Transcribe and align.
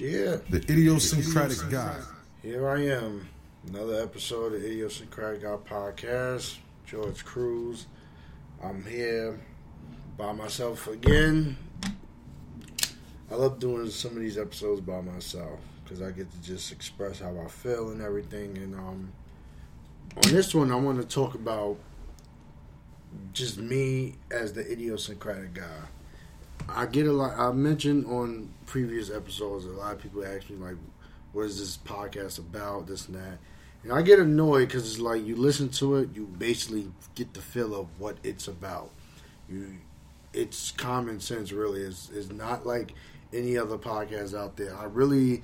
Yeah. 0.00 0.36
The 0.48 0.62
idiosyncratic 0.62 1.68
guy. 1.68 1.94
Here 2.40 2.66
I 2.66 2.86
am. 2.86 3.28
Another 3.68 4.02
episode 4.02 4.54
of 4.54 4.64
Idiosyncratic 4.64 5.42
Guy 5.42 5.56
Podcast. 5.68 6.56
George 6.86 7.22
Crews. 7.22 7.84
I'm 8.64 8.82
here 8.86 9.38
by 10.16 10.32
myself 10.32 10.86
again. 10.86 11.58
I 13.30 13.34
love 13.34 13.58
doing 13.58 13.90
some 13.90 14.12
of 14.12 14.20
these 14.20 14.38
episodes 14.38 14.80
by 14.80 15.02
myself 15.02 15.60
because 15.84 16.00
I 16.00 16.12
get 16.12 16.32
to 16.32 16.42
just 16.42 16.72
express 16.72 17.20
how 17.20 17.38
I 17.38 17.48
feel 17.48 17.90
and 17.90 18.00
everything. 18.00 18.56
And 18.56 18.74
um, 18.76 19.12
on 20.16 20.32
this 20.32 20.54
one, 20.54 20.72
I 20.72 20.76
want 20.76 20.98
to 20.98 21.06
talk 21.06 21.34
about 21.34 21.76
just 23.34 23.58
me 23.58 24.14
as 24.30 24.54
the 24.54 24.62
idiosyncratic 24.62 25.52
guy. 25.52 25.82
I 26.74 26.86
get 26.86 27.06
a 27.06 27.12
lot. 27.12 27.38
I 27.38 27.52
mentioned 27.52 28.06
on 28.06 28.52
previous 28.66 29.10
episodes, 29.10 29.64
a 29.64 29.70
lot 29.70 29.94
of 29.94 30.02
people 30.02 30.24
ask 30.24 30.48
me 30.50 30.56
like, 30.56 30.76
"What 31.32 31.42
is 31.42 31.58
this 31.58 31.76
podcast 31.76 32.38
about?" 32.38 32.86
This 32.86 33.06
and 33.06 33.16
that, 33.16 33.38
and 33.82 33.92
I 33.92 34.02
get 34.02 34.18
annoyed 34.18 34.68
because 34.68 34.90
it's 34.90 35.00
like 35.00 35.24
you 35.24 35.36
listen 35.36 35.68
to 35.70 35.96
it, 35.96 36.10
you 36.14 36.26
basically 36.26 36.92
get 37.14 37.34
the 37.34 37.40
feel 37.40 37.74
of 37.74 37.88
what 37.98 38.18
it's 38.22 38.46
about. 38.46 38.90
You, 39.48 39.78
it's 40.32 40.70
common 40.70 41.20
sense, 41.20 41.50
really. 41.50 41.82
It's, 41.82 42.10
it's 42.14 42.30
not 42.30 42.66
like 42.66 42.94
any 43.32 43.56
other 43.56 43.78
podcast 43.78 44.38
out 44.38 44.56
there. 44.56 44.76
I 44.76 44.84
really 44.84 45.42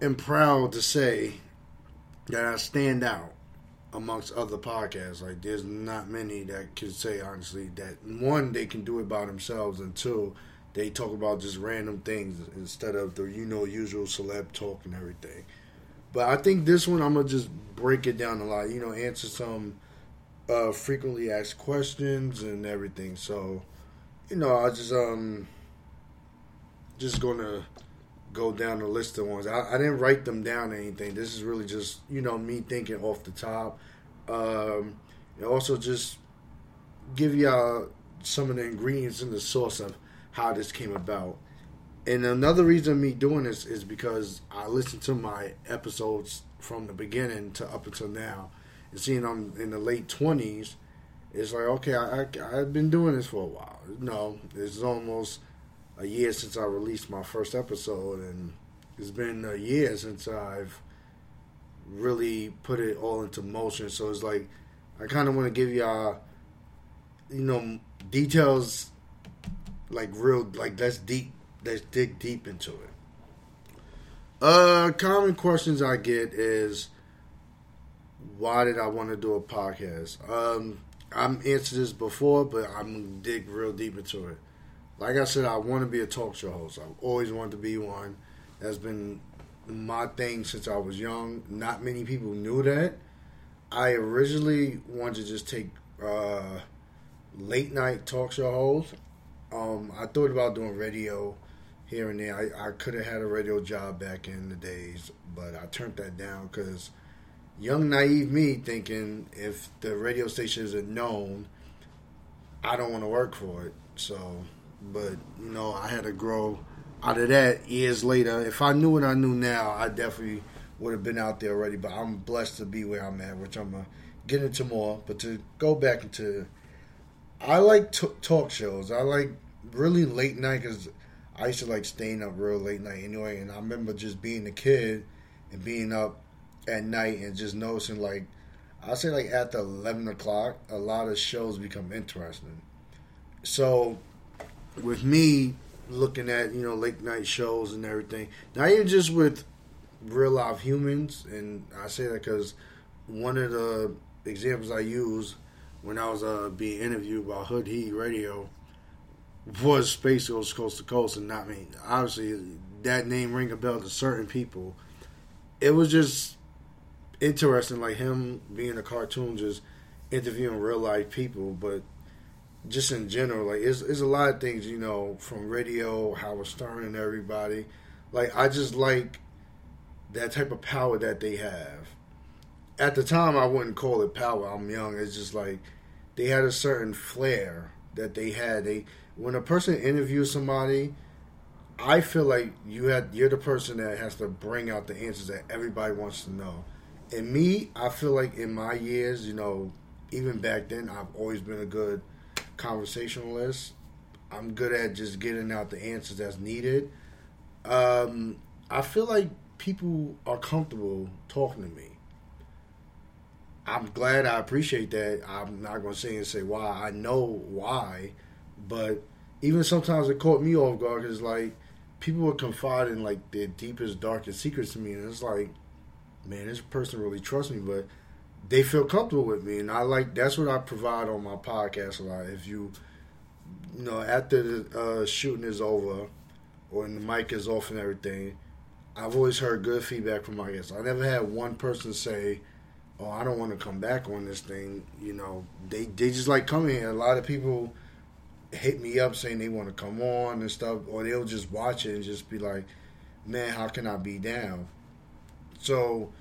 am 0.00 0.14
proud 0.14 0.72
to 0.72 0.82
say 0.82 1.34
that 2.28 2.44
I 2.44 2.56
stand 2.56 3.04
out 3.04 3.32
amongst 3.96 4.32
other 4.34 4.58
podcasts. 4.58 5.22
Like, 5.22 5.42
there's 5.42 5.64
not 5.64 6.08
many 6.08 6.44
that 6.44 6.76
can 6.76 6.90
say 6.90 7.20
honestly 7.20 7.70
that 7.76 7.96
one 8.04 8.52
they 8.52 8.66
can 8.66 8.84
do 8.84 9.00
it 9.00 9.08
by 9.08 9.24
themselves, 9.26 9.80
and 9.80 9.94
two 9.94 10.34
they 10.74 10.90
talk 10.90 11.12
about 11.12 11.40
just 11.40 11.56
random 11.56 12.00
things 12.00 12.38
instead 12.56 12.94
of 12.94 13.14
the 13.14 13.24
you 13.24 13.46
know 13.46 13.64
usual 13.64 14.04
celeb 14.04 14.52
talk 14.52 14.82
and 14.84 14.94
everything. 14.94 15.44
But 16.12 16.28
I 16.28 16.36
think 16.36 16.66
this 16.66 16.88
one 16.88 17.02
I'm 17.02 17.14
gonna 17.14 17.28
just 17.28 17.50
break 17.76 18.06
it 18.06 18.16
down 18.16 18.40
a 18.40 18.44
lot. 18.44 18.70
You 18.70 18.80
know, 18.80 18.92
answer 18.92 19.28
some 19.28 19.76
uh, 20.48 20.72
frequently 20.72 21.30
asked 21.30 21.58
questions 21.58 22.42
and 22.42 22.66
everything. 22.66 23.16
So, 23.16 23.62
you 24.30 24.36
know, 24.36 24.58
I 24.58 24.70
just 24.70 24.92
um 24.92 25.48
just 26.98 27.20
gonna 27.20 27.66
go 28.36 28.52
down 28.52 28.78
the 28.78 28.86
list 28.86 29.18
of 29.18 29.26
ones. 29.26 29.46
I, 29.46 29.74
I 29.74 29.78
didn't 29.78 29.98
write 29.98 30.24
them 30.24 30.42
down 30.42 30.72
or 30.72 30.76
anything. 30.76 31.14
This 31.14 31.34
is 31.34 31.42
really 31.42 31.64
just 31.64 32.00
you 32.08 32.20
know 32.20 32.38
me 32.38 32.60
thinking 32.60 33.02
off 33.02 33.24
the 33.24 33.30
top. 33.30 33.78
Um, 34.28 34.96
and 35.36 35.46
also 35.46 35.76
just 35.76 36.18
give 37.14 37.34
y'all 37.34 37.88
some 38.22 38.50
of 38.50 38.56
the 38.56 38.64
ingredients 38.64 39.22
and 39.22 39.32
the 39.32 39.40
source 39.40 39.80
of 39.80 39.96
how 40.32 40.52
this 40.52 40.72
came 40.72 40.94
about. 40.94 41.38
And 42.06 42.24
another 42.24 42.64
reason 42.64 43.00
me 43.00 43.12
doing 43.12 43.44
this 43.44 43.64
is 43.66 43.82
because 43.82 44.42
I 44.50 44.66
listened 44.66 45.02
to 45.02 45.14
my 45.14 45.54
episodes 45.68 46.42
from 46.58 46.86
the 46.86 46.92
beginning 46.92 47.52
to 47.52 47.66
up 47.72 47.86
until 47.86 48.08
now, 48.08 48.50
and 48.90 49.00
seeing 49.00 49.24
I'm 49.24 49.54
in 49.58 49.70
the 49.70 49.78
late 49.78 50.08
twenties, 50.08 50.76
it's 51.32 51.52
like 51.52 51.64
okay, 51.64 51.94
I, 51.94 52.22
I 52.22 52.60
I've 52.60 52.72
been 52.72 52.90
doing 52.90 53.16
this 53.16 53.26
for 53.26 53.42
a 53.42 53.46
while. 53.46 53.80
No, 53.98 54.38
it's 54.54 54.82
almost 54.82 55.40
a 55.98 56.06
year 56.06 56.32
since 56.32 56.56
I 56.56 56.64
released 56.64 57.08
my 57.10 57.22
first 57.22 57.54
episode, 57.54 58.20
and 58.20 58.52
it's 58.98 59.10
been 59.10 59.44
a 59.44 59.56
year 59.56 59.96
since 59.96 60.28
I've 60.28 60.80
really 61.88 62.50
put 62.62 62.80
it 62.80 62.96
all 62.96 63.22
into 63.22 63.42
motion. 63.42 63.88
So 63.90 64.10
it's 64.10 64.22
like 64.22 64.48
I 65.00 65.06
kind 65.06 65.28
of 65.28 65.34
want 65.34 65.46
to 65.46 65.50
give 65.50 65.72
y'all, 65.74 66.20
you 67.30 67.40
know, 67.40 67.78
details 68.10 68.90
like 69.90 70.10
real, 70.12 70.50
like 70.54 70.78
let's 70.80 70.98
deep, 70.98 71.32
let's 71.64 71.82
dig 71.82 72.18
deep 72.18 72.46
into 72.46 72.72
it. 72.72 72.90
Uh, 74.40 74.92
common 74.92 75.34
questions 75.34 75.80
I 75.80 75.96
get 75.96 76.34
is 76.34 76.88
why 78.38 78.64
did 78.64 78.78
I 78.78 78.86
want 78.86 79.08
to 79.10 79.16
do 79.16 79.34
a 79.34 79.40
podcast? 79.40 80.28
Um, 80.28 80.80
I'm 81.12 81.40
answered 81.46 81.78
this 81.78 81.92
before, 81.92 82.44
but 82.44 82.68
I'm 82.76 82.92
gonna 82.92 83.22
dig 83.22 83.48
real 83.48 83.72
deep 83.72 83.96
into 83.96 84.28
it. 84.28 84.38
Like 84.98 85.16
I 85.16 85.24
said, 85.24 85.44
I 85.44 85.56
want 85.56 85.82
to 85.82 85.86
be 85.86 86.00
a 86.00 86.06
talk 86.06 86.34
show 86.34 86.50
host. 86.50 86.78
I've 86.78 86.94
always 87.02 87.30
wanted 87.32 87.52
to 87.52 87.56
be 87.58 87.76
one. 87.76 88.16
That's 88.60 88.78
been 88.78 89.20
my 89.66 90.06
thing 90.06 90.44
since 90.44 90.68
I 90.68 90.76
was 90.76 90.98
young. 90.98 91.42
Not 91.48 91.82
many 91.82 92.04
people 92.04 92.30
knew 92.30 92.62
that. 92.62 92.94
I 93.70 93.90
originally 93.90 94.80
wanted 94.88 95.22
to 95.22 95.26
just 95.26 95.48
take 95.48 95.70
uh, 96.02 96.60
late 97.36 97.72
night 97.72 98.06
talk 98.06 98.32
show 98.32 98.50
host. 98.50 98.94
Um, 99.52 99.92
I 99.98 100.06
thought 100.06 100.30
about 100.30 100.54
doing 100.54 100.76
radio 100.76 101.36
here 101.86 102.10
and 102.10 102.18
there. 102.18 102.34
I, 102.56 102.68
I 102.68 102.70
could 102.72 102.94
have 102.94 103.06
had 103.06 103.20
a 103.20 103.26
radio 103.26 103.60
job 103.60 103.98
back 103.98 104.28
in 104.28 104.48
the 104.48 104.56
days, 104.56 105.10
but 105.34 105.54
I 105.54 105.66
turned 105.66 105.96
that 105.96 106.16
down 106.16 106.48
because 106.48 106.90
young 107.60 107.88
naive 107.88 108.30
me 108.30 108.54
thinking 108.54 109.28
if 109.32 109.68
the 109.80 109.96
radio 109.96 110.26
station 110.26 110.64
isn't 110.64 110.88
known, 110.88 111.46
I 112.64 112.76
don't 112.76 112.90
want 112.92 113.04
to 113.04 113.08
work 113.08 113.34
for 113.34 113.66
it. 113.66 113.74
So, 113.96 114.42
but 114.92 115.16
you 115.40 115.50
know, 115.50 115.72
I 115.74 115.88
had 115.88 116.04
to 116.04 116.12
grow 116.12 116.60
out 117.02 117.18
of 117.18 117.28
that 117.28 117.68
years 117.68 118.04
later. 118.04 118.40
If 118.44 118.62
I 118.62 118.72
knew 118.72 118.90
what 118.90 119.04
I 119.04 119.14
knew 119.14 119.34
now, 119.34 119.70
I 119.70 119.88
definitely 119.88 120.42
would 120.78 120.92
have 120.92 121.02
been 121.02 121.18
out 121.18 121.40
there 121.40 121.52
already. 121.52 121.76
But 121.76 121.92
I'm 121.92 122.18
blessed 122.18 122.58
to 122.58 122.66
be 122.66 122.84
where 122.84 123.04
I'm 123.04 123.20
at, 123.20 123.36
which 123.36 123.56
I'm 123.56 123.70
gonna 123.70 123.86
get 124.26 124.42
into 124.42 124.64
more. 124.64 125.00
But 125.06 125.18
to 125.20 125.40
go 125.58 125.74
back 125.74 126.02
into, 126.02 126.46
I 127.40 127.58
like 127.58 127.92
t- 127.92 128.08
talk 128.22 128.50
shows. 128.50 128.90
I 128.90 129.02
like 129.02 129.30
really 129.72 130.04
late 130.04 130.36
night 130.36 130.62
because 130.62 130.88
I 131.36 131.48
used 131.48 131.60
to 131.60 131.66
like 131.66 131.84
staying 131.84 132.22
up 132.22 132.32
real 132.36 132.58
late 132.58 132.80
night 132.80 133.04
anyway. 133.04 133.40
And 133.40 133.50
I 133.50 133.56
remember 133.56 133.92
just 133.92 134.20
being 134.22 134.46
a 134.46 134.52
kid 134.52 135.04
and 135.52 135.64
being 135.64 135.92
up 135.92 136.20
at 136.68 136.84
night 136.84 137.18
and 137.18 137.36
just 137.36 137.54
noticing 137.54 138.00
like 138.00 138.26
I 138.82 138.94
say 138.94 139.10
like 139.10 139.26
after 139.30 139.58
eleven 139.58 140.08
o'clock, 140.08 140.58
a 140.70 140.76
lot 140.76 141.08
of 141.08 141.18
shows 141.18 141.58
become 141.58 141.92
interesting. 141.92 142.62
So 143.42 143.98
with 144.82 145.04
me 145.04 145.54
looking 145.88 146.28
at 146.28 146.52
you 146.52 146.62
know 146.62 146.74
late 146.74 147.00
night 147.02 147.26
shows 147.26 147.72
and 147.72 147.84
everything, 147.84 148.28
not 148.54 148.70
even 148.70 148.86
just 148.88 149.10
with 149.12 149.44
real 150.02 150.32
life 150.32 150.60
humans, 150.60 151.26
and 151.30 151.66
I 151.82 151.88
say 151.88 152.06
that 152.06 152.24
because 152.24 152.54
one 153.06 153.38
of 153.38 153.50
the 153.50 153.94
examples 154.24 154.70
I 154.70 154.80
use 154.80 155.36
when 155.82 155.98
I 155.98 156.10
was 156.10 156.22
uh, 156.22 156.50
being 156.54 156.80
interviewed 156.80 157.28
by 157.28 157.44
Hood 157.44 157.66
Heat 157.66 157.92
Radio 157.92 158.48
was 159.62 159.90
Space 159.90 160.28
Ghost 160.28 160.56
Coast 160.56 160.78
to 160.78 160.84
Coast, 160.84 161.16
and 161.16 161.28
not 161.28 161.48
me. 161.48 161.68
Obviously, 161.84 162.58
that 162.82 163.06
name 163.06 163.32
ring 163.32 163.52
a 163.52 163.56
bell 163.56 163.80
to 163.80 163.88
certain 163.88 164.26
people. 164.26 164.74
It 165.60 165.70
was 165.70 165.90
just 165.90 166.36
interesting, 167.20 167.80
like 167.80 167.96
him 167.96 168.40
being 168.54 168.76
a 168.76 168.82
cartoon, 168.82 169.36
just 169.36 169.62
interviewing 170.10 170.58
real 170.60 170.78
life 170.78 171.10
people, 171.10 171.52
but 171.52 171.82
just 172.68 172.92
in 172.92 173.08
general, 173.08 173.46
like 173.46 173.60
it's, 173.60 173.80
it's 173.80 174.00
a 174.00 174.06
lot 174.06 174.34
of 174.34 174.40
things, 174.40 174.66
you 174.66 174.78
know, 174.78 175.16
from 175.20 175.48
radio, 175.48 176.14
Howard 176.14 176.46
Stern 176.46 176.84
and 176.84 176.96
everybody. 176.96 177.66
Like 178.12 178.36
I 178.36 178.48
just 178.48 178.74
like 178.74 179.20
that 180.12 180.32
type 180.32 180.50
of 180.50 180.60
power 180.60 180.98
that 180.98 181.20
they 181.20 181.36
have. 181.36 181.88
At 182.78 182.94
the 182.94 183.04
time, 183.04 183.36
I 183.36 183.46
wouldn't 183.46 183.76
call 183.76 184.02
it 184.02 184.14
power. 184.14 184.48
I'm 184.48 184.68
young. 184.68 184.96
It's 184.96 185.14
just 185.14 185.34
like 185.34 185.60
they 186.16 186.26
had 186.26 186.44
a 186.44 186.52
certain 186.52 186.92
flair 186.92 187.72
that 187.94 188.14
they 188.14 188.30
had. 188.30 188.64
They 188.64 188.84
when 189.16 189.34
a 189.34 189.40
person 189.40 189.80
interviews 189.80 190.30
somebody, 190.30 190.94
I 191.78 192.00
feel 192.00 192.24
like 192.24 192.52
you 192.66 192.86
had 192.86 193.10
you're 193.12 193.28
the 193.28 193.36
person 193.36 193.78
that 193.78 193.98
has 193.98 194.16
to 194.16 194.28
bring 194.28 194.70
out 194.70 194.86
the 194.86 194.96
answers 194.96 195.28
that 195.28 195.44
everybody 195.50 195.94
wants 195.94 196.24
to 196.24 196.32
know. 196.32 196.64
And 197.12 197.32
me, 197.32 197.70
I 197.76 197.88
feel 197.88 198.12
like 198.12 198.34
in 198.34 198.52
my 198.52 198.74
years, 198.74 199.26
you 199.26 199.34
know, 199.34 199.72
even 200.10 200.38
back 200.38 200.68
then, 200.68 200.88
I've 200.88 201.14
always 201.14 201.40
been 201.40 201.60
a 201.60 201.66
good 201.66 202.02
conversationalist. 202.56 203.72
I'm 204.30 204.54
good 204.54 204.72
at 204.72 204.94
just 204.94 205.18
getting 205.18 205.52
out 205.52 205.70
the 205.70 205.82
answers 205.82 206.18
that's 206.18 206.38
needed. 206.38 206.90
Um, 207.64 208.38
I 208.70 208.82
feel 208.82 209.06
like 209.06 209.30
people 209.58 210.16
are 210.26 210.38
comfortable 210.38 211.08
talking 211.28 211.62
to 211.62 211.68
me. 211.68 211.90
I'm 213.66 213.90
glad. 213.90 214.26
I 214.26 214.38
appreciate 214.38 214.90
that. 214.92 215.22
I'm 215.28 215.62
not 215.62 215.82
going 215.82 215.94
to 215.94 216.00
say 216.00 216.16
and 216.16 216.26
say 216.26 216.42
why. 216.42 216.66
I 216.86 216.90
know 216.90 217.42
why, 217.48 218.12
but 218.68 219.02
even 219.42 219.64
sometimes 219.64 220.08
it 220.08 220.18
caught 220.18 220.42
me 220.42 220.56
off 220.56 220.80
guard 220.80 221.02
because 221.02 221.20
like 221.20 221.56
people 222.00 222.22
would 222.22 222.38
confide 222.38 222.88
in 222.88 223.02
like 223.02 223.30
their 223.32 223.48
deepest, 223.48 224.00
darkest 224.00 224.40
secrets 224.40 224.72
to 224.72 224.78
me, 224.78 224.92
and 224.92 225.08
it's 225.08 225.22
like, 225.22 225.50
man, 226.24 226.46
this 226.46 226.60
person 226.60 227.00
really 227.00 227.20
trusts 227.20 227.50
me, 227.50 227.58
but 227.58 227.86
they 228.48 228.62
feel 228.62 228.84
comfortable 228.84 229.24
with 229.24 229.42
me, 229.44 229.58
and 229.58 229.70
I 229.70 229.82
like 229.82 230.14
that's 230.14 230.38
what 230.38 230.48
I 230.48 230.58
provide 230.58 231.08
on 231.08 231.24
my 231.24 231.36
podcast 231.36 232.00
a 232.00 232.04
lot. 232.04 232.26
If 232.26 232.46
you, 232.46 232.72
you 233.76 233.84
know, 233.84 234.00
after 234.00 234.42
the 234.42 234.80
uh, 234.80 235.06
shooting 235.06 235.44
is 235.44 235.60
over, 235.60 236.06
or 236.70 236.84
the 236.84 237.00
mic 237.00 237.32
is 237.32 237.48
off 237.48 237.70
and 237.70 237.78
everything, 237.78 238.38
I've 238.96 239.16
always 239.16 239.38
heard 239.38 239.62
good 239.64 239.82
feedback 239.84 240.24
from 240.24 240.36
my 240.36 240.50
guests. 240.52 240.72
I 240.72 240.80
never 240.82 241.04
had 241.04 241.22
one 241.22 241.56
person 241.56 241.92
say, 241.92 242.40
"Oh, 243.00 243.10
I 243.10 243.24
don't 243.24 243.38
want 243.38 243.58
to 243.58 243.62
come 243.62 243.80
back 243.80 244.08
on 244.08 244.24
this 244.26 244.40
thing." 244.40 244.84
You 245.00 245.12
know, 245.14 245.44
they 245.68 245.86
they 245.86 246.10
just 246.10 246.28
like 246.28 246.46
coming 246.46 246.74
here. 246.76 246.90
A 246.90 246.94
lot 246.94 247.18
of 247.18 247.26
people 247.26 247.72
hit 248.52 248.80
me 248.80 248.98
up 248.98 249.14
saying 249.16 249.38
they 249.38 249.48
want 249.48 249.68
to 249.68 249.74
come 249.74 250.00
on 250.00 250.40
and 250.40 250.50
stuff, 250.50 250.80
or 250.88 251.04
they'll 251.04 251.24
just 251.24 251.50
watch 251.50 251.86
it 251.86 251.94
and 251.94 252.04
just 252.04 252.28
be 252.30 252.38
like, 252.38 252.64
man, 253.26 253.50
how 253.50 253.68
can 253.68 253.86
I 253.86 253.96
be 253.96 254.18
down? 254.18 254.68
So 255.58 256.12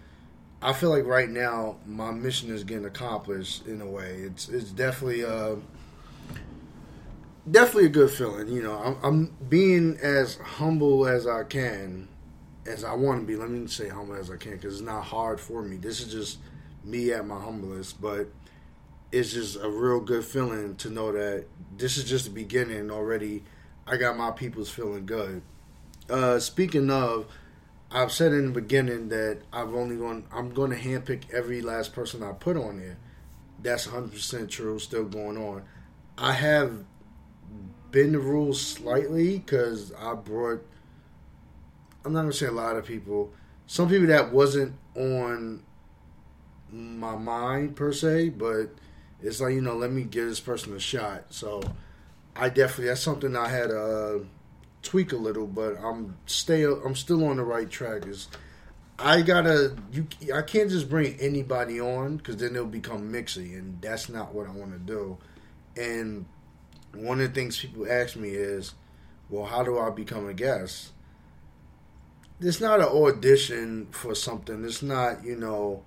I 0.66 0.74
feel 0.74 0.90
like 0.90 1.06
right 1.06 1.30
now 1.30 1.76
my 1.86 2.10
mission 2.10 2.52
is 2.52 2.64
getting 2.64 2.86
accomplished 2.86 3.68
in 3.68 3.82
a 3.82 3.86
way. 3.86 4.16
It's 4.24 4.50
it's 4.50 4.72
definitely 4.72 5.24
uh 5.24 5.58
definitely 7.50 7.86
a 7.86 7.90
good 7.90 8.10
feeling. 8.10 8.48
You 8.48 8.64
know, 8.64 8.74
I'm, 8.74 8.98
I'm 9.04 9.38
being 9.48 9.96
as 10.02 10.38
humble 10.38 11.08
as 11.08 11.28
I 11.28 11.44
can, 11.44 12.08
as 12.66 12.84
I 12.84 12.96
want 12.96 13.22
to 13.22 13.28
be. 13.28 13.36
Let 13.36 13.52
me 13.52 13.68
say 13.68 13.90
humble 13.90 14.16
as 14.16 14.32
I 14.32 14.38
can 14.38 14.54
because 14.54 14.74
it's 14.74 14.82
not 14.82 15.04
hard 15.04 15.40
for 15.40 15.62
me. 15.62 15.78
This 15.78 16.02
is 16.02 16.12
just 16.12 16.40
me 16.84 17.12
at 17.12 17.28
my 17.28 17.40
humblest, 17.40 18.02
but 18.02 18.28
it's 19.12 19.34
just 19.34 19.58
a 19.62 19.70
real 19.70 20.00
good 20.00 20.26
feeling 20.26 20.76
to 20.78 20.90
know 20.90 21.12
that 21.12 21.46
this 21.78 21.98
is 21.98 22.06
just 22.06 22.26
the 22.26 22.32
beginning 22.32 22.90
already. 22.90 23.44
I 23.86 23.98
got 23.98 24.18
my 24.18 24.32
people's 24.32 24.72
feeling 24.72 25.06
good. 25.06 25.44
Uh, 26.10 26.40
speaking 26.40 26.90
of, 26.90 27.28
I've 27.96 28.12
said 28.12 28.34
in 28.34 28.48
the 28.48 28.52
beginning 28.52 29.08
that 29.08 29.40
I've 29.54 29.74
only 29.74 29.96
going 29.96 30.26
I'm 30.30 30.54
going 30.54 30.70
to 30.72 30.78
handpick 30.78 31.32
every 31.34 31.62
last 31.62 31.94
person 31.94 32.24
I 32.24 32.34
put 32.34 32.58
on 32.58 32.78
there. 32.78 32.98
That's 33.64 33.88
100 33.88 34.12
percent 34.12 34.50
true. 34.50 34.78
Still 34.80 35.06
going 35.06 35.38
on. 35.38 35.64
I 36.18 36.34
have 36.34 36.84
bend 37.92 38.14
the 38.14 38.20
rules 38.20 38.60
slightly 38.60 39.40
because 39.40 39.94
I 39.94 40.14
brought. 40.14 40.62
I'm 42.04 42.12
not 42.12 42.24
gonna 42.24 42.34
say 42.34 42.48
a 42.48 42.52
lot 42.52 42.76
of 42.76 42.86
people. 42.86 43.32
Some 43.66 43.88
people 43.88 44.08
that 44.08 44.34
wasn't 44.34 44.76
on 44.98 45.64
my 46.70 47.16
mind 47.16 47.78
per 47.78 47.94
se, 47.94 48.30
but 48.30 48.72
it's 49.22 49.40
like 49.40 49.54
you 49.54 49.62
know, 49.62 49.78
let 49.78 49.94
me 49.94 50.04
give 50.04 50.28
this 50.28 50.42
person 50.42 50.76
a 50.76 50.80
shot. 50.80 51.28
So 51.30 51.64
I 52.36 52.50
definitely 52.50 52.88
that's 52.88 53.02
something 53.02 53.38
I 53.38 53.48
had 53.48 53.72
uh, 53.72 54.20
tweak 54.86 55.12
a 55.12 55.18
little, 55.18 55.48
but 55.48 55.76
I'm 55.84 56.18
stay 56.26 56.64
I'm 56.64 56.96
still 56.96 57.26
on 57.28 57.38
the 57.38 57.44
right 57.44 57.70
track. 57.70 58.08
Is 58.08 58.28
I 58.98 59.22
gotta 59.22 59.76
you 59.92 60.08
I 60.34 60.42
can't 60.42 60.70
just 60.70 60.90
bring 60.90 61.20
anybody 61.20 61.82
on 61.82 62.18
because 62.18 62.38
then 62.38 62.54
they'll 62.54 62.66
become 62.66 63.12
mixy, 63.12 63.58
and 63.58 63.82
that's 63.82 64.08
not 64.10 64.34
what 64.34 64.48
I 64.48 64.52
want 64.52 64.72
to 64.72 64.80
do. 64.80 65.18
And 65.76 66.26
one 66.94 67.20
of 67.20 67.34
the 67.34 67.36
things 67.36 67.60
people 67.60 67.92
ask 67.92 68.16
me 68.16 68.30
is, 68.30 68.74
well, 69.30 69.46
how 69.46 69.64
do 69.64 69.78
I 69.78 69.90
become 69.90 70.28
a 70.28 70.34
guest? 70.34 70.92
It's 72.40 72.62
not 72.62 72.80
an 72.80 72.88
audition 72.88 73.88
for 73.92 74.16
something. 74.16 74.64
It's 74.64 74.82
not, 74.82 75.24
you 75.24 75.36
know, 75.36 75.84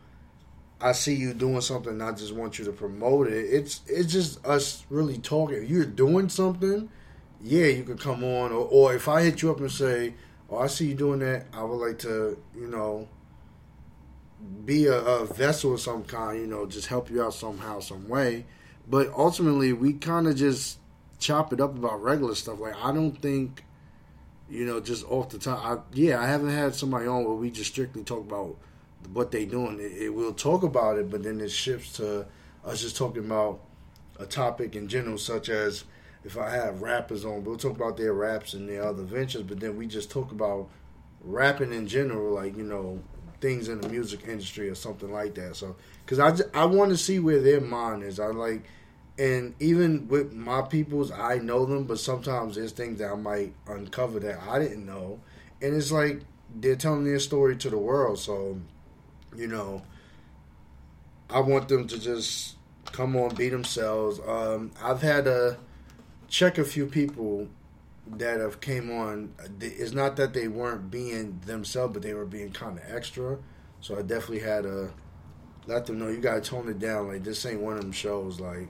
I 0.81 0.93
see 0.93 1.15
you 1.15 1.35
doing 1.35 1.61
something, 1.61 2.01
I 2.01 2.13
just 2.13 2.35
want 2.35 2.59
you 2.59 2.65
to 2.67 2.73
promote 2.73 3.29
it. 3.29 3.47
It's 3.47 3.81
it's 3.87 4.13
just 4.13 4.45
us 4.47 4.85
really 4.91 5.19
talking. 5.19 5.67
You're 5.67 5.85
doing 5.85 6.29
something, 6.29 6.89
yeah, 7.41 7.67
you 7.67 7.85
could 7.85 8.01
come 8.01 8.25
on. 8.25 8.53
Or, 8.53 8.67
or 8.67 8.95
if 8.95 9.09
I 9.09 9.23
hit 9.23 9.43
you 9.43 9.51
up 9.51 9.61
and 9.61 9.71
say, 9.71 10.15
oh, 10.51 10.59
I 10.59 10.67
see 10.67 10.89
you 10.89 10.95
doing 10.95 11.21
that, 11.21 11.47
I 11.53 11.63
would 11.63 11.77
like 11.77 11.99
to, 12.01 12.39
you 12.55 12.67
know, 12.69 13.09
be 14.65 14.87
a, 14.87 14.99
a 14.99 15.27
vessel 15.27 15.75
of 15.75 15.81
some 15.81 16.05
kind, 16.05 16.41
you 16.41 16.47
know, 16.47 16.67
just 16.67 16.87
help 16.87 17.11
you 17.11 17.23
out 17.23 17.35
somehow, 17.35 17.81
some 17.81 18.09
way. 18.09 18.47
But 18.89 19.13
ultimately, 19.17 19.73
we 19.73 19.95
kind 19.95 20.27
of 20.27 20.37
just 20.37 20.79
chop 21.19 21.53
it 21.53 21.61
up 21.61 21.77
about 21.77 22.03
regular 22.03 22.35
stuff. 22.35 22.61
Like 22.61 22.75
I 22.83 22.93
don't 22.93 23.21
think, 23.21 23.65
you 24.49 24.65
know, 24.65 24.81
just 24.81 25.05
off 25.07 25.31
the 25.31 25.39
top. 25.39 25.65
I, 25.65 25.79
yeah, 25.93 26.21
I 26.21 26.27
haven't 26.27 26.51
had 26.51 26.75
somebody 26.75 27.07
on 27.07 27.25
where 27.25 27.35
we 27.35 27.51
just 27.51 27.73
strictly 27.73 28.05
talk 28.05 28.21
about 28.21 28.57
what 29.13 29.31
they 29.31 29.45
doing. 29.45 29.79
It, 29.81 30.03
it, 30.03 30.15
we'll 30.15 30.33
talk 30.33 30.63
about 30.63 30.99
it, 30.99 31.11
but 31.11 31.23
then 31.23 31.41
it 31.41 31.51
shifts 31.51 31.95
to 31.95 32.27
us 32.65 32.81
just 32.81 32.97
talking 32.97 33.25
about 33.25 33.61
a 34.19 34.27
topic 34.27 34.75
in 34.75 34.89
general, 34.89 35.19
such 35.19 35.49
as 35.49 35.85
if 36.29 36.37
I 36.37 36.51
have 36.51 36.83
rappers 36.83 37.25
on, 37.25 37.43
we'll 37.43 37.57
talk 37.57 37.75
about 37.75 37.97
their 37.97 38.13
raps 38.13 38.53
and 38.53 38.69
their 38.69 38.85
other 38.85 39.03
ventures. 39.03 39.43
But 39.43 39.61
then 39.61 39.79
we 39.79 39.87
just 39.87 40.11
talk 40.11 40.31
about 40.31 40.69
rapping 41.23 41.73
in 41.73 41.89
general, 41.89 42.35
like 42.35 42.55
you 42.55 42.65
know 42.65 43.03
things 43.41 43.69
in 43.69 43.81
the 43.81 43.89
music 43.89 44.21
industry 44.29 44.69
or 44.69 44.75
something 44.75 45.11
like 45.11 45.35
that. 45.37 45.57
So, 45.57 45.75
because 46.05 46.19
I, 46.19 46.61
I 46.61 46.67
want 46.67 46.91
to 46.91 46.99
see 46.99 47.19
where 47.19 47.41
their 47.41 47.63
mind 47.63 48.03
is. 48.03 48.21
I 48.21 48.27
like 48.27 48.65
and 49.19 49.55
even 49.59 50.07
with 50.07 50.35
my 50.35 50.61
peoples, 50.63 51.11
I 51.11 51.39
know 51.39 51.65
them, 51.65 51.85
but 51.85 51.99
sometimes 51.99 52.55
there's 52.55 52.73
things 52.73 52.99
that 52.99 53.11
I 53.11 53.17
might 53.17 53.55
uncover 53.67 54.21
that 54.21 54.41
I 54.43 54.59
didn't 54.59 54.85
know, 54.85 55.19
and 55.63 55.75
it's 55.75 55.91
like 55.91 56.21
they're 56.55 56.77
telling 56.77 57.05
their 57.05 57.19
story 57.19 57.57
to 57.57 57.71
the 57.71 57.79
world. 57.79 58.19
So, 58.19 58.61
you 59.35 59.47
know, 59.49 59.83
I 61.31 61.41
want 61.41 61.69
them 61.69 61.89
to 61.89 61.99
just 61.99 62.57
come 62.85 63.17
on, 63.17 63.35
be 63.35 63.49
themselves. 63.49 64.21
Um, 64.27 64.73
I've 64.83 65.03
had 65.03 65.25
to 65.25 65.57
check 66.29 66.59
a 66.59 66.65
few 66.65 66.87
people 66.87 67.49
that 68.17 68.41
have 68.41 68.61
came 68.61 68.91
on. 68.91 69.35
It's 69.61 69.93
not 69.93 70.17
that 70.17 70.33
they 70.35 70.49
weren't 70.49 70.91
being 70.91 71.41
themselves, 71.45 71.93
but 71.93 72.03
they 72.03 72.15
were 72.15 72.27
being 72.27 72.53
kind 72.53 72.79
of 72.79 72.85
extra. 72.89 73.39
So 73.81 73.99
I 73.99 74.03
definitely 74.03 74.41
had 74.41 74.65
to 74.65 74.91
let 75.67 75.87
them 75.87 75.99
know 75.99 76.09
you 76.09 76.19
got 76.19 76.43
to 76.43 76.51
tone 76.51 76.69
it 76.69 76.79
down. 76.79 77.09
Like 77.09 77.25
this 77.25 77.45
ain't 77.47 77.61
one 77.61 77.75
of 77.75 77.83
them 77.83 77.93
shows. 77.93 78.41
Like 78.41 78.69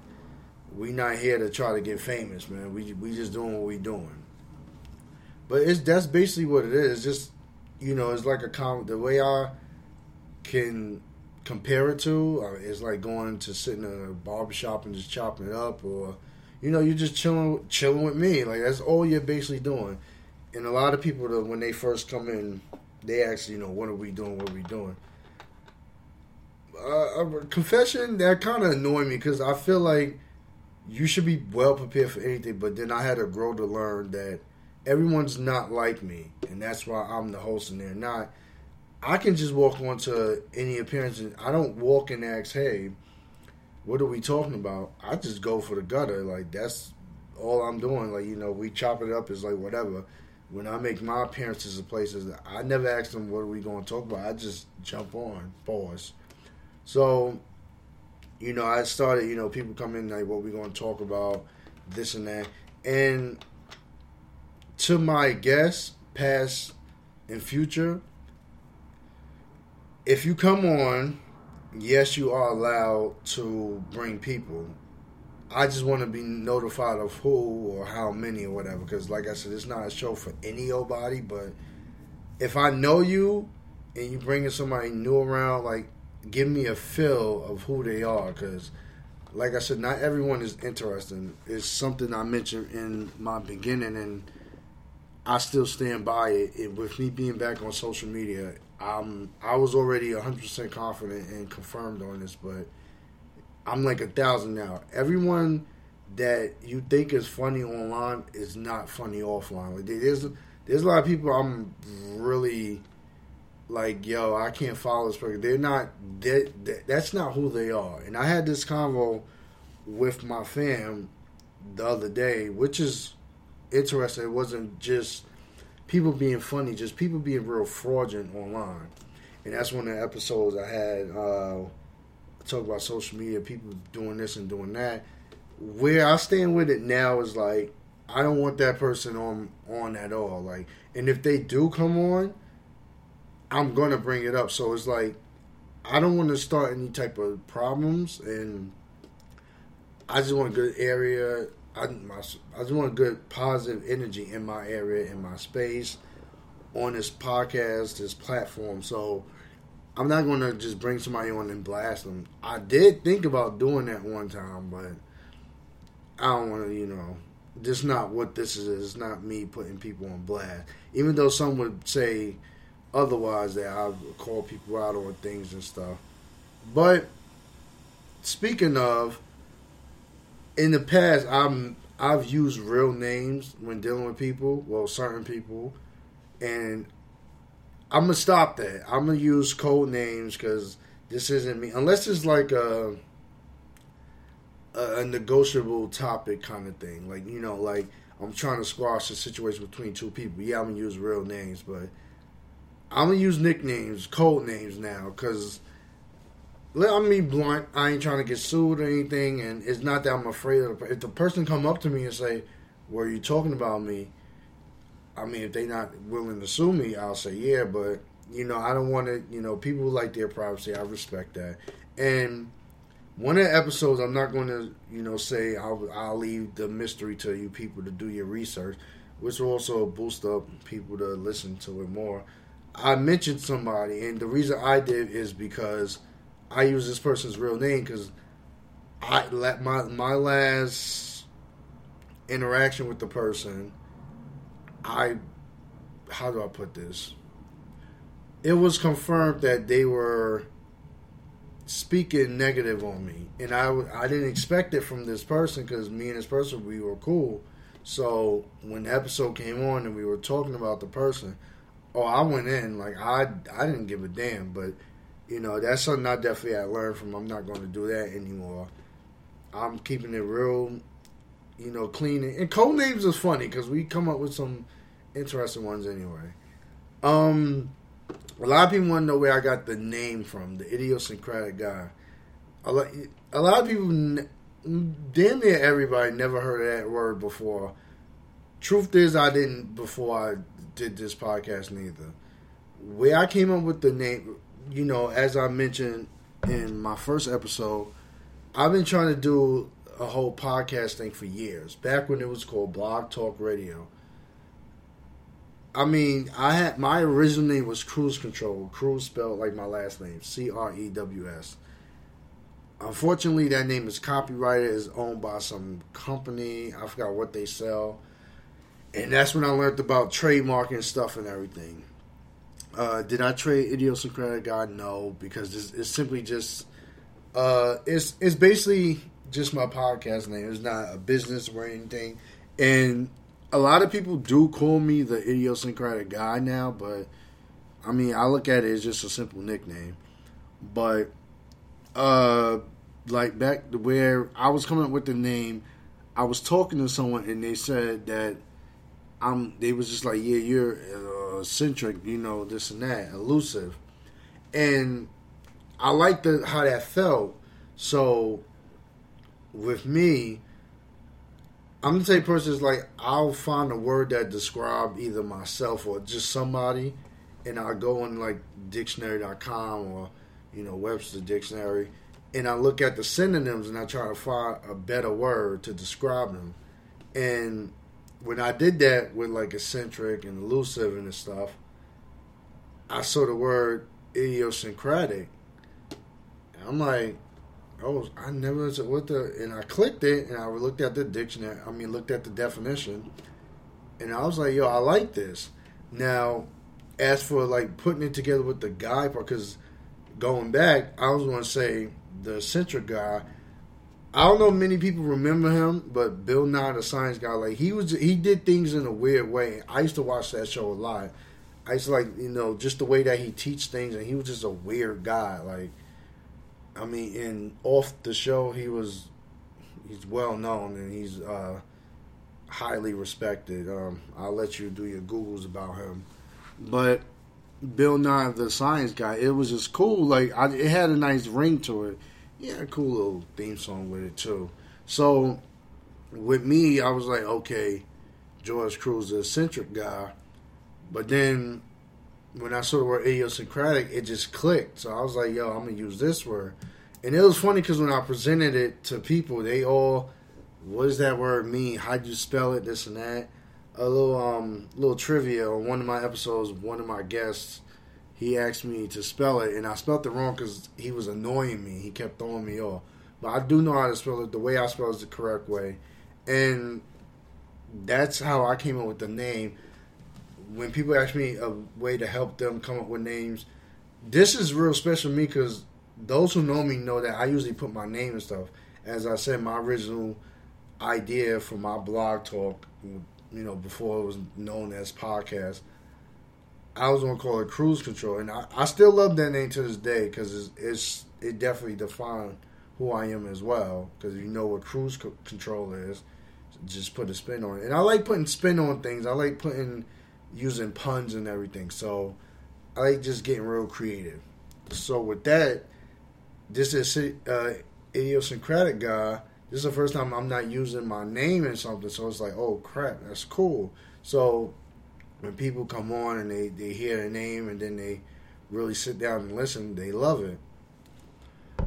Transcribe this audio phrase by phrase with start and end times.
[0.77, 2.75] we not here to try to get famous, man.
[2.75, 4.23] We we just doing what we doing.
[5.49, 6.93] But it's that's basically what it is.
[6.93, 7.33] It's just
[7.81, 8.87] you know, it's like a com.
[8.87, 9.51] The way I
[10.43, 11.01] can
[11.45, 15.47] compare it to uh, is like going to sit in a barbershop and just chopping
[15.47, 16.17] it up, or
[16.61, 18.45] you know, you're just chilling chilling with me.
[18.45, 19.99] Like that's all you're basically doing.
[20.55, 22.61] And a lot of people, when they first come in,
[23.03, 24.39] they ask, you know, what are we doing?
[24.39, 24.97] What are we doing?
[26.77, 30.19] Uh, a confession that kind of annoyed me because I feel like
[30.89, 32.59] you should be well prepared for anything.
[32.59, 34.41] But then I had to grow to learn that
[34.87, 38.31] everyone's not like me, and that's why I'm the host and they're not.
[39.03, 42.91] I can just walk onto any appearance and I don't walk and ask, "Hey,
[43.89, 46.23] what are we talking about?" I just go for the gutter.
[46.23, 46.93] Like that's
[47.41, 48.13] all I'm doing.
[48.13, 49.31] Like you know, we chop it up.
[49.31, 50.05] Is like whatever.
[50.51, 53.85] When I make my appearances at places, I never ask them what are we going
[53.85, 54.27] to talk about.
[54.27, 56.13] I just jump on, pause.
[56.87, 57.39] So
[58.41, 61.01] you know, I started, you know, people come in like, what we going to talk
[61.01, 61.45] about,
[61.91, 62.47] this and that.
[62.85, 63.45] And
[64.79, 66.73] to my guests, past
[67.29, 68.01] and future,
[70.07, 71.21] if you come on,
[71.77, 74.67] yes, you are allowed to bring people.
[75.55, 77.29] I just want to be notified of who
[77.69, 78.79] or how many or whatever.
[78.79, 81.21] Because, like I said, it's not a show for any old body.
[81.21, 81.53] But
[82.39, 83.49] if I know you
[83.97, 85.89] and you bringing somebody new around, like
[86.31, 88.71] give me a feel of who they are because
[89.33, 91.37] like I said, not everyone is interesting.
[91.47, 94.23] It's something I mentioned in my beginning, and
[95.27, 96.53] I still stand by it.
[96.57, 101.29] it with me being back on social media, I'm I was already 100 percent confident
[101.31, 102.67] and confirmed on this, but
[103.67, 104.83] I'm like a thousand now.
[104.93, 105.67] Everyone
[106.17, 109.77] that you think is funny online is not funny offline.
[109.77, 110.27] Like there's
[110.67, 111.75] there's a lot of people I'm
[112.17, 112.81] really
[113.69, 115.41] like, yo, I can't follow this person.
[115.41, 115.91] They're not.
[116.21, 116.53] They,
[116.87, 118.01] that's not who they are.
[118.03, 119.23] And I had this convo
[119.87, 121.09] with my fam
[121.75, 123.15] the other day, which is
[123.71, 124.25] interesting.
[124.25, 125.25] It wasn't just
[125.89, 128.89] people being funny, just people being real fraudulent online.
[129.45, 131.11] And that's one of the episodes I had.
[131.11, 131.65] Uh,
[132.47, 135.05] talk about social media, people doing this and doing that.
[135.59, 137.75] Where I stand with it now is like
[138.09, 140.43] I don't want that person on on at all.
[140.43, 142.35] Like, and if they do come on,
[143.51, 144.51] I'm gonna bring it up.
[144.51, 145.15] So it's like
[145.85, 148.73] I don't want to start any type of problems, and
[150.09, 151.49] I just want a good area.
[151.79, 155.99] I, my, I just want a good positive energy in my area, in my space,
[156.75, 158.83] on this podcast, this platform.
[158.83, 159.25] So
[159.97, 162.27] I'm not going to just bring somebody on and blast them.
[162.43, 164.93] I did think about doing that one time, but
[166.19, 167.17] I don't want to, you know,
[167.57, 168.85] this not what this is.
[168.85, 170.69] It's not me putting people on blast.
[170.95, 172.37] Even though some would say
[172.93, 175.99] otherwise that I call people out on things and stuff.
[176.75, 177.07] But
[178.23, 179.21] speaking of,
[180.59, 185.73] in the past, I'm I've used real names when dealing with people, well, certain people,
[186.41, 186.87] and
[187.91, 188.83] I'm gonna stop that.
[188.89, 190.77] I'm gonna use code names because
[191.09, 192.97] this isn't me, unless it's like a,
[194.75, 197.87] a negotiable topic kind of thing, like you know, like
[198.21, 200.43] I'm trying to squash a situation between two people.
[200.43, 201.89] Yeah, I'm gonna use real names, but
[202.91, 205.61] I'm gonna use nicknames, code names now, because
[206.75, 207.69] let me blunt.
[207.75, 210.83] I ain't trying to get sued or anything, and it's not that I'm afraid of.
[210.83, 212.45] If the person come up to me and say,
[212.89, 214.09] "Were you talking about me?"
[215.17, 217.65] I mean, if they not willing to sue me, I'll say yeah.
[217.65, 219.23] But you know, I don't want to.
[219.31, 220.75] You know, people like their privacy.
[220.75, 221.57] I respect that.
[221.97, 222.51] And
[223.19, 226.69] one of the episodes, I'm not going to, you know, say I'll, I'll leave the
[226.69, 228.77] mystery to you people to do your research,
[229.19, 232.23] which will also boost up people to listen to it more.
[232.77, 235.99] I mentioned somebody, and the reason I did is because
[236.51, 238.11] I use this person's real name because
[239.03, 241.25] I let my my last
[242.29, 243.73] interaction with the person.
[244.85, 245.17] I
[246.11, 247.15] how do I put this?
[248.43, 250.47] It was confirmed that they were
[251.67, 256.09] speaking negative on me, and I I didn't expect it from this person because me
[256.09, 257.43] and this person we were cool.
[257.83, 261.37] So when the episode came on and we were talking about the person,
[261.95, 264.73] oh, I went in like I I didn't give a damn, but
[265.29, 267.15] you know that's something I definitely I learned from.
[267.15, 268.69] I'm not going to do that anymore.
[269.53, 270.79] I'm keeping it real,
[271.59, 272.25] you know, clean.
[272.25, 274.67] And code names is funny because we come up with some
[275.15, 276.33] interesting ones anyway.
[277.03, 277.71] Um,
[278.41, 281.59] a lot of people want to know where I got the name from, the idiosyncratic
[281.59, 281.89] guy.
[282.65, 282.89] A lot,
[283.33, 283.89] a lot of people,
[285.13, 287.75] damn near everybody, never heard that word before.
[288.61, 290.35] Truth is, I didn't before I
[290.75, 292.13] did this podcast neither.
[292.81, 294.37] Where I came up with the name,
[294.71, 296.09] you know, as I mentioned
[296.47, 297.89] in my first episode,
[298.55, 301.75] I've been trying to do a whole podcast thing for years.
[301.75, 303.89] Back when it was called Blog Talk Radio.
[305.75, 308.69] I mean, I had my original name was Crews Control.
[308.73, 311.57] Crews spelled like my last name, C R E W S.
[312.81, 314.71] Unfortunately, that name is copyrighted.
[314.71, 316.73] is owned by some company.
[316.75, 318.01] I forgot what they sell
[318.95, 321.85] and that's when I learned about trademarking stuff and everything.
[322.79, 324.67] Uh, did I trade idiosyncratic guy?
[324.67, 326.65] No, because it's, simply just
[327.35, 329.01] uh, it's it's basically
[329.33, 330.49] just my podcast name.
[330.49, 332.21] It's not a business or anything.
[332.57, 333.11] And
[333.53, 337.09] a lot of people do call me the idiosyncratic guy now, but
[337.85, 339.97] I mean, I look at it as just a simple nickname.
[340.63, 341.11] But
[341.97, 342.59] uh,
[343.09, 345.65] like back to where I was coming up with the name,
[346.17, 348.37] I was talking to someone and they said that
[349.21, 349.59] I'm.
[349.59, 350.79] They was just like, yeah, you're
[351.41, 353.77] eccentric, you know, this and that, elusive,
[354.53, 355.09] and
[355.79, 357.37] I like the how that felt.
[357.77, 358.43] So
[359.53, 360.41] with me,
[361.83, 366.01] I'm the type person is like I'll find a word that describe either myself or
[366.01, 366.95] just somebody,
[367.47, 368.41] and I'll go on like
[368.71, 370.11] dictionary.com or
[370.53, 371.91] you know Webster Dictionary,
[372.35, 375.73] and I look at the synonyms and I try to find a better word to
[375.73, 376.55] describe them,
[377.15, 377.73] and
[378.21, 381.51] when I did that with like eccentric and elusive and stuff,
[382.91, 385.29] I saw the word idiosyncratic.
[386.55, 387.17] And I'm like,
[387.83, 391.05] oh, I never said what the, and I clicked it and I looked at the
[391.05, 391.59] dictionary.
[391.67, 393.11] I mean, looked at the definition,
[394.01, 395.51] and I was like, yo, I like this.
[395.93, 396.47] Now,
[396.99, 399.59] as for like putting it together with the guy part, because
[400.19, 401.89] going back, I was going to say
[402.23, 403.23] the eccentric guy
[404.15, 407.73] I don't know many people remember him, but Bill Nye the Science Guy, like he
[407.73, 409.63] was, he did things in a weird way.
[409.69, 411.11] I used to watch that show a lot.
[411.67, 414.15] I used to like, you know, just the way that he teach things, and he
[414.15, 415.41] was just a weird guy.
[415.41, 415.71] Like,
[416.75, 419.09] I mean, and off the show, he was,
[419.87, 421.61] he's well known and he's uh,
[422.47, 423.69] highly respected.
[423.69, 426.05] Um, I'll let you do your googles about him,
[426.59, 427.03] but
[427.77, 430.07] Bill Nye the Science Guy, it was just cool.
[430.07, 431.99] Like, I, it had a nice ring to it
[432.39, 434.51] yeah, cool little theme song with it too.
[434.87, 435.41] So
[436.13, 437.83] with me, I was like, okay,
[438.43, 440.13] George Crews, the eccentric guy.
[440.91, 441.63] But then
[442.35, 444.81] when I saw the word idiosyncratic, it just clicked.
[444.81, 446.55] So I was like, yo, I'm to use this word.
[447.05, 450.11] And it was funny because when I presented it to people, they all,
[450.65, 451.79] what does that word mean?
[451.79, 452.65] How'd you spell it?
[452.65, 453.29] This and that.
[453.77, 456.51] A little um little trivia on one of my episodes.
[456.51, 457.61] One of my guests,
[458.19, 461.65] he asked me to spell it, and I spelled it wrong because he was annoying
[461.65, 461.79] me.
[461.79, 462.83] He kept throwing me off.
[463.23, 464.33] But I do know how to spell it.
[464.33, 465.77] The way I spell it is the correct way,
[466.27, 466.81] and
[467.85, 469.57] that's how I came up with the name.
[470.53, 473.47] When people ask me a way to help them come up with names,
[474.05, 475.65] this is real special to me because
[475.97, 478.49] those who know me know that I usually put my name and stuff.
[478.85, 480.17] As I said, my original
[480.81, 485.61] idea for my blog talk, you know, before it was known as podcast,
[486.79, 489.63] I was gonna call it Crews Control, and I, I still love that name to
[489.63, 492.37] this day because it's, it's, it definitely defined
[492.79, 493.91] who I am as well.
[493.99, 496.03] Because you know what Cruise Control is,
[496.65, 499.07] just put a spin on it, and I like putting spin on things.
[499.07, 499.85] I like putting
[500.35, 501.71] using puns and everything.
[501.71, 502.17] So
[502.77, 504.21] I like just getting real creative.
[504.71, 505.65] So with that
[506.51, 506.97] this is
[507.29, 507.55] uh,
[507.95, 509.21] idiosyncratic guy.
[509.51, 512.37] This is the first time I'm not using my name in something, so it's like,
[512.37, 513.73] oh crap, that's cool.
[514.03, 514.55] So
[515.21, 518.01] when people come on and they, they hear the name and then they
[518.51, 520.39] really sit down and listen, they love it.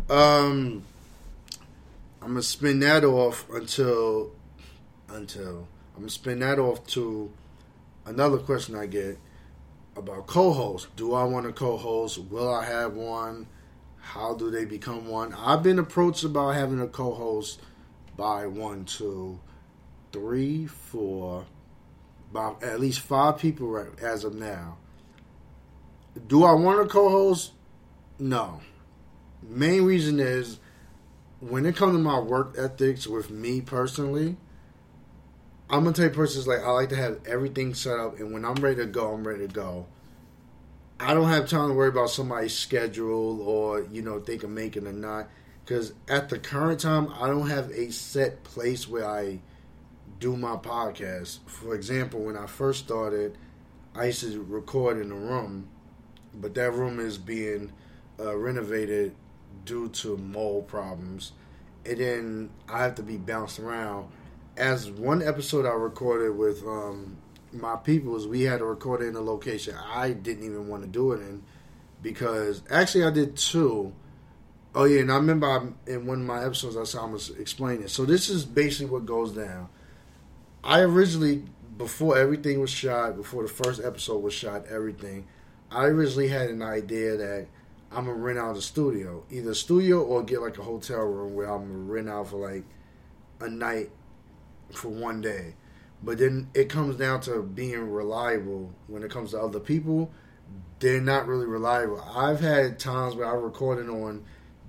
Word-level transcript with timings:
Um, 0.10 0.84
I'm 2.22 2.30
gonna 2.30 2.44
spin 2.44 2.80
that 2.80 3.04
off 3.04 3.50
until 3.50 4.32
until 5.10 5.68
I'm 5.96 6.02
gonna 6.02 6.10
spin 6.10 6.40
that 6.40 6.60
off 6.60 6.86
to 6.88 7.32
another 8.06 8.38
question 8.38 8.76
I 8.76 8.86
get 8.86 9.18
about 9.96 10.28
co-hosts. 10.28 10.88
Do 10.96 11.14
I 11.14 11.24
want 11.24 11.46
a 11.46 11.52
co-host? 11.52 12.20
Will 12.20 12.54
I 12.54 12.66
have 12.66 12.94
one? 12.94 13.48
How 14.00 14.34
do 14.34 14.50
they 14.50 14.66
become 14.66 15.08
one? 15.08 15.34
I've 15.34 15.62
been 15.62 15.80
approached 15.80 16.24
about 16.24 16.56
having 16.56 16.80
a 16.80 16.88
co-host 16.88 17.62
by 18.18 18.48
one, 18.48 18.86
two, 18.86 19.40
three, 20.12 20.66
four, 20.66 21.46
about 22.32 22.64
at 22.64 22.80
least 22.80 23.02
five 23.02 23.38
people 23.38 23.68
right 23.68 23.88
as 24.02 24.24
of 24.24 24.34
now. 24.34 24.78
Do 26.28 26.44
I 26.46 26.54
want 26.54 26.82
a 26.82 26.86
co-host? 26.86 27.52
No. 28.18 28.62
Main 29.44 29.84
reason 29.84 30.20
is 30.20 30.60
when 31.42 31.66
it 31.66 31.76
comes 31.76 31.94
to 31.94 32.00
my 32.00 32.20
work 32.20 32.56
ethics 32.58 33.06
with 33.06 33.30
me 33.30 33.62
personally, 33.62 34.38
I'm 35.70 35.84
gonna 35.84 35.94
tell 35.94 36.06
you 36.06 36.12
personally 36.12 36.58
like 36.58 36.66
I 36.66 36.72
like 36.72 36.90
to 36.90 36.96
have 36.96 37.20
everything 37.26 37.74
set 37.74 38.00
up 38.00 38.20
and 38.20 38.34
when 38.34 38.46
I'm 38.46 38.56
ready 38.56 38.78
to 38.78 38.86
go, 38.86 39.14
I'm 39.14 39.28
ready 39.28 39.48
to 39.48 39.54
go. 39.54 39.88
I 41.00 41.14
don't 41.14 41.30
have 41.30 41.50
time 41.50 41.70
to 41.70 41.74
worry 41.74 41.90
about 41.90 42.12
somebody's 42.12 42.58
schedule 42.58 43.42
or 43.42 43.82
you 43.92 44.02
know 44.02 44.20
they 44.20 44.38
can 44.38 44.54
make 44.54 44.78
it 44.78 44.86
or 44.86 44.94
not. 44.94 45.28
Because 45.66 45.94
at 46.08 46.30
the 46.30 46.40
current 46.40 46.80
time, 46.80 47.12
I 47.20 47.28
don't 47.28 47.50
have 47.50 47.72
a 47.72 47.92
set 47.92 48.44
place 48.44 48.88
where 48.88 49.06
I 49.06 49.40
do 50.22 50.38
my 50.38 50.56
podcast. 50.56 51.40
For 51.48 51.76
example, 51.76 52.22
when 52.22 52.38
I 52.38 52.46
first 52.46 52.86
started, 52.86 53.38
I 53.94 54.06
used 54.06 54.22
to 54.22 54.42
record 54.44 55.02
in 55.02 55.12
a 55.12 55.16
room, 55.16 55.68
but 56.34 56.54
that 56.56 56.72
room 56.72 57.00
is 57.00 57.18
being 57.18 57.74
uh, 58.18 58.38
renovated 58.38 59.16
due 59.66 59.90
to 59.90 60.16
mold 60.16 60.68
problems, 60.68 61.34
and 61.86 61.98
then 61.98 62.50
I 62.70 62.84
have 62.84 62.96
to 62.96 63.04
be 63.04 63.18
bounced 63.18 63.60
around. 63.60 64.10
As 64.56 64.90
one 64.92 65.22
episode 65.22 65.66
I 65.66 65.74
recorded 65.74 66.38
with 66.38 66.64
um, 66.64 67.18
my 67.52 67.76
peoples, 67.76 68.28
we 68.28 68.44
had 68.44 68.60
to 68.60 68.66
record 68.66 69.02
it 69.02 69.08
in 69.08 69.16
a 69.16 69.22
location 69.22 69.76
I 69.76 70.12
didn't 70.12 70.46
even 70.46 70.68
want 70.68 70.84
to 70.84 70.88
do 70.88 71.14
it 71.14 71.22
in 71.22 71.42
because 72.02 72.62
actually 72.70 73.06
I 73.06 73.10
did 73.10 73.36
two. 73.36 73.92
Oh 74.76 74.84
yeah, 74.84 75.02
and 75.02 75.12
I 75.12 75.16
remember 75.16 75.48
I, 75.48 75.92
in 75.92 76.06
one 76.06 76.22
of 76.22 76.28
my 76.28 76.46
episodes 76.46 76.78
I 76.78 76.84
saw 76.84 77.08
I 77.08 77.10
was 77.10 77.32
explaining. 77.32 77.84
it. 77.84 77.90
So 77.90 78.06
this 78.06 78.30
is 78.30 78.46
basically 78.46 78.92
what 78.92 79.06
goes 79.06 79.34
down. 79.34 79.68
I 80.64 80.82
originally, 80.82 81.44
before 81.78 82.18
everything 82.18 82.60
was 82.60 82.70
shot, 82.70 83.16
before 83.18 83.44
the 83.44 83.50
first 83.50 83.84
episode 83.84 84.20
was 84.20 84.34
shot, 84.34 84.68
everything, 84.68 85.28
I 85.72 85.86
originally 85.86 86.28
had 86.28 86.50
an 86.50 86.62
idea 86.62 87.18
that 87.18 87.48
I'm 87.92 88.06
gonna 88.06 88.18
rent 88.18 88.38
out 88.38 88.56
a 88.56 88.62
studio, 88.62 89.24
either 89.32 89.52
a 89.52 89.56
studio 89.56 90.02
or 90.02 90.24
get 90.24 90.42
like 90.42 90.58
a 90.58 90.64
hotel 90.64 91.02
room 91.02 91.34
where 91.34 91.48
I'm 91.48 91.62
gonna 91.62 91.92
rent 91.92 92.10
out 92.10 92.30
for 92.30 92.38
like 92.52 92.64
a 93.40 93.50
night 93.50 93.90
for 94.72 94.90
one 94.90 95.22
day. 95.22 95.56
But 96.04 96.18
then 96.18 96.50
it 96.54 96.70
comes 96.70 96.96
down 96.96 97.22
to 97.22 97.42
being 97.42 97.92
reliable 97.92 98.74
when 98.88 99.04
it 99.04 99.12
comes 99.12 99.32
to 99.32 99.42
other 99.42 99.60
people. 99.60 100.12
They're 100.80 101.02
not 101.02 101.28
really 101.28 101.46
reliable. 101.46 102.02
I've 102.02 102.40
had 102.40 102.80
times 102.80 103.16
where 103.16 103.28
I 103.28 103.34
recorded 103.34 103.90
on 103.90 104.24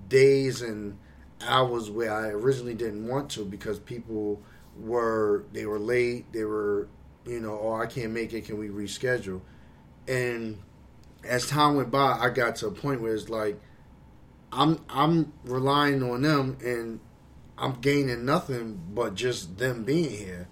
days 0.09 0.61
and 0.61 0.97
hours 1.41 1.89
where 1.89 2.13
I 2.13 2.27
originally 2.29 2.75
didn't 2.75 3.07
want 3.07 3.29
to 3.31 3.45
because 3.45 3.79
people 3.79 4.41
were 4.79 5.45
they 5.51 5.65
were 5.65 5.79
late, 5.79 6.31
they 6.33 6.43
were 6.43 6.87
you 7.25 7.39
know, 7.39 7.59
oh 7.61 7.73
I 7.73 7.85
can't 7.85 8.11
make 8.11 8.33
it, 8.33 8.45
can 8.45 8.57
we 8.57 8.69
reschedule? 8.69 9.41
And 10.07 10.59
as 11.23 11.47
time 11.47 11.75
went 11.75 11.89
by, 11.89 12.17
I 12.19 12.29
got 12.29 12.57
to 12.57 12.67
a 12.67 12.71
point 12.71 13.01
where 13.01 13.15
it's 13.15 13.29
like 13.29 13.59
I'm 14.51 14.79
I'm 14.89 15.33
relying 15.45 16.03
on 16.03 16.21
them 16.23 16.57
and 16.63 16.99
I'm 17.57 17.73
gaining 17.81 18.25
nothing 18.25 18.81
but 18.93 19.15
just 19.15 19.57
them 19.57 19.83
being 19.83 20.09
here 20.09 20.47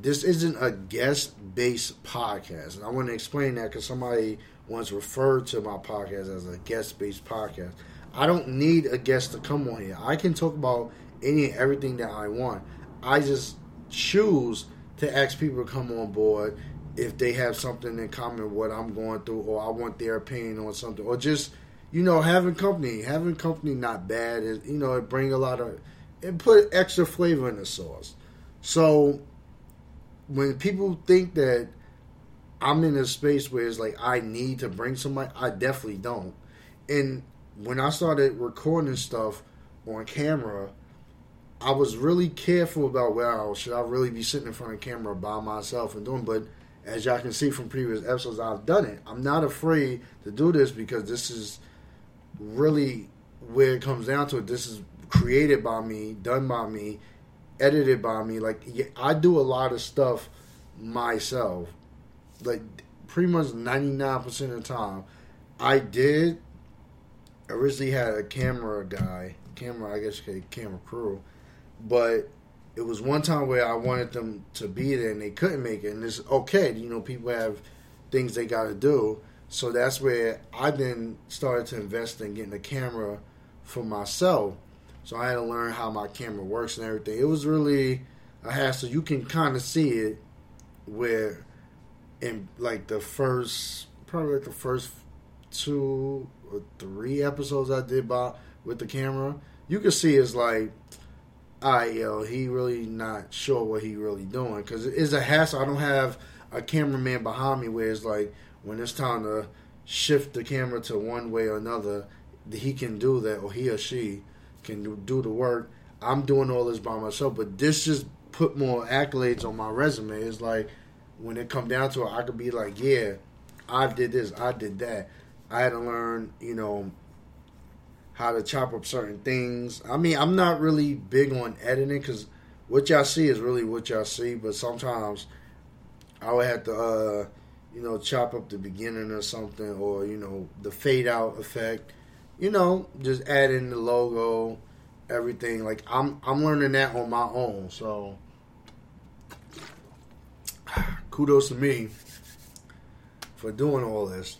this 0.00 0.24
isn't 0.24 0.56
a 0.60 0.70
guest 0.70 1.34
based 1.54 2.02
podcast. 2.02 2.76
And 2.76 2.84
I 2.84 2.88
want 2.88 3.08
to 3.08 3.14
explain 3.14 3.54
that 3.56 3.70
because 3.70 3.86
somebody 3.86 4.38
once 4.68 4.92
referred 4.92 5.46
to 5.48 5.60
my 5.60 5.76
podcast 5.76 6.34
as 6.34 6.48
a 6.48 6.58
guest 6.58 6.98
based 6.98 7.24
podcast. 7.24 7.72
I 8.14 8.26
don't 8.26 8.48
need 8.48 8.86
a 8.86 8.98
guest 8.98 9.32
to 9.32 9.38
come 9.38 9.68
on 9.68 9.80
here. 9.82 9.96
I 10.00 10.16
can 10.16 10.34
talk 10.34 10.54
about 10.54 10.92
any 11.22 11.46
and 11.46 11.54
everything 11.54 11.96
that 11.98 12.10
I 12.10 12.28
want. 12.28 12.62
I 13.04 13.20
just 13.20 13.56
choose 13.90 14.66
to 14.98 15.16
ask 15.16 15.38
people 15.38 15.64
to 15.64 15.70
come 15.70 15.90
on 15.92 16.12
board 16.12 16.58
if 16.96 17.18
they 17.18 17.32
have 17.32 17.56
something 17.56 17.98
in 17.98 18.08
common 18.08 18.52
what 18.52 18.70
I'm 18.70 18.94
going 18.94 19.20
through 19.20 19.42
or 19.42 19.62
I 19.62 19.68
want 19.68 19.98
their 19.98 20.16
opinion 20.16 20.58
on 20.64 20.74
something. 20.74 21.04
Or 21.04 21.16
just 21.16 21.52
you 21.92 22.02
know 22.02 22.22
having 22.22 22.54
company. 22.54 23.02
Having 23.02 23.36
company 23.36 23.74
not 23.74 24.08
bad 24.08 24.42
it, 24.42 24.64
you 24.64 24.74
know 24.74 24.94
it 24.94 25.08
bring 25.08 25.32
a 25.32 25.38
lot 25.38 25.60
of 25.60 25.78
it 26.22 26.38
put 26.38 26.68
extra 26.72 27.04
flavor 27.04 27.48
in 27.48 27.56
the 27.56 27.66
sauce. 27.66 28.14
So 28.62 29.20
when 30.28 30.58
people 30.58 30.98
think 31.06 31.34
that 31.34 31.68
I'm 32.60 32.82
in 32.84 32.96
a 32.96 33.04
space 33.04 33.52
where 33.52 33.66
it's 33.66 33.78
like 33.78 33.96
I 34.00 34.20
need 34.20 34.60
to 34.60 34.68
bring 34.68 34.96
somebody, 34.96 35.30
I 35.36 35.50
definitely 35.50 35.98
don't. 35.98 36.34
And 36.88 37.22
when 37.56 37.78
I 37.78 37.90
started 37.90 38.38
recording 38.38 38.96
stuff 38.96 39.42
on 39.86 40.06
camera, 40.06 40.70
I 41.64 41.70
was 41.70 41.96
really 41.96 42.28
careful 42.28 42.84
about 42.84 43.14
well, 43.14 43.54
should 43.54 43.72
I 43.72 43.80
really 43.80 44.10
be 44.10 44.22
sitting 44.22 44.48
in 44.48 44.52
front 44.52 44.74
of 44.74 44.80
camera 44.80 45.16
by 45.16 45.40
myself 45.40 45.94
and 45.94 46.04
doing. 46.04 46.22
But 46.22 46.42
as 46.84 47.06
y'all 47.06 47.18
can 47.18 47.32
see 47.32 47.50
from 47.50 47.70
previous 47.70 48.04
episodes, 48.04 48.38
I've 48.38 48.66
done 48.66 48.84
it. 48.84 49.00
I'm 49.06 49.22
not 49.22 49.44
afraid 49.44 50.02
to 50.24 50.30
do 50.30 50.52
this 50.52 50.70
because 50.70 51.08
this 51.08 51.30
is 51.30 51.60
really 52.38 53.08
where 53.52 53.76
it 53.76 53.82
comes 53.82 54.06
down 54.06 54.26
to 54.28 54.38
it. 54.38 54.46
This 54.46 54.66
is 54.66 54.82
created 55.08 55.64
by 55.64 55.80
me, 55.80 56.12
done 56.12 56.46
by 56.46 56.68
me, 56.68 56.98
edited 57.58 58.02
by 58.02 58.22
me. 58.22 58.40
Like 58.40 58.62
I 58.94 59.14
do 59.14 59.38
a 59.38 59.40
lot 59.40 59.72
of 59.72 59.80
stuff 59.80 60.28
myself. 60.78 61.70
Like 62.42 62.60
pretty 63.06 63.32
much 63.32 63.54
ninety 63.54 63.88
nine 63.88 64.22
percent 64.22 64.52
of 64.52 64.62
the 64.62 64.74
time, 64.74 65.04
I 65.58 65.78
did. 65.78 66.42
Originally 67.48 67.92
had 67.92 68.14
a 68.14 68.22
camera 68.22 68.84
guy, 68.84 69.36
camera 69.54 69.94
I 69.94 70.00
guess 70.00 70.20
camera 70.50 70.80
crew, 70.84 71.22
but 71.84 72.28
it 72.76 72.82
was 72.82 73.00
one 73.00 73.22
time 73.22 73.46
where 73.46 73.66
I 73.66 73.74
wanted 73.74 74.12
them 74.12 74.44
to 74.54 74.66
be 74.66 74.96
there 74.96 75.10
and 75.10 75.22
they 75.22 75.30
couldn't 75.30 75.62
make 75.62 75.84
it, 75.84 75.94
and 75.94 76.04
it's 76.04 76.20
okay. 76.30 76.72
You 76.72 76.88
know, 76.88 77.00
people 77.00 77.30
have 77.30 77.60
things 78.10 78.34
they 78.34 78.46
got 78.46 78.64
to 78.64 78.74
do. 78.74 79.20
So 79.48 79.70
that's 79.70 80.00
where 80.00 80.40
I 80.52 80.70
then 80.70 81.18
started 81.28 81.66
to 81.68 81.76
invest 81.76 82.20
in 82.20 82.34
getting 82.34 82.52
a 82.52 82.58
camera 82.58 83.20
for 83.62 83.84
myself 83.84 84.56
so 85.04 85.18
I 85.18 85.28
had 85.28 85.34
to 85.34 85.42
learn 85.42 85.72
how 85.72 85.90
my 85.90 86.08
camera 86.08 86.42
works 86.42 86.78
and 86.78 86.86
everything. 86.86 87.18
It 87.18 87.28
was 87.28 87.44
really 87.44 88.00
a 88.42 88.50
hassle. 88.50 88.88
You 88.88 89.02
can 89.02 89.24
kind 89.26 89.54
of 89.54 89.60
see 89.60 89.90
it 89.90 90.18
where 90.86 91.44
in 92.22 92.48
like 92.58 92.86
the 92.86 93.00
first 93.00 93.86
probably 94.06 94.34
like 94.34 94.44
the 94.44 94.50
first 94.50 94.90
two 95.50 96.26
or 96.50 96.62
three 96.78 97.22
episodes 97.22 97.70
I 97.70 97.82
did 97.82 98.08
by 98.08 98.32
with 98.64 98.78
the 98.78 98.86
camera, 98.86 99.36
you 99.68 99.78
can 99.80 99.90
see 99.90 100.16
it's 100.16 100.34
like, 100.34 100.72
I 101.64 101.86
yo, 101.86 102.24
he 102.24 102.46
really 102.46 102.84
not 102.84 103.32
sure 103.32 103.64
what 103.64 103.82
he 103.82 103.96
really 103.96 104.26
doing 104.26 104.56
because 104.56 104.84
it's 104.84 105.14
a 105.14 105.20
hassle. 105.22 105.62
I 105.62 105.64
don't 105.64 105.76
have 105.76 106.18
a 106.52 106.60
cameraman 106.60 107.22
behind 107.22 107.62
me 107.62 107.68
where 107.68 107.90
it's 107.90 108.04
like 108.04 108.34
when 108.62 108.78
it's 108.80 108.92
time 108.92 109.22
to 109.22 109.46
shift 109.86 110.34
the 110.34 110.44
camera 110.44 110.82
to 110.82 110.98
one 110.98 111.30
way 111.30 111.44
or 111.44 111.56
another, 111.56 112.06
he 112.52 112.74
can 112.74 112.98
do 112.98 113.18
that 113.20 113.38
or 113.38 113.50
he 113.50 113.70
or 113.70 113.78
she 113.78 114.22
can 114.62 114.82
do, 114.82 115.00
do 115.06 115.22
the 115.22 115.30
work. 115.30 115.70
I'm 116.02 116.26
doing 116.26 116.50
all 116.50 116.66
this 116.66 116.80
by 116.80 116.98
myself, 116.98 117.34
but 117.36 117.56
this 117.56 117.86
just 117.86 118.04
put 118.30 118.58
more 118.58 118.86
accolades 118.86 119.42
on 119.42 119.56
my 119.56 119.70
resume. 119.70 120.20
It's 120.20 120.42
like 120.42 120.68
when 121.18 121.38
it 121.38 121.48
come 121.48 121.66
down 121.66 121.88
to 121.92 122.02
it, 122.02 122.12
I 122.12 122.24
could 122.24 122.36
be 122.36 122.50
like, 122.50 122.78
yeah, 122.78 123.14
I 123.70 123.86
did 123.86 124.12
this, 124.12 124.34
I 124.38 124.52
did 124.52 124.78
that. 124.80 125.08
I 125.50 125.62
had 125.62 125.70
to 125.70 125.78
learn, 125.78 126.34
you 126.40 126.54
know, 126.54 126.90
how 128.14 128.32
to 128.32 128.42
chop 128.42 128.72
up 128.72 128.86
certain 128.86 129.18
things. 129.18 129.82
I 129.88 129.96
mean, 129.96 130.16
I'm 130.16 130.34
not 130.36 130.60
really 130.60 130.94
big 130.94 131.32
on 131.32 131.56
editing 131.62 132.00
because 132.00 132.26
what 132.68 132.88
y'all 132.88 133.04
see 133.04 133.28
is 133.28 133.40
really 133.40 133.64
what 133.64 133.88
y'all 133.88 134.04
see, 134.04 134.36
but 134.36 134.54
sometimes 134.54 135.26
I 136.22 136.32
would 136.32 136.46
have 136.46 136.64
to, 136.64 136.74
uh, 136.74 137.26
you 137.74 137.82
know, 137.82 137.98
chop 137.98 138.32
up 138.34 138.48
the 138.48 138.56
beginning 138.56 139.10
or 139.10 139.20
something, 139.20 139.68
or 139.74 140.06
you 140.06 140.16
know, 140.16 140.48
the 140.62 140.70
fade 140.70 141.06
out 141.06 141.38
effect. 141.38 141.92
You 142.38 142.50
know, 142.50 142.88
just 143.02 143.28
add 143.28 143.50
in 143.50 143.70
the 143.70 143.76
logo, 143.76 144.58
everything. 145.10 145.64
Like 145.64 145.82
I'm, 145.88 146.20
I'm 146.24 146.44
learning 146.44 146.72
that 146.72 146.94
on 146.94 147.10
my 147.10 147.24
own. 147.24 147.68
So, 147.70 148.16
kudos 151.10 151.48
to 151.48 151.56
me 151.56 151.88
for 153.36 153.50
doing 153.50 153.84
all 153.84 154.06
this. 154.06 154.38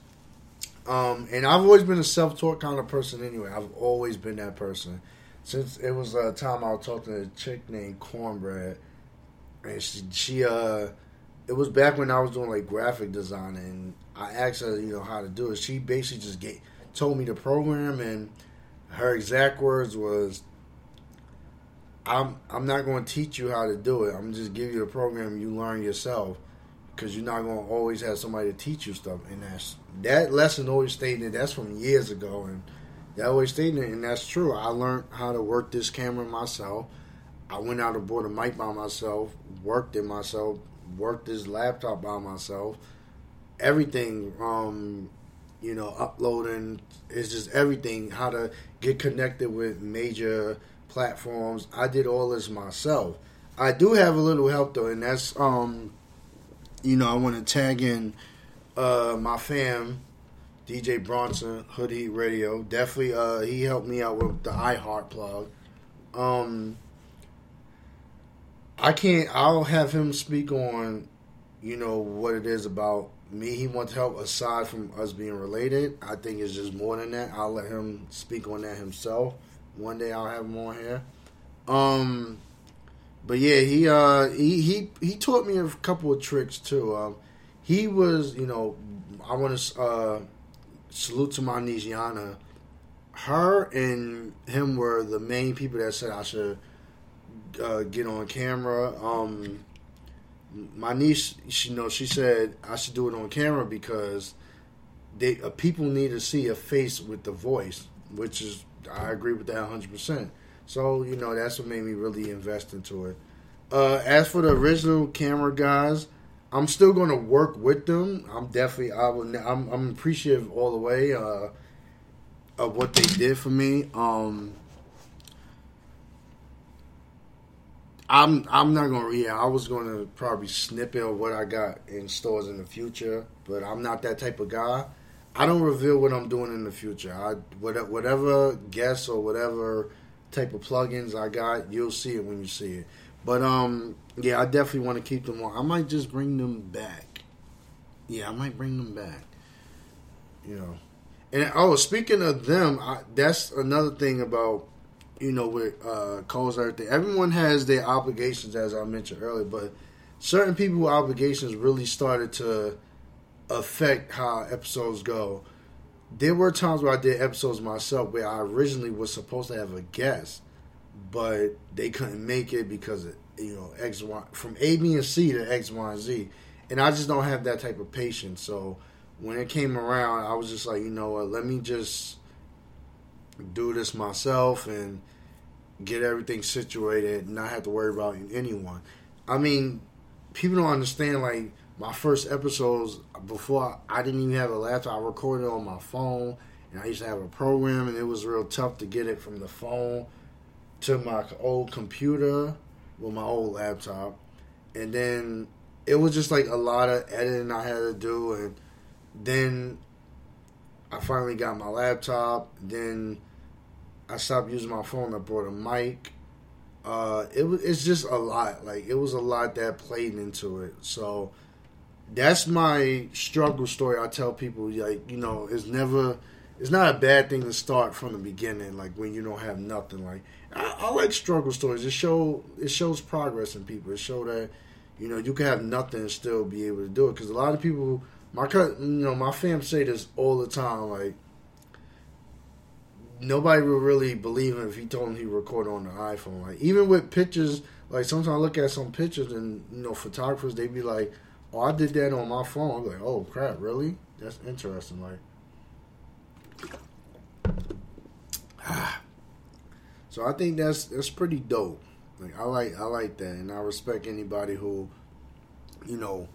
Um, 0.87 1.29
and 1.33 1.47
I've 1.47 1.63
always 1.63 1.83
been 1.83 1.99
a 1.99 2.05
self-taught 2.05 2.61
kind 2.61 2.79
of 2.79 2.89
person 2.89 3.27
anyway. 3.27 3.51
I've 3.51 3.73
always 3.73 4.17
been 4.17 4.37
that 4.37 4.57
person. 4.57 5.01
Since 5.43 5.79
it 5.79 5.93
was 5.93 6.15
a 6.15 6.33
time 6.33 6.65
I 6.65 6.73
was 6.73 6.85
talking 6.85 7.15
to 7.15 7.23
a 7.23 7.27
chick 7.37 7.69
named 7.69 8.01
Cornbread, 8.01 8.79
and 9.63 9.83
she, 9.83 10.03
she 10.11 10.45
uh, 10.45 10.89
it 11.47 11.53
was 11.53 11.69
back 11.69 11.99
when 11.99 12.11
I 12.11 12.21
was 12.21 12.31
doing 12.33 12.51
like 12.51 12.67
graphic 12.67 13.13
design, 13.13 13.57
and 13.57 13.95
I 14.17 14.33
asked 14.33 14.61
her, 14.61 14.79
you 14.79 14.93
know, 14.93 15.03
how 15.03 15.21
to 15.21 15.29
do 15.29 15.51
it. 15.51 15.57
She 15.57 15.79
basically 15.79 16.23
just 16.23 16.41
gave, 16.41 16.61
told 16.95 17.19
me 17.19 17.25
the 17.25 17.35
program, 17.35 18.01
and 18.01 18.31
her 18.89 19.15
exact 19.15 19.61
words 19.61 19.97
was, 19.97 20.43
"I'm 22.07 22.37
I'm 22.49 22.67
not 22.67 22.87
going 22.87 23.05
to 23.05 23.13
teach 23.13 23.39
you 23.39 23.51
how 23.51 23.67
to 23.67 23.77
do 23.77 24.05
it. 24.05 24.15
I'm 24.15 24.33
just 24.33 24.55
give 24.55 24.73
you 24.73 24.81
the 24.81 24.87
program 24.87 25.41
you 25.41 25.55
learn 25.55 25.83
yourself." 25.83 26.39
Because 26.95 27.17
you're 27.17 27.25
not 27.25 27.43
to 27.43 27.49
always 27.49 28.01
have 28.03 28.19
somebody 28.19 28.53
to 28.53 28.57
teach 28.57 28.87
you 28.87 28.95
stuff. 28.95 29.21
And 29.31 29.43
that's 29.43 29.77
that 30.03 30.33
lesson 30.33 30.69
always 30.69 30.93
stayed 30.93 31.23
in. 31.23 31.33
That's 31.33 31.53
from 31.53 31.77
years 31.79 32.11
ago, 32.11 32.45
and 32.45 32.63
that 33.17 33.27
always 33.27 33.51
stayed 33.51 33.77
in. 33.77 33.85
And 33.85 34.05
that's 34.05 34.27
true. 34.27 34.55
I 34.55 34.67
learned 34.67 35.05
how 35.11 35.33
to 35.33 35.43
work 35.43 35.71
this 35.71 35.91
camera 35.91 36.25
myself. 36.25 36.87
I 37.51 37.59
went 37.59 37.81
out 37.81 37.95
and 37.95 38.07
bought 38.07 38.25
a 38.25 38.29
mic 38.29 38.57
by 38.57 38.73
myself, 38.73 39.35
worked 39.63 39.97
it 39.97 40.05
myself, 40.05 40.59
worked 40.97 41.27
this 41.27 41.47
laptop 41.47 42.03
by 42.03 42.19
myself. 42.19 42.77
Everything, 43.61 44.33
um, 44.41 45.11
you 45.63 45.75
know, 45.75 45.89
uploading 45.99 46.81
is 47.11 47.31
just 47.31 47.51
everything. 47.51 48.11
How 48.11 48.31
to 48.31 48.51
get 48.81 48.99
connected 48.99 49.51
with 49.51 49.81
major 49.81 50.59
platforms. 50.89 51.67
I 51.77 51.89
did 51.89 52.07
all 52.07 52.31
this 52.31 52.49
myself. 52.49 53.19
I 53.57 53.73
do 53.73 53.93
have 53.93 54.17
a 54.17 54.21
little 54.21 54.49
help 54.49 54.75
though, 54.75 54.87
and 54.87 55.03
that's 55.03 55.39
um 55.39 55.93
you 56.85 56.97
know, 56.97 57.09
I 57.09 57.15
want 57.15 57.35
to 57.35 57.53
tag 57.53 57.81
in 57.83 58.13
uh, 58.77 59.17
my 59.19 59.39
fam, 59.39 60.01
DJ 60.69 61.03
Bronson, 61.03 61.65
Hoodie 61.69 62.09
Radio. 62.09 62.63
Definitely, 62.63 63.15
uh, 63.15 63.41
he 63.41 63.63
helped 63.63 63.89
me 63.89 64.03
out 64.03 64.17
with 64.23 64.43
the 64.43 64.51
iHeart 64.51 65.09
plug. 65.09 65.49
Um, 66.13 66.77
I 68.79 68.93
can't. 68.93 69.29
I'll 69.35 69.65
have 69.65 69.93
him 69.93 70.13
speak 70.13 70.53
on, 70.53 71.09
you 71.63 71.77
know, 71.77 71.99
what 71.99 72.35
it 72.35 72.47
is 72.47 72.67
about 72.67 73.09
me. 73.31 73.57
He 73.57 73.67
wants 73.67 73.95
help 73.95 74.19
aside 74.19 74.69
from 74.69 74.93
us 74.99 75.13
being 75.13 75.35
related. 75.35 75.97
I 76.03 76.17
think 76.17 76.41
it's 76.41 76.53
just 76.53 76.75
more 76.75 76.99
than 76.99 77.13
that. 77.13 77.31
I'll 77.33 77.53
let 77.53 77.67
him 77.67 78.07
speak 78.11 78.47
on 78.47 78.61
that 78.63 78.77
himself. 78.77 79.35
One 79.77 79.97
day 79.99 80.13
I'll 80.13 80.29
have 80.29 80.45
him 80.45 80.57
on 80.59 80.77
here. 80.77 81.03
Um, 81.67 82.39
but 83.27 83.39
yeah, 83.39 83.61
he 83.61 83.89
uh 83.89 84.29
he 84.31 84.61
he 84.61 84.91
he 85.01 85.17
taught 85.17 85.47
me 85.47 85.57
a 85.59 85.69
couple 85.69 86.13
of 86.13 86.21
tricks 86.21 86.59
too. 86.59 86.95
Um, 86.95 87.17
he 87.63 87.89
was, 87.89 88.35
you 88.35 88.47
know, 88.47 88.77
I 89.27 89.35
want 89.35 89.59
to 89.59 89.81
uh, 89.81 90.21
salute 90.91 91.33
to 91.33 91.43
my 91.43 91.61
niece 91.61 91.87
Yana. 91.87 92.37
Her 93.13 93.65
and 93.65 94.35
him 94.47 94.77
were 94.77 95.03
the 95.03 95.19
main 95.19 95.55
people 95.55 95.79
that 95.79 95.93
said 95.93 96.11
I 96.11 96.23
should 96.23 96.59
uh, 97.63 97.85
get 97.85 98.07
on 98.07 98.27
camera. 98.27 98.95
Um, 99.03 99.65
my 100.77 100.93
niece, 100.93 101.35
she 101.49 101.71
you 101.71 101.77
know, 101.77 101.89
she 101.89 102.07
said 102.07 102.57
I 102.69 102.77
should 102.77 102.95
do 102.95 103.09
it 103.09 103.15
on 103.15 103.29
camera 103.31 103.65
because 103.65 104.35
they 105.17 105.41
uh, 105.41 105.49
people 105.51 105.87
need 105.87 106.11
to 106.11 106.21
see 106.21 106.49
a 106.49 106.55
face 106.55 107.01
with 107.01 107.23
the 107.23 107.33
voice, 107.33 107.89
which 108.15 108.43
is 108.43 108.65
I 108.93 109.11
agree 109.11 109.33
with 109.33 109.47
that 109.47 109.65
hundred 109.65 109.91
percent. 109.91 110.31
So 110.67 111.03
you 111.03 111.17
know 111.17 111.35
that's 111.35 111.59
what 111.59 111.69
made 111.69 111.83
me 111.83 111.93
really 111.93 112.31
invest 112.31 112.73
into 112.73 113.07
it. 113.07 113.17
Uh, 113.73 113.97
as 114.05 114.29
for 114.29 114.43
the 114.43 114.51
original 114.51 115.07
camera 115.09 115.55
guys, 115.55 116.07
I'm 116.53 116.69
still 116.69 116.93
going 116.93 117.11
to 117.11 117.17
work 117.17 117.57
with 117.57 117.87
them. 117.87 118.29
I'm 118.33 118.47
definitely 118.47 118.93
I 118.93 119.09
will. 119.09 119.37
I'm, 119.37 119.69
I'm 119.73 119.91
appreciative 119.91 120.51
all 120.53 120.73
the 120.73 120.79
way 120.79 121.13
uh, 121.13 121.49
of 122.59 122.77
what 122.77 122.93
they 122.93 123.03
did 123.03 123.37
for 123.37 123.51
me. 123.51 123.91
Um, 123.95 124.55
I'm 128.09 128.47
I'm 128.51 128.75
not 128.75 128.89
gonna 128.89 129.15
yeah 129.17 129.35
I 129.37 129.47
was 129.47 129.67
gonna 129.67 130.05
probably 130.15 130.47
snippet 130.47 131.03
of 131.03 131.19
what 131.19 131.33
I 131.33 131.45
got 131.45 131.81
in 131.89 132.09
stores 132.09 132.49
in 132.49 132.59
the 132.59 132.65
future, 132.65 133.27
but 133.45 133.65
I'm 133.65 133.83
not 133.83 134.03
that 134.03 134.19
type 134.19 134.41
of 134.41 134.49
guy. 134.49 134.85
I 135.35 135.47
don't 135.47 135.63
reveal 135.63 135.99
what 135.99 136.13
I'm 136.13 136.29
doing 136.29 136.53
in 136.53 136.65
the 136.65 136.71
future. 136.71 137.13
I 137.13 137.35
whatever 137.59 138.55
guess 138.71 139.09
or 139.09 139.21
whatever 139.21 139.91
type 140.35 140.55
of 140.55 140.63
plugins 140.63 141.15
I 141.15 141.29
got, 141.29 141.73
you'll 141.73 141.91
see 141.91 142.17
it 142.17 142.25
when 142.25 142.41
you 142.41 142.47
see 142.47 142.75
it. 142.75 142.87
But 143.25 143.43
um, 143.43 143.97
yeah, 144.17 144.41
I 144.41 144.45
definitely 144.45 144.81
want 144.81 144.99
to 144.99 145.05
keep 145.05 145.25
them 145.27 145.43
on. 145.43 145.57
I 145.57 145.63
might 145.63 145.89
just 145.89 146.11
bring 146.11 146.37
them 146.37 146.61
back. 146.61 147.23
Yeah, 148.09 148.29
I 148.29 148.33
might 148.33 148.57
bring 148.57 148.77
them 148.77 148.95
back. 148.95 149.25
You 150.47 150.57
know, 150.57 150.79
and 151.33 151.51
oh, 151.55 151.75
speaking 151.77 152.21
of 152.21 152.45
them, 152.45 152.79
I, 152.81 153.01
that's 153.15 153.51
another 153.53 153.93
thing 153.93 154.21
about 154.21 154.69
you 155.21 155.33
know 155.33 155.49
with 155.49 155.85
uh, 155.85 156.23
calls 156.29 156.59
everything. 156.59 156.89
Everyone 156.89 157.31
has 157.31 157.65
their 157.65 157.87
obligations, 157.87 158.55
as 158.55 158.75
I 158.75 158.85
mentioned 158.85 159.23
earlier, 159.23 159.45
but 159.45 159.73
certain 160.19 160.55
people 160.55 160.87
obligations 160.87 161.55
really 161.55 161.87
started 161.87 162.33
to 162.35 162.79
affect 163.49 164.13
how 164.13 164.43
episodes 164.43 165.03
go 165.03 165.45
there 166.17 166.35
were 166.35 166.53
times 166.53 166.83
where 166.83 166.93
I 166.93 167.01
did 167.01 167.21
episodes 167.21 167.61
myself 167.61 168.13
where 168.13 168.29
I 168.29 168.41
originally 168.41 168.91
was 168.91 169.13
supposed 169.13 169.49
to 169.49 169.55
have 169.55 169.75
a 169.75 169.83
guest, 169.83 170.43
but 171.11 171.57
they 171.75 171.91
couldn't 171.91 172.25
make 172.25 172.53
it 172.53 172.69
because 172.69 173.05
of 173.05 173.17
you 173.39 173.55
know 173.57 173.73
X 173.79 174.03
Y 174.03 174.23
from 174.33 174.57
A 174.61 174.77
B 174.77 174.95
and 174.95 175.05
C 175.05 175.33
to 175.33 175.53
X 175.53 175.71
Y 175.71 175.93
and 175.93 176.01
Z, 176.01 176.29
and 176.71 176.81
I 176.81 176.91
just 176.91 177.09
don't 177.09 177.25
have 177.25 177.45
that 177.45 177.61
type 177.61 177.81
of 177.81 177.91
patience. 177.91 178.41
So 178.41 178.79
when 179.19 179.39
it 179.39 179.49
came 179.49 179.79
around, 179.79 180.27
I 180.27 180.35
was 180.35 180.51
just 180.51 180.67
like, 180.67 180.83
you 180.83 180.91
know 180.91 181.11
what, 181.11 181.29
let 181.29 181.45
me 181.45 181.61
just 181.61 182.19
do 183.53 183.73
this 183.73 183.95
myself 183.95 184.67
and 184.67 185.01
get 185.85 186.03
everything 186.03 186.43
situated, 186.43 187.27
and 187.27 187.35
not 187.35 187.51
have 187.51 187.65
to 187.65 187.71
worry 187.71 187.93
about 187.93 188.17
anyone. 188.33 188.83
I 189.27 189.39
mean, 189.39 189.81
people 190.33 190.59
don't 190.59 190.71
understand 190.71 191.23
like 191.23 191.53
my 191.79 191.93
first 191.93 192.31
episodes 192.31 192.99
before 193.27 193.79
I 193.89 194.03
didn't 194.03 194.23
even 194.23 194.37
have 194.37 194.51
a 194.51 194.57
laptop. 194.57 194.95
I 194.95 194.99
recorded 195.05 195.49
on 195.49 195.65
my 195.65 195.79
phone, 195.79 196.37
and 196.73 196.81
I 196.81 196.87
used 196.87 197.03
to 197.03 197.09
have 197.09 197.21
a 197.21 197.29
program, 197.29 197.89
and 197.89 197.97
it 197.97 198.05
was 198.05 198.25
real 198.25 198.45
tough 198.45 198.79
to 198.79 198.87
get 198.87 199.07
it 199.07 199.21
from 199.21 199.39
the 199.41 199.49
phone 199.49 200.07
to 200.83 200.99
my 200.99 201.25
old 201.41 201.73
computer 201.73 202.55
with 202.99 203.15
my 203.15 203.23
old 203.23 203.55
laptop, 203.55 204.19
and 204.75 204.93
then 204.93 205.49
it 205.87 205.97
was 205.97 206.15
just 206.15 206.31
like 206.31 206.47
a 206.47 206.57
lot 206.57 206.89
of 206.89 207.05
editing 207.13 207.51
I 207.51 207.63
had 207.63 207.79
to 207.79 207.95
do, 207.95 208.33
and 208.35 208.55
then 209.15 209.79
I 210.93 211.01
finally 211.01 211.35
got 211.35 211.59
my 211.59 211.69
laptop. 211.69 212.55
Then 212.63 213.21
I 214.09 214.17
stopped 214.17 214.51
using 214.51 214.71
my 214.71 214.83
phone. 214.83 215.15
I 215.15 215.19
brought 215.19 215.49
a 215.49 215.51
mic. 215.51 216.13
Uh, 216.85 217.27
it 217.35 217.45
was 217.45 217.63
it's 217.63 217.85
just 217.85 218.05
a 218.05 218.17
lot. 218.17 218.65
Like 218.65 218.87
it 218.87 218.95
was 218.95 219.13
a 219.13 219.21
lot 219.21 219.55
that 219.57 219.79
played 219.79 220.15
into 220.15 220.63
it. 220.63 220.75
So 220.83 221.33
that's 222.13 222.47
my 222.47 223.09
struggle 223.13 223.67
story. 223.67 223.99
I 224.01 224.09
tell 224.09 224.33
people 224.33 224.69
like 224.71 225.11
you 225.11 225.17
know 225.17 225.49
it's 225.51 225.67
never 225.67 226.19
it's 226.61 226.71
not 226.71 226.95
a 226.95 226.99
bad 226.99 227.31
thing 227.31 227.43
to 227.43 227.53
start 227.53 227.95
from 227.95 228.13
the 228.13 228.19
beginning. 228.19 228.77
Like 228.77 228.93
when 228.95 229.15
you 229.15 229.23
don't 229.23 229.41
have 229.41 229.59
nothing. 229.59 230.05
Like 230.05 230.23
I, 230.55 230.75
I 230.79 230.91
like 230.91 231.13
struggle 231.13 231.53
stories. 231.53 231.85
It 231.85 231.91
show 231.93 232.45
it 232.61 232.69
shows 232.69 233.01
progress 233.01 233.57
in 233.57 233.65
people. 233.65 233.93
It 233.93 233.99
show 233.99 234.25
that 234.25 234.51
You 234.99 235.09
know, 235.09 235.19
you 235.19 235.33
can 235.33 235.47
have 235.47 235.63
nothing 235.63 236.01
and 236.01 236.11
still 236.11 236.45
be 236.45 236.67
able 236.67 236.79
to 236.85 236.89
do 236.89 237.09
it 237.09 237.15
because 237.15 237.31
a 237.31 237.35
lot 237.35 237.55
of 237.55 237.61
people, 237.61 238.03
my 238.33 238.47
cut, 238.47 238.79
you 238.81 238.87
know, 238.87 239.15
my 239.15 239.33
fam 239.33 239.61
say 239.63 239.83
this 239.85 240.07
all 240.17 240.39
the 240.39 240.47
time. 240.47 240.89
Like 240.91 241.15
nobody 243.21 243.63
would 243.63 243.83
really 243.83 244.15
believe 244.15 244.57
him 244.57 244.69
if 244.69 244.77
he 244.77 244.87
told 244.87 245.09
him 245.11 245.17
he 245.17 245.25
recorded 245.25 245.71
on 245.71 245.85
the 245.85 245.91
iPhone. 245.91 246.43
Like 246.43 246.61
even 246.61 246.89
with 246.89 247.11
pictures, 247.11 247.63
like 247.91 248.05
sometimes 248.05 248.29
I 248.29 248.37
look 248.37 248.59
at 248.59 248.71
some 248.71 248.93
pictures 248.93 249.33
and 249.33 249.65
you 249.73 249.83
know 249.83 249.95
photographers 249.95 250.55
they 250.55 250.67
be 250.69 250.83
like, 250.83 251.13
"Oh, 251.55 251.61
I 251.61 251.73
did 251.73 251.95
that 251.95 252.13
on 252.13 252.29
my 252.29 252.45
phone." 252.45 252.81
I'm 252.83 252.87
like, 252.87 253.01
"Oh 253.01 253.25
crap, 253.31 253.57
really? 253.61 253.97
That's 254.19 254.39
interesting." 254.47 255.01
Like. 255.01 255.21
So 260.11 260.25
I 260.25 260.33
think 260.33 260.59
that's 260.59 260.85
that's 260.85 261.11
pretty 261.11 261.41
dope. 261.41 261.83
Like 262.21 262.39
I 262.39 262.45
like 262.45 262.79
I 262.79 262.85
like 262.85 263.17
that, 263.17 263.31
and 263.31 263.51
I 263.51 263.57
respect 263.57 264.07
anybody 264.07 264.55
who, 264.55 264.89
you 265.87 265.97
know, 265.97 266.29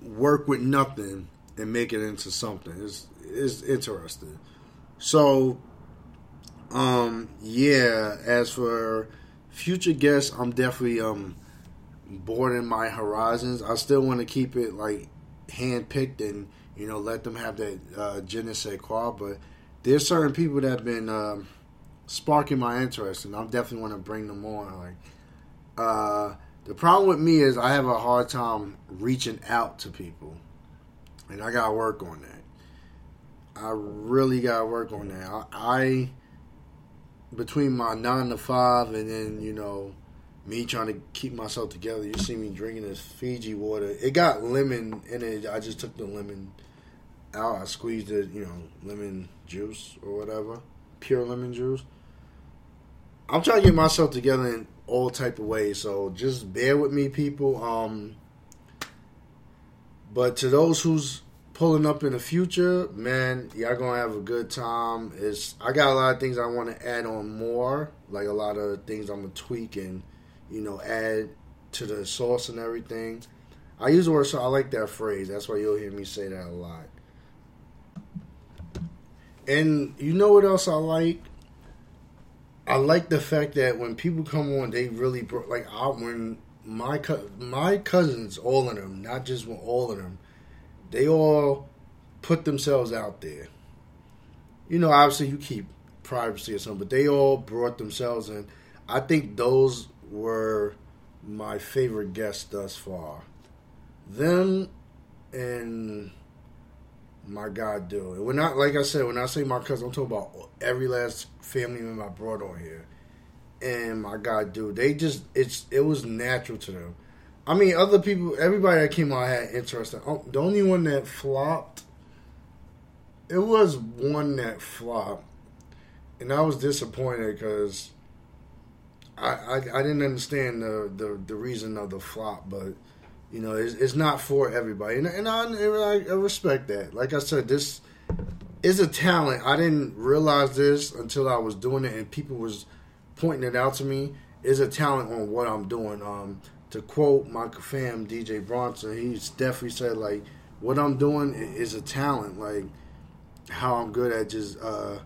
work 0.00 0.48
with 0.48 0.62
nothing 0.62 1.28
and 1.58 1.72
make 1.72 1.92
it 1.92 2.02
into 2.02 2.30
something. 2.30 2.72
It's 2.82 3.06
it's 3.22 3.62
interesting. 3.62 4.38
So, 4.96 5.58
um, 6.70 7.28
yeah. 7.42 8.16
As 8.24 8.50
for 8.50 9.08
future 9.50 9.92
guests, 9.92 10.32
I'm 10.38 10.52
definitely 10.52 11.02
um 11.02 11.36
broadening 12.08 12.66
my 12.66 12.88
horizons. 12.88 13.62
I 13.62 13.74
still 13.76 14.00
want 14.00 14.20
to 14.20 14.26
keep 14.26 14.56
it 14.56 14.74
like 14.74 15.08
hand 15.50 15.88
picked 15.88 16.20
and 16.20 16.48
you 16.76 16.86
know 16.86 16.98
let 16.98 17.24
them 17.24 17.36
have 17.36 17.56
that 17.56 17.78
uh, 17.96 18.20
je 18.20 18.42
ne 18.42 18.52
sais 18.52 18.78
quoi. 18.80 19.10
But 19.10 19.38
there's 19.82 20.06
certain 20.06 20.32
people 20.32 20.60
that 20.60 20.70
have 20.70 20.84
been. 20.84 21.08
Um, 21.08 21.48
sparking 22.08 22.58
my 22.58 22.82
interest, 22.82 23.24
and 23.24 23.36
I 23.36 23.44
definitely 23.44 23.82
want 23.82 23.92
to 23.92 23.98
bring 23.98 24.26
them 24.26 24.44
on. 24.44 24.78
Like, 24.78 24.96
uh, 25.76 26.34
the 26.64 26.74
problem 26.74 27.08
with 27.08 27.20
me 27.20 27.38
is 27.38 27.56
I 27.56 27.72
have 27.72 27.86
a 27.86 27.98
hard 27.98 28.28
time 28.28 28.76
reaching 28.88 29.38
out 29.46 29.78
to 29.80 29.90
people, 29.90 30.36
and 31.28 31.40
I 31.42 31.52
gotta 31.52 31.72
work 31.72 32.02
on 32.02 32.22
that. 32.22 33.62
I 33.62 33.70
really 33.74 34.40
gotta 34.40 34.66
work 34.66 34.90
on 34.90 35.08
that. 35.08 35.28
I, 35.30 35.46
I 35.52 36.10
between 37.34 37.76
my 37.76 37.94
nine 37.94 38.30
to 38.30 38.38
five 38.38 38.94
and 38.94 39.08
then 39.08 39.42
you 39.42 39.52
know 39.52 39.94
me 40.48 40.64
trying 40.64 40.86
to 40.86 41.00
keep 41.12 41.34
myself 41.34 41.70
together. 41.70 42.04
You 42.04 42.14
see 42.14 42.34
me 42.34 42.48
drinking 42.48 42.82
this 42.82 43.00
Fiji 43.00 43.54
water. 43.54 43.90
It 43.90 44.12
got 44.14 44.42
lemon 44.42 45.02
in 45.10 45.22
it. 45.22 45.46
I 45.46 45.60
just 45.60 45.78
took 45.78 45.96
the 45.96 46.06
lemon 46.06 46.50
out. 47.34 47.56
I 47.56 47.64
squeezed 47.64 48.10
it, 48.10 48.30
you 48.30 48.46
know, 48.46 48.62
lemon 48.82 49.28
juice 49.46 49.96
or 50.02 50.16
whatever, 50.16 50.60
pure 51.00 51.24
lemon 51.24 51.52
juice. 51.52 51.82
I'm 53.28 53.42
trying 53.42 53.60
to 53.60 53.66
get 53.66 53.74
myself 53.74 54.10
together 54.10 54.46
in 54.48 54.66
all 54.86 55.10
type 55.10 55.38
of 55.38 55.44
ways. 55.44 55.82
So 55.82 56.10
just 56.10 56.50
bear 56.50 56.78
with 56.78 56.92
me, 56.92 57.10
people. 57.10 57.62
Um, 57.62 58.16
but 60.14 60.38
to 60.38 60.48
those 60.48 60.80
who's 60.80 61.20
pulling 61.52 61.84
up 61.84 62.02
in 62.04 62.12
the 62.12 62.18
future, 62.18 62.88
man, 62.94 63.50
y'all 63.54 63.76
gonna 63.76 63.98
have 63.98 64.16
a 64.16 64.20
good 64.20 64.48
time. 64.48 65.12
It's 65.18 65.56
I 65.60 65.72
got 65.72 65.88
a 65.88 65.94
lot 65.94 66.14
of 66.14 66.20
things 66.20 66.38
I 66.38 66.46
want 66.46 66.70
to 66.70 66.88
add 66.88 67.04
on 67.04 67.36
more, 67.36 67.90
like 68.08 68.26
a 68.26 68.32
lot 68.32 68.56
of 68.56 68.84
things 68.84 69.10
I'm 69.10 69.20
gonna 69.20 69.34
tweak 69.34 69.76
and 69.76 70.02
you 70.50 70.60
know 70.60 70.80
add 70.80 71.30
to 71.72 71.86
the 71.86 72.06
sauce 72.06 72.48
and 72.48 72.58
everything. 72.58 73.22
I 73.80 73.88
use 73.88 74.06
the 74.06 74.12
word 74.12 74.24
so 74.24 74.40
I 74.40 74.46
like 74.46 74.70
that 74.72 74.88
phrase. 74.88 75.28
That's 75.28 75.48
why 75.48 75.56
you'll 75.56 75.76
hear 75.76 75.90
me 75.90 76.04
say 76.04 76.28
that 76.28 76.46
a 76.46 76.50
lot. 76.50 76.86
And 79.46 79.94
you 79.98 80.12
know 80.12 80.32
what 80.32 80.44
else 80.44 80.68
I 80.68 80.74
like? 80.74 81.20
I 82.66 82.76
like 82.76 83.08
the 83.08 83.20
fact 83.20 83.54
that 83.54 83.78
when 83.78 83.94
people 83.94 84.24
come 84.24 84.58
on, 84.58 84.70
they 84.70 84.88
really 84.88 85.22
bro- 85.22 85.48
like 85.48 85.66
I, 85.72 85.86
when 85.88 86.38
my 86.66 86.98
co- 86.98 87.30
my 87.38 87.78
cousins, 87.78 88.36
all 88.36 88.68
of 88.68 88.76
them, 88.76 89.00
not 89.00 89.24
just 89.24 89.46
one, 89.46 89.58
all 89.58 89.90
of 89.90 89.96
them, 89.96 90.18
they 90.90 91.08
all 91.08 91.68
put 92.20 92.44
themselves 92.44 92.92
out 92.92 93.22
there. 93.22 93.48
You 94.68 94.78
know, 94.78 94.90
obviously 94.90 95.28
you 95.28 95.38
keep 95.38 95.66
privacy 96.02 96.54
or 96.54 96.58
something, 96.58 96.80
but 96.80 96.90
they 96.90 97.08
all 97.08 97.38
brought 97.38 97.78
themselves 97.78 98.28
in. 98.28 98.46
I 98.86 99.00
think 99.00 99.36
those 99.36 99.88
were 100.10 100.74
my 101.26 101.58
favorite 101.58 102.12
guests 102.12 102.44
thus 102.44 102.76
far. 102.76 103.22
Them 104.08 104.68
and 105.32 106.10
my 107.26 107.48
God. 107.48 107.92
And 107.92 108.24
when 108.24 108.38
I 108.38 108.52
like 108.52 108.76
I 108.76 108.82
said, 108.82 109.04
when 109.04 109.18
I 109.18 109.26
say 109.26 109.44
my 109.44 109.58
cousin, 109.58 109.86
I'm 109.86 109.92
talking 109.92 110.16
about 110.16 110.50
every 110.60 110.88
last 110.88 111.26
family 111.40 111.80
member 111.80 112.04
I 112.04 112.08
brought 112.08 112.42
on 112.42 112.58
here. 112.58 112.86
And 113.60 114.02
my 114.02 114.16
God, 114.16 114.52
dude, 114.52 114.76
they 114.76 114.94
just 114.94 115.24
it's 115.34 115.66
it 115.70 115.80
was 115.80 116.04
natural 116.04 116.58
to 116.58 116.72
them. 116.72 116.94
I 117.46 117.54
mean, 117.54 117.74
other 117.74 117.98
people, 117.98 118.36
everybody 118.38 118.82
that 118.82 118.90
came 118.90 119.12
out 119.12 119.26
had 119.26 119.50
interest. 119.54 119.94
Oh, 120.06 120.22
the 120.30 120.38
only 120.38 120.62
one 120.62 120.84
that 120.84 121.06
flopped, 121.06 121.82
it 123.28 123.38
was 123.38 123.76
one 123.76 124.36
that 124.36 124.60
flopped, 124.60 125.24
and 126.20 126.32
I 126.32 126.42
was 126.42 126.58
disappointed 126.58 127.34
because 127.34 127.90
I, 129.20 129.30
I, 129.30 129.56
I 129.56 129.82
didn't 129.82 130.02
understand 130.02 130.62
the, 130.62 130.90
the 130.94 131.20
the 131.26 131.34
reason 131.34 131.76
of 131.76 131.90
the 131.90 132.00
flop, 132.00 132.48
but 132.48 132.74
you 133.30 133.40
know, 133.40 133.52
it's, 133.52 133.74
it's 133.74 133.94
not 133.94 134.20
for 134.20 134.50
everybody, 134.50 134.96
and, 134.96 135.06
and 135.06 135.28
I, 135.28 135.44
I, 135.44 135.92
I 136.08 136.14
respect 136.14 136.68
that. 136.68 136.94
Like 136.94 137.12
I 137.12 137.18
said, 137.18 137.48
this 137.48 137.80
is 138.62 138.80
a 138.80 138.86
talent. 138.86 139.44
I 139.44 139.56
didn't 139.56 139.94
realize 139.96 140.56
this 140.56 140.94
until 140.94 141.28
I 141.28 141.36
was 141.36 141.54
doing 141.54 141.84
it, 141.84 141.94
and 141.94 142.10
people 142.10 142.36
was 142.36 142.66
pointing 143.16 143.48
it 143.48 143.56
out 143.56 143.74
to 143.74 143.84
me. 143.84 144.14
Is 144.42 144.60
a 144.60 144.68
talent 144.68 145.12
on 145.12 145.30
what 145.30 145.48
I'm 145.48 145.68
doing. 145.68 146.00
Um, 146.00 146.40
to 146.70 146.80
quote 146.80 147.26
my 147.26 147.48
fam 147.48 148.06
DJ 148.06 148.44
Bronson, 148.46 148.96
he's 148.96 149.30
definitely 149.30 149.70
said 149.70 149.96
like, 149.96 150.22
"What 150.60 150.78
I'm 150.78 150.96
doing 150.96 151.34
is 151.34 151.74
a 151.74 151.82
talent. 151.82 152.38
Like 152.38 152.64
how 153.50 153.76
I'm 153.76 153.92
good 153.92 154.12
at 154.12 154.28
just 154.28 154.58
uh, 154.62 154.98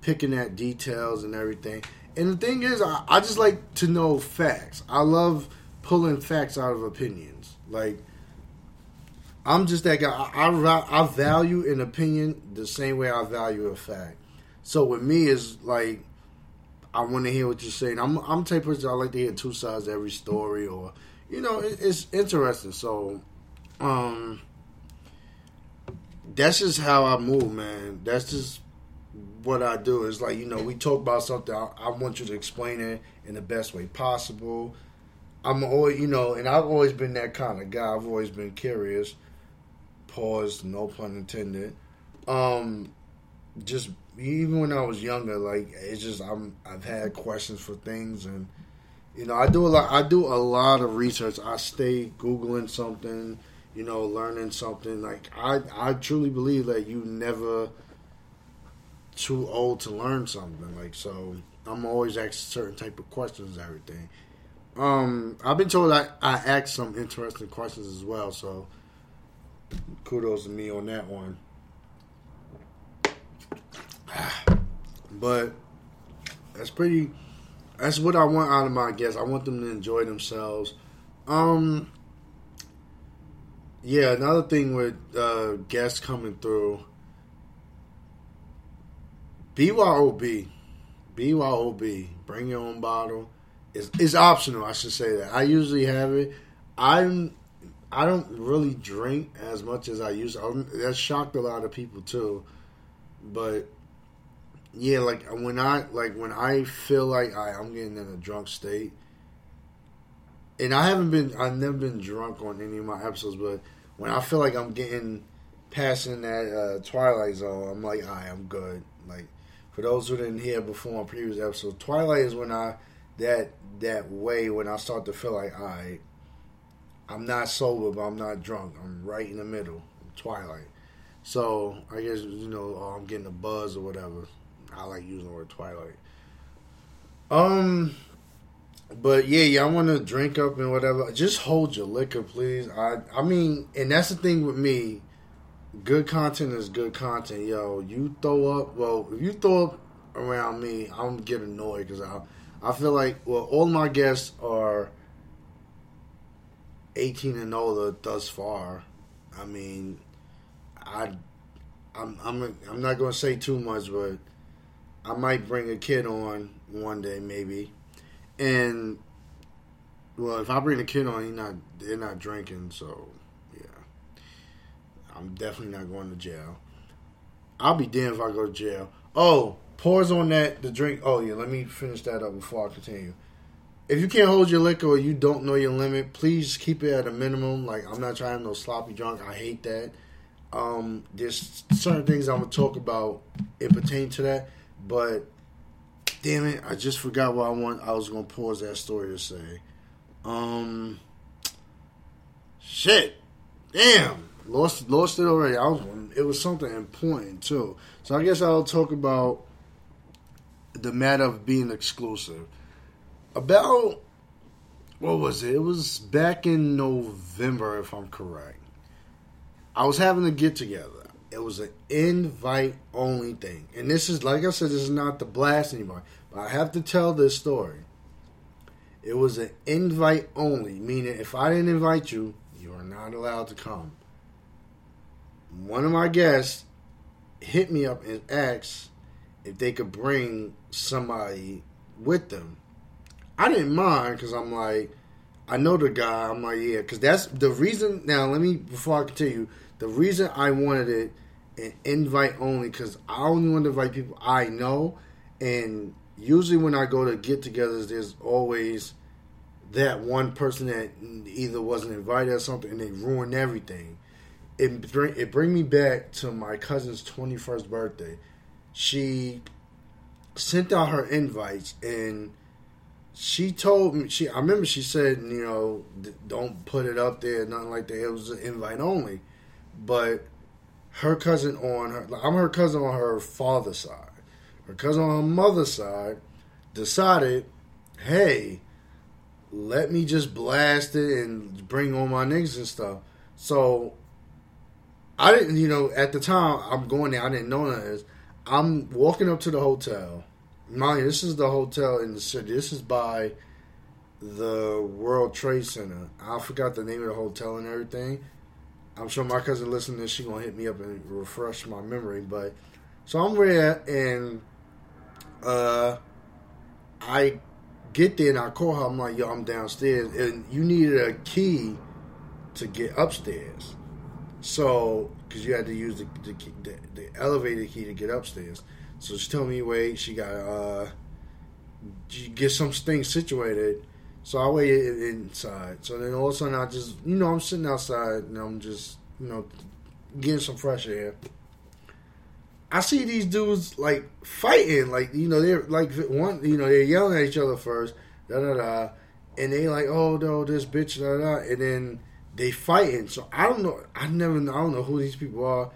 picking 0.00 0.34
at 0.34 0.56
details 0.56 1.24
and 1.24 1.34
everything." 1.34 1.82
And 2.16 2.28
the 2.28 2.36
thing 2.36 2.62
is, 2.62 2.80
I, 2.80 3.04
I 3.08 3.20
just 3.20 3.38
like 3.38 3.74
to 3.74 3.88
know 3.88 4.18
facts. 4.18 4.82
I 4.88 5.02
love 5.02 5.48
pulling 5.82 6.20
facts 6.20 6.56
out 6.56 6.72
of 6.72 6.82
opinions. 6.82 7.56
Like 7.68 7.98
I'm 9.46 9.66
just 9.66 9.84
that 9.84 10.00
guy. 10.00 10.10
I, 10.10 10.48
I, 10.48 11.02
I 11.02 11.06
value 11.06 11.70
an 11.70 11.80
opinion 11.80 12.40
the 12.54 12.66
same 12.66 12.96
way 12.96 13.10
I 13.10 13.24
value 13.24 13.66
a 13.66 13.76
fact. 13.76 14.16
So 14.62 14.84
with 14.84 15.02
me 15.02 15.26
is 15.26 15.60
like 15.62 16.00
I 16.94 17.02
want 17.02 17.26
to 17.26 17.32
hear 17.32 17.46
what 17.46 17.62
you're 17.62 17.72
saying. 17.72 17.98
I'm 17.98 18.18
I'm 18.18 18.44
type 18.44 18.62
of 18.62 18.76
person 18.76 18.88
I 18.88 18.92
like 18.92 19.12
to 19.12 19.18
hear 19.18 19.32
two 19.32 19.52
sides 19.52 19.88
of 19.88 19.94
every 19.94 20.10
story, 20.10 20.66
or 20.66 20.92
you 21.28 21.40
know, 21.40 21.58
it, 21.58 21.78
it's 21.80 22.06
interesting. 22.12 22.72
So, 22.72 23.20
um, 23.80 24.40
that's 26.34 26.60
just 26.60 26.80
how 26.80 27.04
I 27.04 27.18
move, 27.18 27.52
man. 27.52 28.00
That's 28.04 28.30
just 28.30 28.60
what 29.44 29.62
I 29.62 29.76
do. 29.76 30.04
is 30.04 30.20
like 30.20 30.38
you 30.38 30.46
know, 30.46 30.62
we 30.62 30.74
talk 30.74 31.00
about 31.00 31.22
something. 31.22 31.54
I, 31.54 31.68
I 31.78 31.90
want 31.90 32.20
you 32.20 32.26
to 32.26 32.34
explain 32.34 32.80
it 32.80 33.02
in 33.26 33.34
the 33.34 33.42
best 33.42 33.74
way 33.74 33.86
possible. 33.86 34.74
I'm 35.44 35.62
always, 35.62 36.00
you 36.00 36.06
know, 36.06 36.34
and 36.34 36.48
I've 36.48 36.64
always 36.64 36.92
been 36.92 37.14
that 37.14 37.34
kind 37.34 37.60
of 37.60 37.70
guy. 37.70 37.94
I've 37.94 38.06
always 38.06 38.30
been 38.30 38.52
curious. 38.52 39.14
Pause, 40.06 40.64
no 40.64 40.86
pun 40.88 41.16
intended. 41.16 41.74
Um, 42.26 42.92
just 43.64 43.90
even 44.18 44.60
when 44.60 44.72
I 44.72 44.80
was 44.82 45.02
younger, 45.02 45.36
like 45.36 45.68
it's 45.74 46.02
just 46.02 46.22
I'm 46.22 46.56
I've 46.64 46.84
had 46.84 47.12
questions 47.12 47.60
for 47.60 47.74
things, 47.74 48.26
and 48.26 48.48
you 49.16 49.26
know 49.26 49.34
I 49.34 49.48
do 49.48 49.66
a 49.66 49.68
lot. 49.68 49.92
I 49.92 50.06
do 50.06 50.26
a 50.26 50.36
lot 50.36 50.80
of 50.80 50.96
research. 50.96 51.38
I 51.44 51.56
stay 51.56 52.12
googling 52.18 52.70
something, 52.70 53.38
you 53.74 53.84
know, 53.84 54.02
learning 54.02 54.50
something. 54.50 55.02
Like 55.02 55.30
I 55.36 55.60
I 55.74 55.94
truly 55.94 56.30
believe 56.30 56.66
that 56.66 56.86
you 56.86 57.04
never 57.04 57.68
too 59.16 59.48
old 59.48 59.80
to 59.80 59.90
learn 59.90 60.26
something. 60.26 60.76
Like 60.76 60.94
so, 60.94 61.36
I'm 61.66 61.84
always 61.84 62.16
asking 62.16 62.32
certain 62.32 62.74
type 62.76 62.98
of 62.98 63.08
questions, 63.10 63.58
everything. 63.58 64.08
Um, 64.76 65.36
I've 65.44 65.56
been 65.56 65.68
told 65.68 65.92
I, 65.92 66.08
I 66.20 66.34
asked 66.34 66.74
some 66.74 66.96
interesting 66.98 67.46
questions 67.46 67.86
as 67.86 68.04
well, 68.04 68.32
so 68.32 68.66
kudos 70.04 70.44
to 70.44 70.50
me 70.50 70.70
on 70.70 70.86
that 70.86 71.06
one. 71.06 71.36
But 75.16 75.52
that's 76.54 76.70
pretty. 76.70 77.08
That's 77.78 78.00
what 78.00 78.16
I 78.16 78.24
want 78.24 78.50
out 78.50 78.66
of 78.66 78.72
my 78.72 78.90
guests. 78.90 79.16
I 79.16 79.22
want 79.22 79.44
them 79.44 79.60
to 79.60 79.70
enjoy 79.70 80.04
themselves. 80.04 80.74
Um, 81.28 81.92
yeah, 83.82 84.12
another 84.12 84.42
thing 84.42 84.74
with 84.74 84.96
uh, 85.16 85.52
guests 85.68 86.00
coming 86.00 86.36
through. 86.42 86.84
BYOB, 89.54 90.48
BYOB, 91.16 92.08
bring 92.26 92.48
your 92.48 92.60
own 92.60 92.80
bottle 92.80 93.28
it's, 93.74 93.90
it's 93.98 94.14
optional. 94.14 94.64
I 94.64 94.72
should 94.72 94.92
say 94.92 95.16
that. 95.16 95.34
I 95.34 95.42
usually 95.42 95.84
have 95.86 96.12
it. 96.12 96.32
I'm 96.78 97.34
I 97.92 98.06
don't 98.06 98.26
really 98.30 98.74
drink 98.74 99.32
as 99.40 99.62
much 99.62 99.88
as 99.88 100.00
I 100.00 100.10
used. 100.10 100.36
To. 100.36 100.64
That 100.82 100.96
shocked 100.96 101.36
a 101.36 101.40
lot 101.40 101.64
of 101.64 101.72
people 101.72 102.00
too. 102.00 102.44
But 103.22 103.68
yeah, 104.72 105.00
like 105.00 105.26
when 105.30 105.58
I 105.58 105.86
like 105.90 106.14
when 106.14 106.32
I 106.32 106.64
feel 106.64 107.06
like 107.06 107.36
I, 107.36 107.50
I'm 107.50 107.74
getting 107.74 107.96
in 107.96 108.08
a 108.08 108.16
drunk 108.16 108.48
state, 108.48 108.92
and 110.60 110.72
I 110.72 110.88
haven't 110.88 111.10
been, 111.10 111.34
I've 111.36 111.56
never 111.56 111.72
been 111.76 111.98
drunk 111.98 112.42
on 112.42 112.60
any 112.60 112.78
of 112.78 112.84
my 112.84 113.04
episodes, 113.04 113.36
but 113.36 113.60
when 113.96 114.10
I 114.10 114.20
feel 114.20 114.38
like 114.38 114.54
I'm 114.54 114.72
getting 114.72 115.24
passing 115.70 116.22
that 116.22 116.80
uh, 116.80 116.84
twilight 116.84 117.34
zone, 117.36 117.68
I'm 117.68 117.82
like, 117.82 118.04
all 118.04 118.14
right, 118.14 118.28
I'm 118.28 118.44
good. 118.44 118.82
Like 119.08 119.26
for 119.74 119.82
those 119.82 120.08
who 120.08 120.16
didn't 120.16 120.38
hear 120.38 120.60
before 120.60 121.00
on 121.00 121.06
previous 121.06 121.38
episodes, 121.38 121.76
twilight 121.78 122.22
is 122.22 122.34
when 122.34 122.52
I 122.52 122.76
that 123.18 123.50
that 123.80 124.10
way 124.10 124.48
when 124.50 124.68
I 124.68 124.76
start 124.76 125.04
to 125.06 125.12
feel 125.12 125.32
like, 125.32 125.58
all 125.58 125.66
right, 125.66 126.00
I'm 127.08 127.26
not 127.26 127.48
sober, 127.48 127.90
but 127.90 128.02
I'm 128.02 128.16
not 128.16 128.42
drunk. 128.42 128.76
I'm 128.82 129.04
right 129.04 129.28
in 129.28 129.36
the 129.36 129.44
middle, 129.44 129.82
twilight. 130.16 130.68
So 131.24 131.78
I 131.90 132.02
guess 132.02 132.20
you 132.20 132.48
know 132.48 132.76
oh, 132.78 132.94
I'm 132.96 133.04
getting 133.04 133.26
a 133.26 133.30
buzz 133.30 133.76
or 133.76 133.80
whatever. 133.80 134.28
I 134.72 134.84
like 134.84 135.04
using 135.04 135.26
the 135.26 135.32
word 135.32 135.48
twilight. 135.48 135.96
Um, 137.30 137.96
but 139.02 139.26
yeah, 139.26 139.62
I 139.62 139.66
want 139.66 139.88
to 139.88 139.98
drink 139.98 140.38
up 140.38 140.58
and 140.58 140.70
whatever. 140.70 141.10
Just 141.10 141.38
hold 141.38 141.76
your 141.76 141.86
liquor, 141.86 142.22
please. 142.22 142.68
I 142.68 142.98
I 143.12 143.22
mean, 143.22 143.68
and 143.74 143.90
that's 143.90 144.10
the 144.10 144.16
thing 144.16 144.46
with 144.46 144.56
me. 144.56 145.00
Good 145.82 146.06
content 146.06 146.52
is 146.52 146.68
good 146.68 146.94
content, 146.94 147.46
yo. 147.46 147.80
You 147.80 148.14
throw 148.22 148.60
up, 148.60 148.76
well, 148.76 149.08
if 149.12 149.20
you 149.20 149.32
throw 149.32 149.64
up 149.64 149.80
around 150.14 150.60
me, 150.60 150.88
I'm 150.96 151.16
get 151.18 151.40
annoyed 151.40 151.88
because 151.88 152.00
I 152.00 152.20
I 152.62 152.72
feel 152.72 152.92
like 152.92 153.16
well, 153.26 153.42
all 153.44 153.66
my 153.66 153.88
guests 153.88 154.32
are 154.42 154.90
18 156.96 157.36
and 157.36 157.54
older 157.54 157.96
thus 158.00 158.28
far. 158.28 158.84
I 159.38 159.44
mean, 159.44 160.00
I 160.78 161.12
I'm 161.94 162.18
I'm 162.24 162.58
I'm 162.68 162.80
not 162.80 162.98
gonna 162.98 163.12
say 163.12 163.36
too 163.36 163.58
much, 163.58 163.90
but 163.90 164.18
I 165.04 165.14
might 165.14 165.46
bring 165.46 165.70
a 165.70 165.76
kid 165.76 166.06
on 166.06 166.50
one 166.70 167.02
day 167.02 167.20
maybe, 167.20 167.72
and 168.38 168.98
well, 170.16 170.38
if 170.38 170.48
I 170.48 170.60
bring 170.60 170.80
a 170.80 170.84
kid 170.84 171.06
on, 171.06 171.24
he 171.24 171.30
not 171.30 171.54
they're 171.78 171.96
not 171.96 172.18
drinking, 172.18 172.70
so 172.70 173.08
I'm 175.16 175.34
definitely 175.34 175.76
not 175.76 175.90
going 175.90 176.10
to 176.10 176.16
jail. 176.16 176.58
I'll 177.60 177.74
be 177.74 177.86
damned 177.86 178.16
if 178.16 178.20
I 178.20 178.30
go 178.30 178.46
to 178.46 178.52
jail. 178.52 178.90
Oh, 179.14 179.56
pours 179.76 180.10
on 180.10 180.28
that 180.30 180.62
the 180.62 180.70
drink. 180.70 181.00
Oh 181.04 181.20
yeah, 181.20 181.34
let 181.34 181.48
me 181.48 181.64
finish 181.64 182.02
that 182.02 182.22
up 182.22 182.34
before 182.34 182.68
I 182.68 182.72
continue. 182.72 183.14
If 183.88 184.00
you 184.00 184.08
can't 184.08 184.28
hold 184.28 184.50
your 184.50 184.60
liquor 184.60 184.86
or 184.86 184.98
you 184.98 185.12
don't 185.12 185.44
know 185.44 185.54
your 185.54 185.70
limit, 185.70 186.12
please 186.14 186.56
keep 186.56 186.82
it 186.82 186.92
at 186.92 187.06
a 187.06 187.12
minimum. 187.12 187.66
Like 187.66 187.86
I'm 187.86 188.00
not 188.00 188.16
trying 188.16 188.42
no 188.42 188.54
sloppy 188.54 188.94
drunk. 188.94 189.20
I 189.22 189.34
hate 189.34 189.62
that. 189.64 189.92
Um, 190.52 191.04
there's 191.12 191.64
certain 191.72 192.06
things 192.06 192.28
I'm 192.28 192.38
gonna 192.38 192.50
talk 192.50 192.76
about 192.76 193.22
it 193.58 193.72
pertain 193.72 194.08
to 194.10 194.22
that, 194.22 194.50
but 194.86 195.26
damn 196.22 196.46
it, 196.46 196.62
I 196.66 196.76
just 196.76 197.00
forgot 197.00 197.34
what 197.34 197.46
I 197.46 197.50
want. 197.50 197.82
I 197.82 197.92
was 197.92 198.08
gonna 198.08 198.22
pause 198.22 198.60
that 198.60 198.76
story 198.76 199.08
to 199.08 199.18
say. 199.18 199.60
Um, 200.24 201.00
shit, 202.60 203.16
damn, 203.72 204.28
lost 204.46 204.88
lost 204.90 205.18
it 205.18 205.24
already. 205.24 205.56
Was 205.56 206.16
it 206.16 206.22
was 206.22 206.40
something 206.40 206.72
important 206.74 207.42
too. 207.42 207.76
So 208.02 208.16
I 208.16 208.24
guess 208.24 208.42
I'll 208.42 208.64
talk 208.64 208.92
about 208.92 209.44
the 210.74 210.92
matter 210.92 211.24
of 211.24 211.46
being 211.46 211.70
exclusive. 211.70 212.46
About 213.34 214.00
what 214.98 215.18
was 215.18 215.42
it? 215.42 215.54
It 215.54 215.58
was 215.58 215.98
back 215.98 216.46
in 216.46 216.76
November, 216.76 217.78
if 217.78 217.92
I'm 217.92 218.08
correct. 218.08 218.60
I 219.76 219.86
was 219.86 219.98
having 219.98 220.24
a 220.24 220.30
get 220.30 220.56
together. 220.56 221.10
It 221.30 221.42
was 221.42 221.58
an 221.58 221.70
invite 221.88 222.76
only 222.92 223.34
thing. 223.34 223.68
And 223.76 223.90
this 223.90 224.08
is, 224.08 224.22
like 224.22 224.44
I 224.44 224.50
said, 224.50 224.70
this 224.70 224.82
is 224.82 224.90
not 224.90 225.18
the 225.18 225.24
blast 225.24 225.74
anymore. 225.74 226.04
but 226.30 226.40
I 226.40 226.48
have 226.48 226.70
to 226.72 226.80
tell 226.80 227.12
this 227.12 227.36
story. 227.36 227.80
It 229.02 229.14
was 229.14 229.36
an 229.38 229.50
invite 229.66 230.30
only, 230.36 230.74
meaning 230.74 231.18
if 231.18 231.34
I 231.34 231.50
didn't 231.50 231.68
invite 231.68 232.12
you, 232.12 232.34
you 232.58 232.72
are 232.72 232.84
not 232.84 233.14
allowed 233.14 233.48
to 233.48 233.54
come. 233.54 233.92
One 235.62 235.84
of 235.84 235.90
my 235.90 236.08
guests 236.08 236.64
hit 237.40 237.70
me 237.70 237.86
up 237.86 238.04
and 238.04 238.20
asked 238.30 238.90
if 239.44 239.58
they 239.58 239.72
could 239.72 239.92
bring 239.92 240.54
somebody 240.70 241.62
with 241.98 242.28
them. 242.28 242.56
I 243.38 243.48
didn't 243.48 243.74
mind 243.74 244.16
because 244.16 244.32
I'm 244.32 244.52
like, 244.52 244.90
I 245.48 245.56
know 245.56 245.76
the 245.76 245.90
guy. 245.90 246.28
I'm 246.28 246.42
like, 246.42 246.58
yeah, 246.60 246.78
because 246.78 247.00
that's 247.00 247.26
the 247.26 247.50
reason. 247.50 248.02
Now, 248.04 248.26
let 248.26 248.40
me 248.40 248.56
before 248.56 249.02
I 249.02 249.04
continue. 249.04 249.48
The 249.78 249.88
reason 249.88 250.30
I 250.34 250.50
wanted 250.50 250.88
it 250.88 251.12
an 251.56 251.72
invite 251.84 252.34
only 252.40 252.68
because 252.68 252.98
I 253.08 253.26
only 253.26 253.50
want 253.50 253.64
to 253.64 253.70
invite 253.70 253.92
people 253.92 254.18
I 254.20 254.46
know, 254.46 254.98
and 255.40 255.94
usually 256.16 256.56
when 256.56 256.74
I 256.74 256.86
go 256.86 257.04
to 257.04 257.16
get-togethers, 257.16 257.88
there's 257.88 258.16
always 258.20 258.94
that 259.72 260.00
one 260.00 260.32
person 260.32 260.66
that 260.66 260.90
either 261.26 261.60
wasn't 261.60 261.94
invited 261.94 262.32
or 262.32 262.38
something, 262.38 262.70
and 262.70 262.80
they 262.80 262.90
ruin 262.90 263.34
everything. 263.34 263.98
It 264.56 264.92
bring 264.92 265.16
it 265.16 265.32
bring 265.32 265.52
me 265.52 265.62
back 265.62 266.12
to 266.12 266.30
my 266.30 266.56
cousin's 266.56 267.02
21st 267.02 267.68
birthday. 267.68 268.18
She 268.72 269.42
sent 270.36 270.72
out 270.72 270.88
her 270.90 271.04
invites 271.06 271.74
and 271.82 272.32
she 273.14 273.52
told 273.52 273.94
me 273.94 274.08
she 274.08 274.28
I 274.28 274.38
remember 274.38 274.64
she 274.64 274.82
said 274.82 275.18
you 275.18 275.44
know 275.44 275.84
don't 276.26 276.64
put 276.66 276.86
it 276.86 276.98
up 276.98 277.20
there 277.20 277.44
nothing 277.46 277.70
like 277.70 277.88
that. 277.88 278.02
It 278.02 278.10
was 278.10 278.30
an 278.30 278.38
invite 278.40 278.80
only. 278.80 279.20
But 279.84 280.26
her 280.90 281.16
cousin 281.16 281.56
on 281.56 281.90
her 281.90 282.08
I'm 282.22 282.34
her 282.34 282.48
cousin 282.48 282.82
on 282.82 282.94
her 282.94 283.18
father's 283.18 283.78
side. 283.78 284.10
Her 284.66 284.74
cousin 284.74 285.02
on 285.02 285.22
her 285.22 285.28
mother's 285.28 285.72
side 285.72 286.18
decided 286.74 287.46
hey 288.06 288.60
let 289.52 289.92
me 289.92 290.04
just 290.04 290.34
blast 290.34 290.96
it 290.96 291.24
and 291.24 291.66
bring 291.68 291.94
on 291.94 292.10
my 292.10 292.24
niggas 292.24 292.56
and 292.56 292.66
stuff. 292.66 292.98
So 293.36 293.94
I 295.18 295.32
didn't 295.32 295.56
you 295.56 295.68
know 295.68 295.90
at 295.92 296.12
the 296.12 296.20
time 296.20 296.60
I'm 296.70 296.88
going 296.88 297.12
there 297.12 297.22
I 297.22 297.28
didn't 297.28 297.48
know 297.48 297.66
of 297.66 297.82
this 297.82 298.04
I'm 298.46 298.90
walking 298.90 299.30
up 299.30 299.40
to 299.40 299.50
the 299.50 299.60
hotel 299.60 300.24
Mind 300.70 301.00
you, 301.00 301.04
this 301.04 301.22
is 301.22 301.36
the 301.36 301.50
hotel 301.50 301.98
in 301.98 302.14
the 302.14 302.20
city. 302.20 302.52
This 302.52 302.72
is 302.72 302.80
by 302.80 303.32
the 304.20 304.80
World 304.80 305.34
Trade 305.34 305.66
Center. 305.66 306.08
I 306.20 306.38
forgot 306.38 306.74
the 306.74 306.82
name 306.82 307.02
of 307.02 307.08
the 307.08 307.14
hotel 307.14 307.58
and 307.58 307.66
everything. 307.66 308.24
I'm 308.96 309.08
sure 309.08 309.24
my 309.24 309.40
cousin 309.40 309.70
listening 309.70 310.06
she 310.06 310.24
gonna 310.24 310.42
hit 310.42 310.56
me 310.56 310.66
up 310.68 310.80
and 310.80 311.02
refresh 311.10 311.66
my 311.66 311.82
memory. 311.82 312.22
But 312.22 312.54
so 313.04 313.18
I'm 313.18 313.34
there 313.34 313.82
and 313.86 314.40
uh 315.42 315.98
I 317.02 317.40
get 317.92 318.16
there 318.16 318.30
and 318.30 318.38
I 318.38 318.48
call 318.50 318.74
her. 318.74 318.86
I'm 318.86 318.98
like, 318.98 319.18
yo, 319.18 319.30
I'm 319.30 319.44
downstairs, 319.44 320.14
and 320.14 320.46
you 320.50 320.64
needed 320.64 320.98
a 320.98 321.12
key 321.12 321.76
to 322.54 322.66
get 322.66 322.96
upstairs. 322.96 323.76
So 324.44 325.10
because 325.26 325.46
you 325.46 325.54
had 325.54 325.64
to 325.64 325.74
use 325.74 325.96
the 325.96 326.06
the, 326.22 326.34
the 326.62 326.76
the 326.94 327.08
elevator 327.18 327.64
key 327.64 327.86
to 327.86 327.94
get 327.94 328.10
upstairs. 328.10 328.62
So 328.98 329.16
she 329.16 329.30
told 329.30 329.48
me, 329.48 329.62
wait, 329.62 329.98
she 329.98 330.12
got 330.12 330.28
uh, 330.28 330.86
get 332.34 332.50
some 332.50 332.70
things 332.70 333.08
situated. 333.08 333.86
So 334.22 334.38
I 334.38 334.48
waited 334.50 335.02
inside. 335.02 335.78
So 335.80 335.96
then 335.98 336.12
all 336.12 336.28
of 336.28 336.34
a 336.34 336.36
sudden, 336.36 336.54
I 336.54 336.66
just, 336.66 336.96
you 337.06 337.16
know, 337.16 337.32
I'm 337.32 337.40
sitting 337.40 337.64
outside 337.64 338.24
and 338.24 338.36
I'm 338.36 338.60
just, 338.60 338.98
you 339.18 339.28
know, 339.28 339.46
getting 340.20 340.40
some 340.40 340.56
fresh 340.56 340.86
air. 340.88 341.14
I 342.70 342.80
see 342.80 343.04
these 343.04 343.24
dudes 343.24 343.78
like 343.78 344.10
fighting, 344.26 344.90
like 344.90 345.14
you 345.14 345.26
know, 345.26 345.40
they're 345.40 345.62
like 345.62 345.94
one, 345.94 346.44
you 346.44 346.58
know, 346.58 346.68
they're 346.68 346.82
yelling 346.82 347.16
at 347.16 347.24
each 347.24 347.38
other 347.38 347.56
first, 347.56 347.94
da 348.28 348.40
da 348.40 348.54
da, 348.54 348.88
and 349.38 349.54
they 349.54 349.70
like, 349.70 349.86
oh 349.86 350.18
no, 350.18 350.44
this 350.44 350.66
bitch, 350.66 350.98
da 350.98 351.16
da, 351.16 351.36
and 351.50 351.62
then 351.62 352.00
they 352.34 352.50
fighting. 352.50 353.08
So 353.08 353.28
I 353.32 353.44
don't 353.44 353.62
know, 353.62 353.80
I 353.94 354.08
never, 354.08 354.40
Know, 354.40 354.52
I 354.52 354.56
don't 354.56 354.74
know 354.74 354.82
who 354.82 355.00
these 355.00 355.16
people 355.16 355.44
are. 355.44 355.70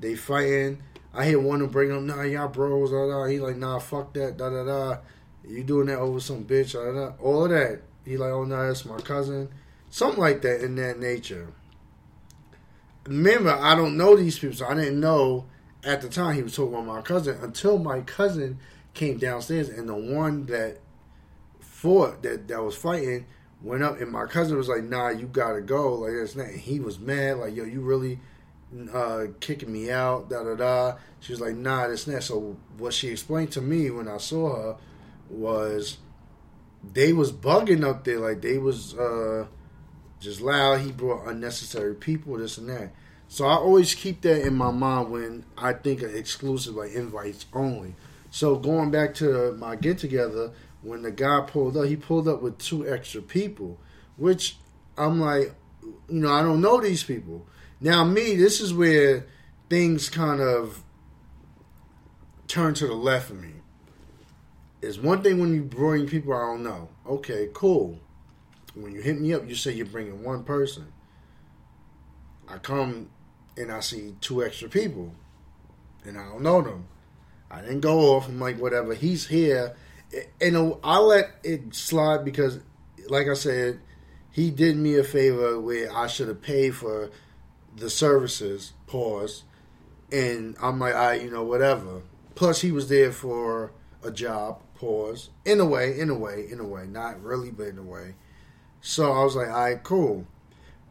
They 0.00 0.16
fighting 0.16 0.82
I 1.16 1.26
hear 1.26 1.38
one 1.38 1.60
to 1.60 1.68
bring 1.68 1.90
them. 1.90 2.06
nah, 2.06 2.22
y'all 2.22 2.48
bros, 2.48 2.90
da 2.90 3.06
da. 3.06 3.24
He 3.26 3.38
like, 3.38 3.56
nah, 3.56 3.78
fuck 3.78 4.12
that, 4.14 4.36
da 4.36 4.50
da 4.50 4.64
da. 4.64 4.98
You 5.46 5.62
doing 5.62 5.86
that 5.86 5.98
over 5.98 6.18
some 6.18 6.44
bitch, 6.44 6.72
da 6.72 6.92
da. 6.92 7.12
All 7.22 7.44
of 7.44 7.50
that. 7.50 7.82
He 8.04 8.16
like, 8.16 8.32
oh 8.32 8.44
nah, 8.44 8.66
that's 8.66 8.84
my 8.84 8.98
cousin, 8.98 9.48
something 9.90 10.20
like 10.20 10.42
that 10.42 10.62
in 10.62 10.74
that 10.76 10.98
nature. 10.98 11.52
Remember, 13.06 13.50
I 13.50 13.74
don't 13.74 13.96
know 13.96 14.16
these 14.16 14.38
people, 14.38 14.56
so 14.56 14.66
I 14.66 14.74
didn't 14.74 14.98
know 14.98 15.46
at 15.84 16.00
the 16.00 16.08
time 16.08 16.34
he 16.34 16.42
was 16.42 16.56
talking 16.56 16.74
about 16.74 16.86
my 16.86 17.02
cousin 17.02 17.38
until 17.42 17.78
my 17.78 18.00
cousin 18.00 18.58
came 18.92 19.18
downstairs 19.18 19.68
and 19.68 19.88
the 19.88 19.94
one 19.94 20.46
that 20.46 20.80
fought 21.60 22.22
that 22.22 22.48
that 22.48 22.62
was 22.62 22.74
fighting 22.74 23.26
went 23.64 23.82
up 23.82 24.00
and 24.00 24.12
my 24.12 24.26
cousin 24.26 24.56
was 24.56 24.68
like, 24.68 24.84
nah, 24.84 25.08
you 25.08 25.26
gotta 25.26 25.62
go, 25.62 25.94
like 25.94 26.12
that's 26.18 26.36
not. 26.36 26.46
And 26.46 26.60
he 26.60 26.78
was 26.78 26.98
mad, 26.98 27.38
like 27.38 27.56
yo, 27.56 27.64
you 27.64 27.80
really 27.80 28.20
uh, 28.92 29.26
kicking 29.40 29.72
me 29.72 29.90
out, 29.90 30.28
da 30.28 30.44
da 30.44 30.54
da. 30.54 30.96
She 31.20 31.32
was 31.32 31.40
like, 31.40 31.56
nah, 31.56 31.88
this 31.88 32.06
not. 32.06 32.22
So 32.22 32.56
what 32.76 32.92
she 32.92 33.08
explained 33.08 33.52
to 33.52 33.62
me 33.62 33.90
when 33.90 34.06
I 34.06 34.18
saw 34.18 34.54
her 34.54 34.76
was 35.30 35.98
they 36.92 37.12
was 37.12 37.32
bugging 37.32 37.84
up 37.84 38.04
there, 38.04 38.20
like 38.20 38.42
they 38.42 38.58
was 38.58 38.94
uh, 38.94 39.46
just 40.20 40.42
loud. 40.42 40.80
He 40.80 40.92
brought 40.92 41.26
unnecessary 41.26 41.94
people, 41.94 42.36
this 42.36 42.58
and 42.58 42.68
that. 42.68 42.92
So 43.28 43.46
I 43.46 43.54
always 43.54 43.94
keep 43.94 44.20
that 44.22 44.46
in 44.46 44.54
my 44.54 44.70
mind 44.70 45.10
when 45.10 45.44
I 45.56 45.72
think 45.72 46.02
of 46.02 46.14
exclusive, 46.14 46.74
like 46.74 46.92
invites 46.92 47.46
only. 47.54 47.94
So 48.30 48.56
going 48.56 48.90
back 48.90 49.14
to 49.14 49.52
my 49.52 49.76
get 49.76 49.98
together, 49.98 50.52
when 50.84 51.02
the 51.02 51.10
guy 51.10 51.40
pulled 51.46 51.76
up, 51.76 51.86
he 51.86 51.96
pulled 51.96 52.28
up 52.28 52.42
with 52.42 52.58
two 52.58 52.88
extra 52.88 53.22
people. 53.22 53.78
which 54.16 54.56
I'm 54.96 55.18
like, 55.18 55.54
you 55.82 56.20
know, 56.20 56.32
I 56.32 56.42
don't 56.42 56.60
know 56.60 56.80
these 56.80 57.02
people. 57.02 57.46
Now, 57.80 58.04
me, 58.04 58.36
this 58.36 58.60
is 58.60 58.72
where 58.72 59.26
things 59.68 60.08
kind 60.08 60.40
of 60.40 60.84
turn 62.46 62.74
to 62.74 62.86
the 62.86 62.94
left 62.94 63.30
of 63.30 63.42
me. 63.42 63.54
It's 64.80 64.98
one 64.98 65.22
thing 65.22 65.40
when 65.40 65.52
you 65.52 65.62
bring 65.62 66.06
people 66.06 66.34
I 66.34 66.46
don't 66.46 66.62
know. 66.62 66.90
Okay, 67.06 67.48
cool. 67.52 67.98
When 68.74 68.92
you 68.92 69.00
hit 69.00 69.20
me 69.20 69.32
up, 69.32 69.48
you 69.48 69.54
say 69.54 69.72
you're 69.72 69.86
bringing 69.86 70.22
one 70.22 70.44
person. 70.44 70.92
I 72.48 72.58
come 72.58 73.10
and 73.56 73.72
I 73.72 73.80
see 73.80 74.14
two 74.20 74.44
extra 74.44 74.68
people, 74.68 75.12
and 76.04 76.18
I 76.18 76.24
don't 76.28 76.42
know 76.42 76.60
them. 76.60 76.86
I 77.50 77.62
didn't 77.62 77.80
go 77.80 78.14
off. 78.14 78.28
I'm 78.28 78.38
like, 78.38 78.58
whatever. 78.58 78.94
He's 78.94 79.26
here, 79.26 79.74
and 80.40 80.56
uh, 80.56 80.74
I 80.82 80.98
let 80.98 81.30
it 81.42 81.74
slide 81.74 82.24
because, 82.24 82.60
like 83.08 83.28
I 83.28 83.34
said, 83.34 83.80
he 84.30 84.50
did 84.50 84.76
me 84.76 84.96
a 84.96 85.04
favor 85.04 85.60
where 85.60 85.94
I 85.94 86.06
should 86.06 86.28
have 86.28 86.42
paid 86.42 86.74
for 86.74 87.10
the 87.76 87.90
services. 87.90 88.72
Pause, 88.86 89.44
and 90.12 90.56
I'm 90.60 90.78
like, 90.78 90.94
I, 90.94 91.14
you 91.14 91.30
know, 91.30 91.44
whatever. 91.44 92.02
Plus, 92.34 92.60
he 92.60 92.72
was 92.72 92.88
there 92.88 93.12
for 93.12 93.72
a 94.02 94.10
job. 94.10 94.60
Pause. 94.74 95.30
In 95.44 95.60
a 95.60 95.64
way, 95.64 95.98
in 95.98 96.10
a 96.10 96.14
way, 96.14 96.46
in 96.50 96.60
a 96.60 96.64
way, 96.64 96.86
not 96.86 97.22
really, 97.22 97.50
but 97.50 97.68
in 97.68 97.78
a 97.78 97.82
way. 97.82 98.14
So 98.80 99.12
I 99.12 99.24
was 99.24 99.36
like, 99.36 99.48
all 99.48 99.54
right, 99.54 99.82
cool. 99.82 100.26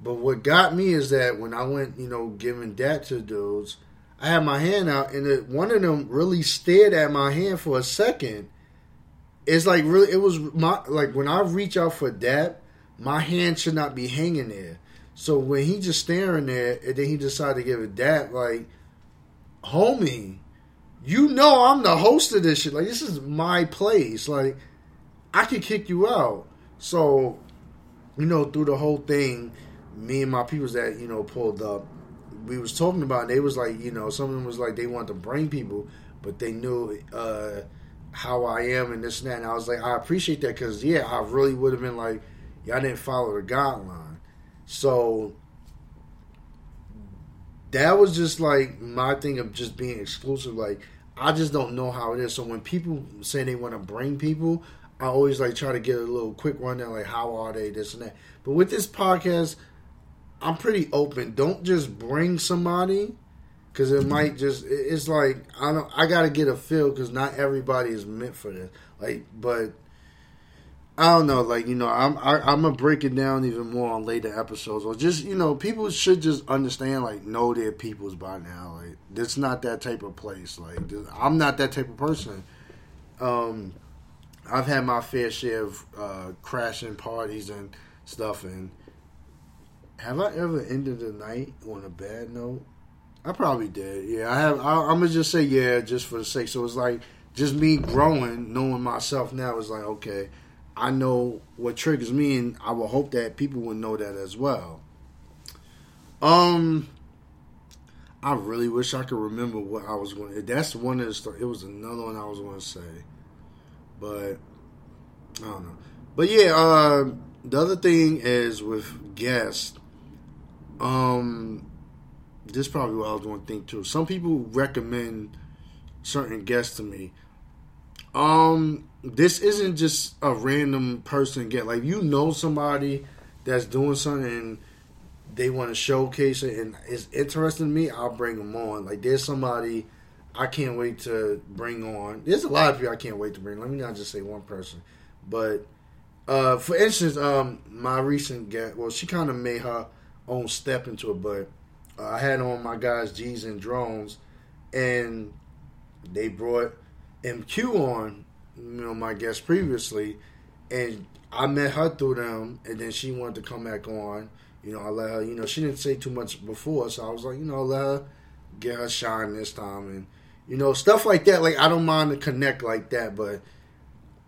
But 0.02 0.16
what 0.16 0.44
got 0.44 0.76
me 0.76 0.94
is 0.94 1.12
that 1.12 1.40
when 1.40 1.54
I 1.54 1.64
went, 1.64 2.00
you 2.00 2.10
know, 2.10 2.30
giving 2.30 2.76
that 2.76 3.04
to 3.06 3.22
dudes, 3.22 3.78
I 4.20 4.28
had 4.28 4.46
my 4.46 4.60
hand 4.60 4.90
out, 4.90 5.14
and 5.14 5.28
it, 5.28 5.48
one 5.48 5.70
of 5.70 5.82
them 5.82 6.08
really 6.10 6.42
stared 6.42 6.94
at 6.94 7.12
my 7.12 7.32
hand 7.32 7.60
for 7.60 7.78
a 7.78 7.84
second. 7.84 8.50
It's 9.46 9.66
like 9.66 9.84
really, 9.86 10.12
it 10.12 10.22
was 10.22 10.40
my 10.40 10.82
like 10.88 11.14
when 11.14 11.28
I 11.28 11.42
reach 11.42 11.78
out 11.78 11.94
for 11.94 12.12
that, 12.12 12.62
my 12.98 13.20
hand 13.20 13.60
should 13.60 13.74
not 13.76 13.96
be 13.96 14.08
hanging 14.08 14.50
there. 14.50 14.80
So 15.16 15.38
when 15.38 15.66
he 15.66 15.80
just 15.80 16.00
staring 16.00 16.48
there, 16.48 16.80
and 16.86 16.96
then 16.96 17.06
he 17.06 17.18
decided 17.18 17.58
to 17.58 17.64
give 17.64 17.80
it 17.80 17.96
that, 17.98 18.34
like, 18.34 18.68
homie, 19.64 20.40
you 21.06 21.30
know 21.30 21.66
I'm 21.66 21.84
the 21.84 21.96
host 21.96 22.34
of 22.34 22.44
this 22.44 22.62
shit. 22.62 22.74
Like 22.74 22.86
this 22.86 23.02
is 23.02 23.20
my 23.22 23.66
place. 23.66 24.28
Like 24.28 24.58
I 25.34 25.46
could 25.46 25.62
kick 25.62 25.90
you 25.90 26.08
out. 26.08 26.48
So, 26.78 27.40
you 28.18 28.26
know, 28.26 28.46
through 28.46 28.66
the 28.66 28.78
whole 28.78 28.98
thing, 28.98 29.52
me 29.96 30.22
and 30.22 30.32
my 30.32 30.44
peoples 30.44 30.74
that 30.74 30.98
you 31.00 31.08
know 31.08 31.24
pulled 31.24 31.62
up, 31.62 31.86
we 32.46 32.58
was 32.58 32.78
talking 32.78 33.04
about. 33.04 33.28
They 33.28 33.40
was 33.40 33.58
like, 33.58 33.80
you 33.80 33.92
know, 33.92 34.10
some 34.10 34.30
of 34.30 34.36
them 34.36 34.46
was 34.46 34.60
like 34.60 34.76
they 34.76 34.88
wanted 34.88 35.08
to 35.08 35.14
bring 35.16 35.50
people, 35.50 35.88
but 36.22 36.40
they 36.40 36.52
knew 36.52 37.00
uh, 37.12 37.62
how 38.14 38.46
I 38.46 38.62
am 38.62 38.94
and 38.94 39.04
this 39.04 39.22
and 39.22 39.32
that. 39.32 39.38
And 39.38 39.46
I 39.46 39.54
was 39.54 39.68
like, 39.68 39.84
I 39.84 39.96
appreciate 39.96 40.42
that 40.42 40.56
because 40.56 40.84
yeah, 40.84 41.06
I 41.06 41.22
really 41.22 41.54
would 41.54 41.74
have 41.74 41.82
been 41.82 41.98
like, 41.98 42.22
y'all 42.66 42.80
didn't 42.80 42.98
follow 42.98 43.36
the 43.36 43.46
guideline. 43.46 44.18
So 44.66 45.34
that 47.72 47.98
was 47.98 48.16
just 48.16 48.40
like 48.40 48.80
my 48.80 49.16
thing 49.16 49.40
of 49.40 49.52
just 49.52 49.76
being 49.76 50.00
exclusive. 50.00 50.54
Like 50.54 50.82
I 51.18 51.32
just 51.32 51.52
don't 51.52 51.74
know 51.74 51.92
how 51.92 52.14
it 52.14 52.20
is. 52.20 52.34
So 52.34 52.44
when 52.44 52.62
people 52.62 53.04
say 53.22 53.44
they 53.44 53.56
want 53.56 53.74
to 53.74 53.80
bring 53.80 54.18
people, 54.18 54.64
I 55.00 55.08
always 55.08 55.40
like 55.40 55.56
try 55.56 55.74
to 55.74 55.80
get 55.80 55.98
a 55.98 56.02
little 56.02 56.34
quick 56.34 56.56
rundown, 56.60 56.92
like 56.92 57.06
how 57.06 57.36
are 57.36 57.52
they, 57.52 57.72
this 57.72 57.94
and 57.94 58.04
that. 58.04 58.16
But 58.44 58.52
with 58.52 58.70
this 58.70 58.88
podcast, 58.88 59.56
I'm 60.42 60.56
pretty 60.58 60.90
open. 60.94 61.34
Don't 61.36 61.64
just 61.64 61.98
bring 61.98 62.38
somebody 62.38 63.16
because 63.74 63.92
it 63.92 64.06
might 64.06 64.38
just. 64.38 64.64
It's 64.66 65.08
like 65.08 65.38
I 65.60 65.74
don't. 65.74 65.92
I 65.98 66.06
got 66.06 66.22
to 66.22 66.30
get 66.30 66.48
a 66.48 66.56
feel 66.56 66.92
because 66.92 67.12
not 67.12 67.34
everybody 67.34 67.90
is 67.90 68.06
meant 68.06 68.36
for 68.36 68.52
this. 68.52 68.70
Like, 69.02 69.26
but 69.34 69.74
I 70.96 71.18
don't 71.18 71.26
know, 71.26 71.42
like 71.42 71.68
you 71.68 71.74
know, 71.74 71.88
I'm 71.88 72.20
i 72.20 72.52
am 72.52 72.62
gonna 72.62 72.76
break 72.76 73.04
it 73.04 73.16
down 73.16 73.46
even 73.46 73.72
more 73.72 73.92
on 73.92 74.06
later 74.06 74.40
episodes, 74.40 74.86
or 74.86 74.94
just 74.94 75.24
you 75.24 75.34
know, 75.34 75.56
people 75.56 75.90
should 75.90 76.22
just 76.22 76.48
understand, 76.48 77.04
like, 77.04 77.26
know 77.26 77.54
their 77.54 77.72
peoples 77.72 78.14
by 78.14 78.38
now. 78.38 78.80
Like, 78.80 78.98
it's 79.16 79.36
not 79.36 79.64
that 79.64 79.82
type 79.82 80.04
of 80.04 80.16
place. 80.16 80.60
Like, 80.60 80.78
I'm 81.20 81.40
not 81.40 81.58
that 81.58 81.72
type 81.72 81.90
of 81.90 81.98
person. 81.98 82.44
Um, 83.20 83.74
I've 84.52 84.68
had 84.68 84.86
my 84.86 85.02
fair 85.02 85.32
share 85.32 85.64
of 85.64 85.86
uh, 85.98 86.32
crashing 86.44 86.96
parties 86.96 87.50
and 87.50 87.76
stuff, 88.06 88.44
and 88.44 88.70
have 89.98 90.20
I 90.20 90.36
ever 90.36 90.64
ended 90.64 91.00
the 91.00 91.12
night 91.12 91.54
on 91.68 91.86
a 91.86 91.90
bad 91.90 92.30
note? 92.30 92.64
I 93.26 93.32
probably 93.32 93.70
did. 93.70 94.10
Yeah, 94.10 94.32
I 94.32 94.40
have. 94.40 94.60
I, 94.60 94.82
I'm 94.82 95.00
gonna 95.00 95.10
just 95.10 95.32
say 95.32 95.44
yeah, 95.44 95.80
just 95.80 96.06
for 96.06 96.18
the 96.18 96.26
sake. 96.26 96.48
So 96.48 96.66
it's 96.66 96.76
like 96.76 97.02
just 97.34 97.56
me 97.56 97.78
growing, 97.78 98.54
knowing 98.54 98.82
myself 98.82 99.34
now 99.34 99.58
is 99.58 99.70
like 99.70 99.84
okay 99.84 100.30
I 100.76 100.92
know 100.92 101.42
what 101.58 101.76
triggers 101.76 102.12
me, 102.12 102.38
and 102.38 102.58
I 102.64 102.72
will 102.72 102.88
hope 102.88 103.12
that 103.12 103.38
people 103.38 103.62
will 103.62 103.76
know 103.76 103.96
that 103.96 104.16
as 104.16 104.36
well. 104.36 104.82
Um, 106.22 106.90
I 108.24 108.34
really 108.34 108.70
wish 108.70 108.94
I 108.94 109.04
could 109.04 109.18
remember 109.18 109.60
what 109.60 109.86
I 109.86 109.96
was 109.96 110.14
going. 110.14 110.34
to... 110.34 110.42
That's 110.42 110.76
one 110.76 111.00
of 111.00 111.08
the. 111.08 111.36
It 111.40 111.46
was 111.46 111.64
another 111.64 112.04
one 112.04 112.16
I 112.16 112.26
was 112.26 112.40
going 112.40 112.60
to 112.60 112.66
say, 112.66 113.04
but 114.00 114.38
I 115.42 115.46
don't 115.46 115.66
know. 115.66 115.78
But 116.16 116.30
yeah, 116.30 116.56
uh, 116.56 117.12
the 117.44 117.60
other 117.60 117.76
thing 117.76 118.20
is 118.22 118.64
with 118.64 119.16
guests. 119.16 119.78
Um, 120.80 121.70
this 122.46 122.68
is 122.68 122.68
probably 122.68 122.96
what 122.96 123.10
I 123.10 123.14
was 123.14 123.24
going 123.24 123.42
to 123.42 123.46
think 123.46 123.68
too. 123.68 123.84
Some 123.84 124.06
people 124.06 124.40
recommend 124.52 125.38
certain 126.04 126.44
guests 126.44 126.78
to 126.78 126.84
me. 126.84 127.12
Um, 128.14 128.88
this 129.04 129.40
isn't 129.40 129.76
just 129.76 130.16
a 130.22 130.34
random 130.34 131.02
person 131.02 131.50
get 131.50 131.68
like 131.68 131.84
you 131.84 132.02
know 132.02 132.32
somebody 132.32 133.06
that's 133.44 133.66
doing 133.66 133.96
something 133.96 134.26
and 134.26 134.58
they 135.36 135.50
want 135.50 135.70
to 135.70 135.76
showcase 135.76 136.42
it 136.44 136.58
and 136.58 136.76
it's 136.88 137.10
interesting 137.12 137.68
to 137.68 137.72
me 137.72 137.90
i'll 137.90 138.16
bring 138.16 138.38
them 138.38 138.56
on 138.56 138.86
like 138.86 139.02
there's 139.02 139.24
somebody 139.24 139.86
i 140.36 140.48
can't 140.48 140.78
wait 140.78 141.00
to 141.00 141.42
bring 141.50 141.96
on 141.96 142.22
there's 142.26 142.44
a 142.44 142.50
lot 142.50 142.70
of 142.70 142.80
people 142.80 142.94
i 142.94 142.96
can't 142.96 143.18
wait 143.18 143.34
to 143.34 143.42
bring 143.42 143.60
let 143.60 143.70
me 143.70 143.78
not 143.78 143.96
just 143.96 144.12
say 144.12 144.22
one 144.22 144.42
person 144.42 144.82
but 145.30 145.66
uh, 146.26 146.58
for 146.58 146.78
instance 146.78 147.18
um, 147.18 147.60
my 147.68 148.00
recent 148.00 148.50
guest 148.50 148.78
well 148.78 148.90
she 148.90 149.06
kind 149.06 149.30
of 149.30 149.36
made 149.36 149.62
her 149.62 149.86
own 150.28 150.48
step 150.48 150.88
into 150.88 151.12
it 151.12 151.22
but 151.22 151.50
uh, 152.00 152.08
i 152.08 152.20
had 152.20 152.40
on 152.42 152.62
my 152.64 152.76
guys 152.76 153.12
g's 153.12 153.44
and 153.44 153.60
drones 153.62 154.18
and 154.74 155.34
they 156.12 156.28
brought 156.28 156.76
mq 157.24 157.76
on 157.76 158.26
you 158.58 158.64
know, 158.64 158.94
my 158.94 159.14
guest 159.14 159.46
previously, 159.46 160.18
and 160.70 161.06
I 161.32 161.48
met 161.48 161.72
her 161.72 161.90
through 161.90 162.16
them, 162.16 162.60
and 162.66 162.80
then 162.80 162.92
she 162.92 163.12
wanted 163.12 163.36
to 163.36 163.42
come 163.42 163.64
back 163.64 163.88
on. 163.88 164.30
You 164.64 164.74
know, 164.74 164.80
I 164.80 164.90
let 164.90 165.10
her. 165.10 165.24
You 165.24 165.36
know, 165.36 165.46
she 165.46 165.62
didn't 165.62 165.80
say 165.80 165.96
too 165.96 166.10
much 166.10 166.46
before, 166.46 166.90
so 166.90 167.08
I 167.08 167.12
was 167.12 167.24
like, 167.24 167.38
you 167.38 167.46
know, 167.46 167.64
let 167.64 167.82
her 167.82 168.06
get 168.60 168.76
her 168.76 168.90
shine 168.90 169.34
this 169.34 169.52
time, 169.52 169.90
and 169.90 170.08
you 170.48 170.58
know, 170.58 170.74
stuff 170.74 171.06
like 171.06 171.26
that. 171.26 171.42
Like 171.42 171.58
I 171.58 171.68
don't 171.68 171.86
mind 171.86 172.12
to 172.12 172.18
connect 172.18 172.64
like 172.64 172.90
that, 172.92 173.16
but 173.16 173.42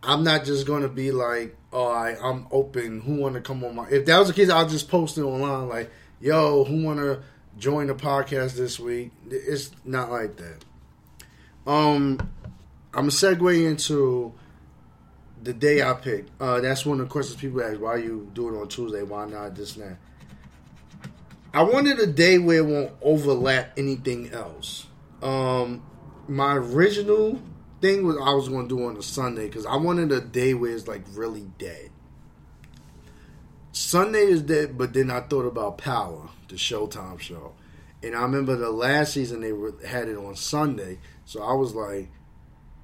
I'm 0.04 0.24
not 0.24 0.46
just 0.46 0.66
gonna 0.66 0.90
be 0.90 1.12
like, 1.12 1.56
all 1.72 1.94
right, 1.94 2.18
I'm 2.22 2.48
open. 2.52 3.02
Who 3.02 3.16
want 3.16 3.36
to 3.36 3.42
come 3.42 3.64
on 3.64 3.76
my? 3.76 3.88
If 3.90 4.06
that 4.08 4.18
was 4.20 4.30
the 4.30 4.34
case, 4.34 4.50
I'll 4.50 4.68
just 4.68 4.90
post 4.90 5.18
it 5.18 5.24
online, 5.24 5.70
like, 5.70 5.92
yo, 6.20 6.64
who 6.64 6.84
want 6.84 7.00
to 7.00 7.22
join 7.58 7.88
the 7.88 7.96
podcast 7.96 8.56
this 8.56 8.80
week? 8.80 9.12
It's 9.30 9.72
not 9.84 10.12
like 10.12 10.38
that. 10.38 10.64
Um, 11.70 12.20
I'm 12.94 13.10
segue 13.10 13.66
into 13.68 14.34
the 15.42 15.54
day 15.54 15.82
I 15.82 15.94
picked. 15.94 16.30
Uh, 16.42 16.62
that's 16.62 16.86
one 16.86 17.00
of 17.00 17.08
the 17.08 17.12
questions 17.12 17.40
people 17.40 17.62
ask: 17.62 17.80
Why 17.80 17.98
you 17.98 18.30
do 18.34 18.54
it 18.54 18.60
on 18.60 18.68
Tuesday? 18.68 19.04
Why 19.04 19.26
not 19.26 19.56
this 19.56 19.76
and 19.76 19.92
that? 19.92 19.98
I 21.54 21.64
wanted 21.64 22.00
a 22.00 22.08
day 22.08 22.38
where 22.38 22.58
it 22.58 22.66
won't 22.66 22.92
overlap 23.02 23.78
anything 23.78 24.32
else. 24.32 24.88
Um, 25.22 25.84
my 26.28 26.56
original 26.56 27.40
thing 27.82 28.06
was 28.06 28.18
I 28.18 28.34
was 28.34 28.50
going 28.50 28.68
to 28.68 28.76
do 28.78 28.86
on 28.86 28.98
a 28.98 29.02
Sunday 29.02 29.48
because 29.48 29.66
I 29.66 29.78
wanted 29.78 30.12
a 30.12 30.20
day 30.20 30.54
where 30.54 30.72
it's 30.72 30.88
like 30.88 31.04
really 31.14 31.48
dead. 31.58 31.92
Sunday 33.72 34.20
is 34.26 34.42
dead, 34.42 34.78
but 34.78 34.94
then 34.94 35.12
I 35.12 35.22
thought 35.22 35.46
about 35.46 35.78
Power, 35.78 36.30
the 36.48 36.56
Showtime 36.56 37.20
show, 37.20 37.54
and 38.04 38.16
I 38.16 38.22
remember 38.22 38.56
the 38.56 38.72
last 38.72 39.14
season 39.14 39.42
they 39.42 39.88
had 39.88 40.08
it 40.08 40.18
on 40.18 40.36
Sunday, 40.36 41.00
so 41.26 41.42
I 41.42 41.54
was 41.54 41.74
like, 41.74 42.10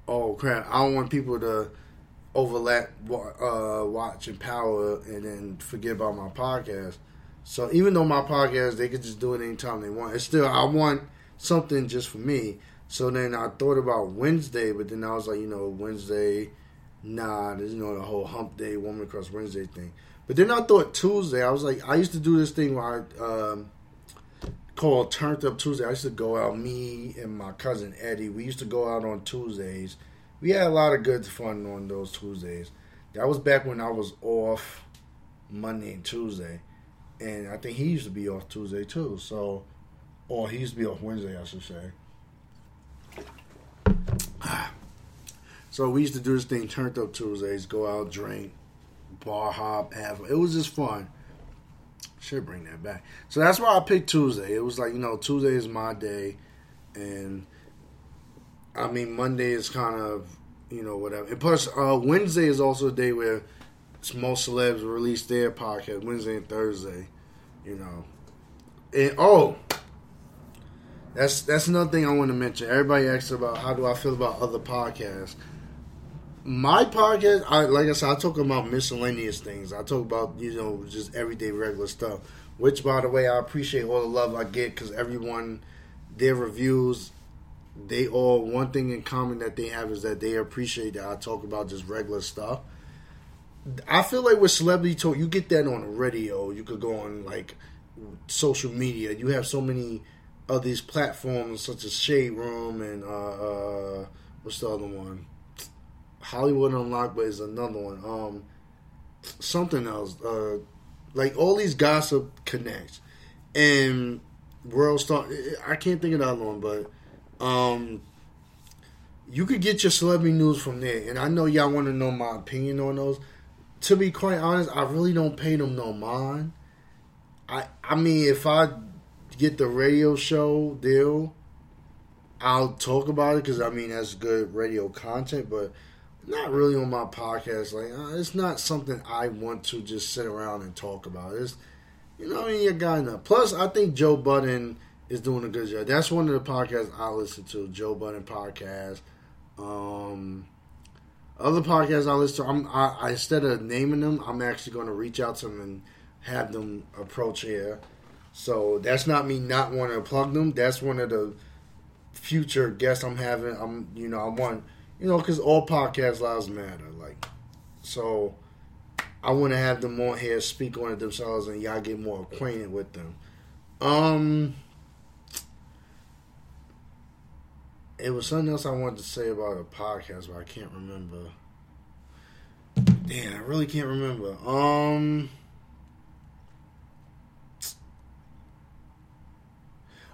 oh 0.08 0.34
crap, 0.34 0.66
I 0.68 0.84
don't 0.84 0.94
want 0.94 1.10
people 1.10 1.38
to 1.40 1.70
overlap 2.34 2.90
uh, 3.10 3.84
watching 3.86 4.36
Power 4.36 5.00
and 5.02 5.24
then 5.24 5.56
forget 5.58 5.92
about 5.92 6.16
my 6.16 6.28
podcast. 6.28 6.96
So 7.44 7.70
even 7.72 7.94
though 7.94 8.04
my 8.04 8.22
podcast, 8.22 8.76
they 8.76 8.88
could 8.88 9.02
just 9.02 9.20
do 9.20 9.34
it 9.34 9.42
anytime 9.42 9.80
they 9.80 9.90
want. 9.90 10.14
It's 10.14 10.24
still 10.24 10.46
I 10.46 10.64
want 10.64 11.02
something 11.36 11.88
just 11.88 12.08
for 12.08 12.18
me. 12.18 12.58
So 12.88 13.10
then 13.10 13.34
I 13.34 13.48
thought 13.48 13.78
about 13.78 14.10
Wednesday, 14.10 14.72
but 14.72 14.88
then 14.88 15.02
I 15.02 15.14
was 15.14 15.26
like, 15.26 15.40
you 15.40 15.46
know, 15.46 15.66
Wednesday, 15.68 16.50
nah, 17.02 17.54
there's 17.54 17.74
you 17.74 17.80
know 17.80 17.94
the 17.94 18.02
whole 18.02 18.24
Hump 18.24 18.56
Day, 18.56 18.76
Woman 18.76 19.06
Crush 19.06 19.30
Wednesday 19.30 19.66
thing. 19.66 19.92
But 20.32 20.38
then 20.38 20.50
I 20.50 20.62
thought 20.62 20.94
Tuesday. 20.94 21.44
I 21.44 21.50
was 21.50 21.62
like, 21.62 21.86
I 21.86 21.96
used 21.96 22.12
to 22.12 22.18
do 22.18 22.38
this 22.38 22.52
thing 22.52 22.74
where 22.74 23.04
I. 23.20 23.22
Um, 23.22 23.70
called 24.76 25.12
Turned 25.12 25.44
Up 25.44 25.58
Tuesday. 25.58 25.84
I 25.84 25.90
used 25.90 26.04
to 26.04 26.08
go 26.10 26.38
out, 26.38 26.58
me 26.58 27.14
and 27.20 27.36
my 27.36 27.52
cousin 27.52 27.94
Eddie. 28.00 28.30
We 28.30 28.42
used 28.42 28.58
to 28.60 28.64
go 28.64 28.88
out 28.88 29.04
on 29.04 29.24
Tuesdays. 29.24 29.98
We 30.40 30.52
had 30.52 30.68
a 30.68 30.70
lot 30.70 30.94
of 30.94 31.02
good 31.02 31.26
fun 31.26 31.66
on 31.66 31.86
those 31.86 32.12
Tuesdays. 32.12 32.70
That 33.12 33.28
was 33.28 33.40
back 33.40 33.66
when 33.66 33.78
I 33.78 33.90
was 33.90 34.14
off 34.22 34.86
Monday 35.50 35.92
and 35.92 36.02
Tuesday, 36.02 36.62
and 37.20 37.48
I 37.48 37.58
think 37.58 37.76
he 37.76 37.84
used 37.84 38.04
to 38.04 38.10
be 38.10 38.26
off 38.30 38.48
Tuesday 38.48 38.84
too. 38.84 39.18
So, 39.20 39.64
or 40.28 40.48
he 40.48 40.56
used 40.60 40.72
to 40.72 40.78
be 40.78 40.86
off 40.86 41.02
Wednesday, 41.02 41.38
I 41.38 41.44
should 41.44 41.62
say. 41.62 41.90
So 45.70 45.88
we 45.88 46.02
used 46.02 46.14
to 46.14 46.20
do 46.20 46.34
this 46.34 46.44
thing, 46.44 46.68
turned 46.68 46.98
up 46.98 47.14
Tuesdays, 47.14 47.64
go 47.64 47.86
out, 47.86 48.10
drink, 48.10 48.52
bar 49.24 49.52
hop, 49.52 49.94
have. 49.94 50.20
It 50.28 50.34
was 50.34 50.54
just 50.54 50.70
fun. 50.70 51.08
Should 52.20 52.46
bring 52.46 52.64
that 52.64 52.82
back. 52.82 53.04
So 53.28 53.40
that's 53.40 53.58
why 53.58 53.76
I 53.76 53.80
picked 53.80 54.08
Tuesday. 54.08 54.54
It 54.54 54.64
was 54.64 54.78
like 54.78 54.92
you 54.92 54.98
know 54.98 55.16
Tuesday 55.16 55.54
is 55.54 55.66
my 55.66 55.92
day, 55.94 56.36
and 56.94 57.46
I 58.76 58.88
mean 58.88 59.12
Monday 59.12 59.52
is 59.52 59.68
kind 59.68 60.00
of 60.00 60.26
you 60.70 60.82
know 60.82 60.96
whatever. 60.96 61.28
And 61.28 61.40
plus 61.40 61.68
uh, 61.76 61.98
Wednesday 62.00 62.46
is 62.46 62.60
also 62.60 62.88
a 62.88 62.92
day 62.92 63.12
where 63.12 63.42
most 64.14 64.48
celebs 64.48 64.84
release 64.84 65.22
their 65.22 65.50
podcast. 65.50 66.04
Wednesday 66.04 66.36
and 66.36 66.48
Thursday, 66.48 67.08
you 67.64 67.76
know. 67.76 68.04
And 68.94 69.14
oh, 69.18 69.56
that's 71.14 71.42
that's 71.42 71.66
another 71.66 71.90
thing 71.90 72.06
I 72.06 72.12
want 72.12 72.28
to 72.28 72.34
mention. 72.34 72.68
Everybody 72.68 73.08
asks 73.08 73.32
about 73.32 73.58
how 73.58 73.74
do 73.74 73.86
I 73.86 73.94
feel 73.94 74.14
about 74.14 74.40
other 74.40 74.58
podcasts 74.58 75.34
my 76.44 76.84
podcast, 76.84 77.44
I 77.48 77.64
like 77.64 77.88
I 77.88 77.92
said, 77.92 78.10
I 78.10 78.14
talk 78.16 78.38
about 78.38 78.70
miscellaneous 78.70 79.40
things. 79.40 79.72
I 79.72 79.82
talk 79.82 80.02
about 80.02 80.34
you 80.38 80.54
know 80.54 80.84
just 80.88 81.14
everyday 81.14 81.50
regular 81.50 81.86
stuff. 81.86 82.20
Which, 82.58 82.84
by 82.84 83.00
the 83.00 83.08
way, 83.08 83.28
I 83.28 83.38
appreciate 83.38 83.84
all 83.84 84.00
the 84.00 84.06
love 84.06 84.34
I 84.34 84.44
get 84.44 84.74
because 84.74 84.92
everyone, 84.92 85.64
their 86.16 86.34
reviews, 86.34 87.12
they 87.86 88.06
all 88.06 88.44
one 88.44 88.70
thing 88.70 88.90
in 88.90 89.02
common 89.02 89.38
that 89.38 89.56
they 89.56 89.68
have 89.68 89.90
is 89.90 90.02
that 90.02 90.20
they 90.20 90.34
appreciate 90.34 90.94
that 90.94 91.08
I 91.08 91.16
talk 91.16 91.44
about 91.44 91.68
just 91.68 91.86
regular 91.86 92.20
stuff. 92.20 92.60
I 93.88 94.02
feel 94.02 94.22
like 94.22 94.40
with 94.40 94.50
celebrity 94.50 94.96
talk, 94.96 95.16
you 95.16 95.28
get 95.28 95.48
that 95.50 95.66
on 95.66 95.82
the 95.82 95.86
radio. 95.88 96.50
You 96.50 96.64
could 96.64 96.80
go 96.80 96.98
on 97.00 97.24
like 97.24 97.56
social 98.26 98.72
media. 98.72 99.12
You 99.12 99.28
have 99.28 99.46
so 99.46 99.60
many 99.60 100.02
of 100.48 100.62
these 100.62 100.80
platforms 100.80 101.60
such 101.60 101.84
as 101.84 101.92
Shade 101.92 102.32
Room 102.32 102.82
and 102.82 103.04
uh, 103.04 103.06
uh, 103.06 104.06
what's 104.42 104.58
the 104.58 104.68
other 104.68 104.86
one? 104.86 105.26
Hollywood 106.22 106.72
Unlocked, 106.72 107.16
but 107.16 107.26
is 107.26 107.40
another 107.40 107.78
one. 107.78 108.02
Um, 108.04 108.44
something 109.40 109.86
else. 109.86 110.20
Uh, 110.22 110.58
like 111.14 111.36
all 111.36 111.56
these 111.56 111.74
gossip 111.74 112.44
connects, 112.44 113.00
and 113.54 114.20
World 114.64 115.00
Star. 115.00 115.26
I 115.66 115.76
can't 115.76 116.00
think 116.00 116.14
of 116.14 116.20
other 116.22 116.44
one, 116.44 116.60
but 116.60 117.44
um, 117.44 118.02
you 119.30 119.46
could 119.46 119.60
get 119.60 119.82
your 119.82 119.90
celebrity 119.90 120.32
news 120.32 120.60
from 120.62 120.80
there. 120.80 121.08
And 121.08 121.18
I 121.18 121.28
know 121.28 121.46
y'all 121.46 121.70
want 121.70 121.86
to 121.86 121.92
know 121.92 122.10
my 122.10 122.36
opinion 122.36 122.80
on 122.80 122.96
those. 122.96 123.20
To 123.82 123.96
be 123.96 124.10
quite 124.10 124.38
honest, 124.38 124.70
I 124.74 124.82
really 124.84 125.12
don't 125.12 125.36
pay 125.36 125.56
them 125.56 125.74
no 125.74 125.92
mind. 125.92 126.52
I 127.48 127.66
I 127.82 127.96
mean, 127.96 128.28
if 128.28 128.46
I 128.46 128.68
get 129.36 129.58
the 129.58 129.66
radio 129.66 130.14
show 130.14 130.78
deal, 130.80 131.34
I'll 132.40 132.74
talk 132.74 133.08
about 133.08 133.36
it 133.36 133.44
because 133.44 133.60
I 133.60 133.70
mean 133.70 133.90
that's 133.90 134.14
good 134.14 134.54
radio 134.54 134.88
content, 134.88 135.50
but 135.50 135.72
not 136.26 136.50
really 136.50 136.74
on 136.76 136.90
my 136.90 137.04
podcast. 137.04 137.72
Like 137.72 137.92
uh, 137.96 138.16
it's 138.18 138.34
not 138.34 138.60
something 138.60 139.02
I 139.08 139.28
want 139.28 139.64
to 139.64 139.82
just 139.82 140.12
sit 140.12 140.26
around 140.26 140.62
and 140.62 140.74
talk 140.74 141.06
about. 141.06 141.34
It's 141.34 141.56
you 142.18 142.28
know, 142.28 142.44
I 142.44 142.52
mean, 142.52 142.62
you 142.62 142.72
got 142.72 142.98
enough. 142.98 143.24
Plus, 143.24 143.52
I 143.52 143.68
think 143.68 143.94
Joe 143.94 144.16
Budden 144.16 144.76
is 145.08 145.20
doing 145.20 145.44
a 145.44 145.48
good 145.48 145.68
job. 145.68 145.86
That's 145.86 146.10
one 146.10 146.28
of 146.28 146.34
the 146.34 146.50
podcasts 146.50 146.90
I 146.98 147.08
listen 147.10 147.44
to. 147.44 147.68
Joe 147.68 147.94
Budden 147.94 148.22
podcast. 148.22 149.00
Um, 149.58 150.46
other 151.38 151.60
podcasts 151.60 152.08
I 152.08 152.14
listen 152.14 152.44
to, 152.44 152.50
I'm, 152.50 152.66
I, 152.68 152.96
I 153.00 153.10
instead 153.10 153.44
of 153.44 153.62
naming 153.62 154.00
them, 154.00 154.22
I'm 154.26 154.40
actually 154.40 154.74
going 154.74 154.86
to 154.86 154.92
reach 154.92 155.20
out 155.20 155.36
to 155.36 155.48
them 155.48 155.60
and 155.60 155.82
have 156.20 156.52
them 156.52 156.84
approach 156.98 157.40
here. 157.40 157.80
So 158.32 158.78
that's 158.78 159.06
not 159.06 159.26
me 159.26 159.38
not 159.38 159.72
wanting 159.72 159.96
to 159.96 160.02
plug 160.02 160.32
them. 160.32 160.52
That's 160.52 160.80
one 160.80 161.00
of 161.00 161.10
the 161.10 161.34
future 162.12 162.70
guests 162.70 163.04
I'm 163.04 163.16
having. 163.16 163.56
I'm 163.56 163.88
you 163.94 164.08
know 164.08 164.20
I 164.20 164.28
want 164.28 164.64
you 165.02 165.08
know, 165.08 165.18
because 165.18 165.40
all 165.40 165.66
podcast 165.66 166.20
lives 166.20 166.48
matter. 166.48 166.88
Like, 166.96 167.26
so 167.82 168.36
I 169.20 169.32
want 169.32 169.52
to 169.52 169.58
have 169.58 169.80
them 169.80 170.00
on 170.00 170.16
here 170.16 170.40
speak 170.40 170.78
on 170.78 170.92
it 170.92 171.00
themselves, 171.00 171.48
and 171.48 171.60
y'all 171.60 171.80
get 171.80 171.98
more 171.98 172.20
acquainted 172.22 172.72
with 172.72 172.92
them. 172.92 173.16
Um, 173.80 174.54
it 177.98 178.10
was 178.10 178.28
something 178.28 178.48
else 178.48 178.64
I 178.64 178.70
wanted 178.70 178.98
to 178.98 179.02
say 179.02 179.30
about 179.30 179.58
a 179.58 179.64
podcast, 179.64 180.28
but 180.28 180.36
I 180.36 180.44
can't 180.44 180.70
remember. 180.70 181.32
Damn, 183.06 183.34
I 183.34 183.38
really 183.38 183.66
can't 183.66 183.88
remember. 183.88 184.36
Um. 184.46 185.30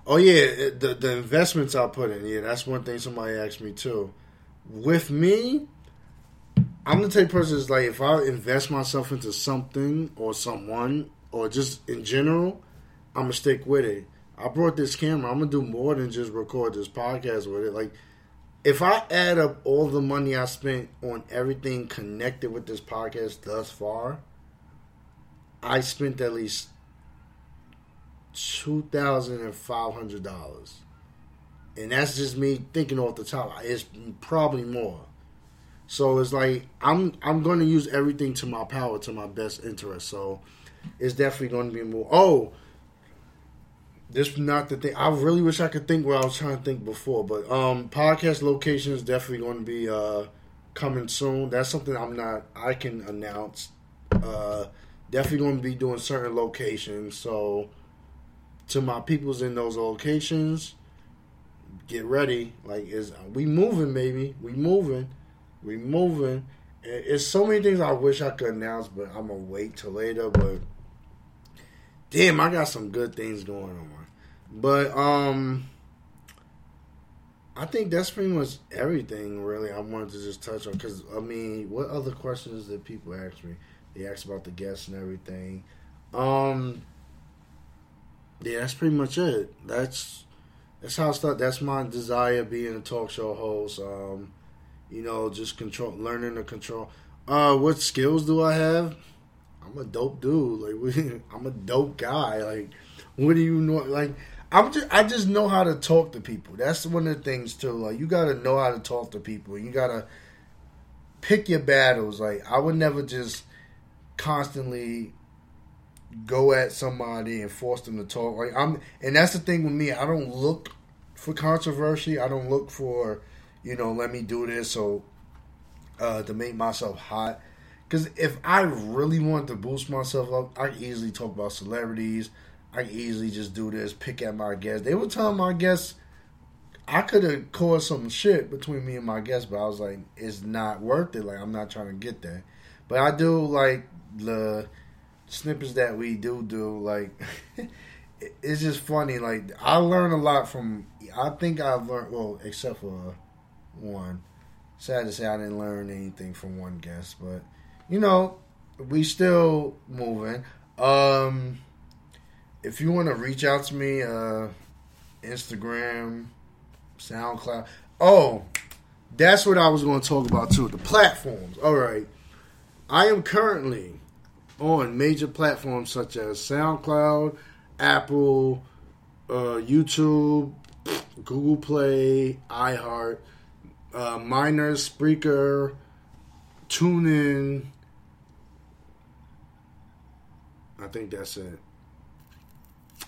Oh 0.06 0.16
yeah, 0.16 0.70
the 0.78 0.96
the 0.98 1.18
investments 1.18 1.74
I 1.74 1.86
put 1.88 2.10
in. 2.10 2.24
Yeah, 2.24 2.40
that's 2.40 2.66
one 2.66 2.84
thing 2.84 2.98
somebody 2.98 3.34
asked 3.34 3.60
me 3.60 3.72
too 3.72 4.14
with 4.68 5.10
me, 5.10 5.66
I'm 6.86 7.02
the 7.02 7.08
type 7.08 7.26
of 7.26 7.32
person 7.32 7.56
that's 7.56 7.70
like 7.70 7.84
if 7.84 8.00
I 8.00 8.22
invest 8.22 8.70
myself 8.70 9.12
into 9.12 9.32
something 9.32 10.10
or 10.16 10.34
someone 10.34 11.10
or 11.32 11.48
just 11.48 11.88
in 11.88 12.04
general, 12.04 12.62
I'm 13.14 13.24
gonna 13.24 13.32
stick 13.34 13.66
with 13.66 13.84
it. 13.84 14.06
I 14.36 14.48
brought 14.48 14.76
this 14.76 14.96
camera. 14.96 15.30
I'm 15.30 15.40
gonna 15.40 15.50
do 15.50 15.62
more 15.62 15.94
than 15.94 16.10
just 16.10 16.32
record 16.32 16.74
this 16.74 16.88
podcast 16.88 17.52
with 17.52 17.64
it. 17.64 17.72
Like, 17.72 17.92
if 18.64 18.82
I 18.82 19.02
add 19.10 19.38
up 19.38 19.60
all 19.64 19.88
the 19.88 20.00
money 20.00 20.36
I 20.36 20.44
spent 20.44 20.88
on 21.02 21.24
everything 21.30 21.88
connected 21.88 22.52
with 22.52 22.66
this 22.66 22.80
podcast 22.80 23.42
thus 23.42 23.70
far, 23.70 24.20
I 25.62 25.80
spent 25.80 26.20
at 26.20 26.32
least 26.32 26.68
two 28.32 28.86
thousand 28.92 29.40
and 29.40 29.54
five 29.54 29.94
hundred 29.94 30.22
dollars 30.22 30.80
and 31.78 31.92
that's 31.92 32.16
just 32.16 32.36
me 32.36 32.60
thinking 32.72 32.98
off 32.98 33.16
the 33.16 33.24
top. 33.24 33.52
It's 33.62 33.84
probably 34.20 34.64
more. 34.64 35.00
So 35.86 36.18
it's 36.18 36.32
like 36.32 36.66
I'm 36.82 37.14
I'm 37.22 37.42
going 37.42 37.60
to 37.60 37.64
use 37.64 37.86
everything 37.88 38.34
to 38.34 38.46
my 38.46 38.64
power 38.64 38.98
to 39.00 39.12
my 39.12 39.26
best 39.26 39.64
interest. 39.64 40.08
So 40.08 40.40
it's 40.98 41.14
definitely 41.14 41.48
going 41.48 41.70
to 41.70 41.74
be 41.74 41.82
more. 41.82 42.08
Oh, 42.10 42.52
this 44.10 44.36
not 44.36 44.68
the 44.68 44.76
thing. 44.76 44.96
I 44.96 45.08
really 45.08 45.40
wish 45.40 45.60
I 45.60 45.68
could 45.68 45.86
think 45.86 46.04
what 46.04 46.22
I 46.22 46.24
was 46.24 46.36
trying 46.36 46.58
to 46.58 46.62
think 46.62 46.84
before, 46.84 47.24
but 47.24 47.50
um, 47.50 47.88
podcast 47.88 48.42
location 48.42 48.92
is 48.92 49.02
definitely 49.02 49.46
going 49.46 49.58
to 49.58 49.64
be 49.64 49.88
uh, 49.88 50.24
coming 50.74 51.08
soon. 51.08 51.48
That's 51.48 51.68
something 51.68 51.96
I'm 51.96 52.16
not. 52.16 52.44
I 52.56 52.74
can 52.74 53.02
announce. 53.02 53.70
Uh, 54.10 54.66
definitely 55.10 55.38
going 55.38 55.56
to 55.56 55.62
be 55.62 55.74
doing 55.74 55.98
certain 55.98 56.34
locations. 56.34 57.16
So 57.16 57.70
to 58.68 58.82
my 58.82 59.00
peoples 59.00 59.40
in 59.42 59.54
those 59.54 59.76
locations 59.76 60.74
get 61.86 62.04
ready. 62.04 62.52
Like, 62.64 62.88
is 62.88 63.12
we 63.32 63.46
moving, 63.46 63.94
baby? 63.94 64.34
We 64.40 64.52
moving, 64.52 65.08
we 65.62 65.76
moving. 65.76 66.46
It's 66.82 67.26
so 67.26 67.46
many 67.46 67.62
things 67.62 67.80
I 67.80 67.92
wish 67.92 68.22
I 68.22 68.30
could 68.30 68.54
announce, 68.54 68.88
but 68.88 69.08
I'm 69.08 69.26
gonna 69.26 69.34
wait 69.34 69.76
till 69.76 69.92
later. 69.92 70.30
But 70.30 70.60
damn, 72.10 72.40
I 72.40 72.50
got 72.50 72.68
some 72.68 72.90
good 72.90 73.14
things 73.14 73.44
going 73.44 73.76
on. 73.76 74.06
But 74.50 74.96
um, 74.96 75.68
I 77.56 77.66
think 77.66 77.90
that's 77.90 78.10
pretty 78.10 78.30
much 78.30 78.58
everything. 78.70 79.42
Really, 79.42 79.72
I 79.72 79.80
wanted 79.80 80.10
to 80.10 80.22
just 80.22 80.42
touch 80.42 80.66
on 80.66 80.74
because 80.74 81.02
I 81.14 81.20
mean, 81.20 81.68
what 81.68 81.88
other 81.88 82.12
questions 82.12 82.66
did 82.66 82.84
people 82.84 83.14
ask 83.14 83.42
me? 83.44 83.56
They 83.94 84.06
asked 84.06 84.24
about 84.24 84.44
the 84.44 84.50
guests 84.50 84.88
and 84.88 84.96
everything. 84.96 85.64
Um, 86.14 86.82
yeah, 88.42 88.60
that's 88.60 88.74
pretty 88.74 88.94
much 88.94 89.18
it. 89.18 89.52
That's 89.66 90.24
that's 90.80 90.96
how 90.96 91.08
I 91.08 91.12
start. 91.12 91.38
That's 91.38 91.60
my 91.60 91.82
desire 91.84 92.44
being 92.44 92.76
a 92.76 92.80
talk 92.80 93.10
show 93.10 93.34
host. 93.34 93.80
Um, 93.80 94.32
you 94.90 95.02
know, 95.02 95.28
just 95.28 95.58
control, 95.58 95.92
learning 95.92 96.36
to 96.36 96.44
control. 96.44 96.90
Uh, 97.26 97.56
what 97.56 97.78
skills 97.78 98.24
do 98.24 98.42
I 98.42 98.54
have? 98.54 98.96
I'm 99.64 99.76
a 99.76 99.84
dope 99.84 100.20
dude. 100.20 100.60
Like, 100.60 101.22
I'm 101.34 101.46
a 101.46 101.50
dope 101.50 101.96
guy. 101.98 102.42
Like, 102.42 102.70
what 103.16 103.34
do 103.34 103.40
you 103.40 103.60
know? 103.60 103.78
Like, 103.78 104.14
I'm 104.50 104.72
just, 104.72 104.86
I 104.90 105.02
just 105.02 105.28
know 105.28 105.48
how 105.48 105.64
to 105.64 105.74
talk 105.74 106.12
to 106.12 106.20
people. 106.20 106.54
That's 106.56 106.86
one 106.86 107.06
of 107.06 107.18
the 107.18 107.22
things 107.22 107.54
too. 107.54 107.72
Like, 107.72 107.98
you 107.98 108.06
gotta 108.06 108.34
know 108.34 108.58
how 108.58 108.72
to 108.72 108.78
talk 108.78 109.10
to 109.10 109.20
people. 109.20 109.58
You 109.58 109.70
gotta 109.70 110.06
pick 111.20 111.48
your 111.48 111.60
battles. 111.60 112.20
Like, 112.20 112.50
I 112.50 112.58
would 112.58 112.76
never 112.76 113.02
just 113.02 113.44
constantly 114.16 115.12
go 116.26 116.52
at 116.52 116.72
somebody 116.72 117.42
and 117.42 117.50
force 117.50 117.82
them 117.82 117.98
to 117.98 118.04
talk. 118.04 118.36
Like 118.36 118.56
I'm, 118.56 118.80
and 119.02 119.16
that's 119.16 119.32
the 119.32 119.38
thing 119.38 119.64
with 119.64 119.72
me. 119.72 119.92
I 119.92 120.06
don't 120.06 120.34
look 120.34 120.70
for 121.14 121.34
controversy. 121.34 122.18
I 122.18 122.28
don't 122.28 122.48
look 122.48 122.70
for, 122.70 123.22
you 123.62 123.76
know, 123.76 123.92
let 123.92 124.12
me 124.12 124.22
do 124.22 124.46
this 124.46 124.70
so 124.70 125.02
uh, 126.00 126.22
to 126.22 126.34
make 126.34 126.54
myself 126.54 126.98
hot. 126.98 127.40
Because 127.88 128.08
if 128.16 128.36
I 128.44 128.60
really 128.60 129.18
want 129.18 129.48
to 129.48 129.56
boost 129.56 129.88
myself 129.88 130.32
up, 130.32 130.58
I 130.58 130.68
can 130.68 130.82
easily 130.82 131.10
talk 131.10 131.34
about 131.34 131.52
celebrities. 131.52 132.30
I 132.72 132.84
can 132.84 132.92
easily 132.92 133.30
just 133.30 133.54
do 133.54 133.70
this, 133.70 133.94
pick 133.94 134.20
at 134.20 134.34
my 134.34 134.54
guests. 134.54 134.84
They 134.84 134.94
were 134.94 135.06
telling 135.06 135.38
my 135.38 135.54
guests 135.54 135.94
I 136.86 137.02
could 137.02 137.22
have 137.22 137.52
caused 137.52 137.86
some 137.86 138.08
shit 138.08 138.50
between 138.50 138.84
me 138.86 138.96
and 138.96 139.04
my 139.04 139.20
guests, 139.20 139.44
but 139.44 139.62
I 139.62 139.66
was 139.66 139.78
like, 139.78 139.98
it's 140.16 140.42
not 140.42 140.80
worth 140.80 141.14
it. 141.14 141.24
Like 141.24 141.38
I'm 141.38 141.52
not 141.52 141.70
trying 141.70 141.88
to 141.88 141.92
get 141.92 142.22
that. 142.22 142.42
But 142.88 143.00
I 143.00 143.14
do 143.14 143.44
like 143.44 143.86
the 144.16 144.68
snippets 145.28 145.74
that 145.74 145.96
we 145.96 146.14
do 146.14 146.42
do, 146.42 146.78
like 146.78 147.10
it's 148.42 148.60
just 148.60 148.80
funny. 148.80 149.18
Like 149.18 149.50
I 149.62 149.76
learn 149.76 150.12
a 150.12 150.16
lot 150.16 150.48
from. 150.48 150.86
I 151.16 151.30
think 151.30 151.60
I've 151.60 151.88
learned 151.88 152.12
well, 152.12 152.40
except 152.44 152.80
for 152.80 153.14
one. 153.80 154.22
Sad 154.78 155.06
to 155.06 155.12
say, 155.12 155.26
I 155.26 155.36
didn't 155.36 155.58
learn 155.58 155.90
anything 155.90 156.34
from 156.34 156.58
one 156.58 156.78
guest, 156.78 157.16
but 157.20 157.42
you 157.88 157.98
know, 157.98 158.38
we 158.78 159.02
still 159.02 159.76
moving. 159.88 160.44
Um, 160.78 161.58
if 162.62 162.80
you 162.80 162.92
want 162.92 163.08
to 163.08 163.14
reach 163.14 163.44
out 163.44 163.64
to 163.64 163.74
me, 163.74 164.02
uh, 164.02 164.48
Instagram, 165.22 166.26
SoundCloud. 166.98 167.66
Oh, 168.00 168.44
that's 169.16 169.44
what 169.46 169.58
I 169.58 169.68
was 169.68 169.82
going 169.82 170.00
to 170.00 170.08
talk 170.08 170.30
about 170.30 170.52
too. 170.52 170.68
The 170.68 170.78
platforms. 170.78 171.58
All 171.58 171.74
right, 171.74 172.06
I 172.88 173.06
am 173.06 173.22
currently 173.22 173.97
on 174.60 174.96
major 174.96 175.28
platforms 175.28 175.90
such 175.90 176.16
as 176.16 176.38
SoundCloud, 176.38 177.36
Apple, 177.78 178.64
uh, 179.28 179.60
YouTube, 179.60 180.54
Google 181.24 181.56
Play, 181.56 182.38
iHeart, 182.50 183.18
uh, 183.94 184.18
Minor, 184.18 184.72
Spreaker, 184.72 185.76
TuneIn. 186.68 187.66
I 190.80 190.86
think 190.88 191.10
that's 191.10 191.36
it. 191.36 191.58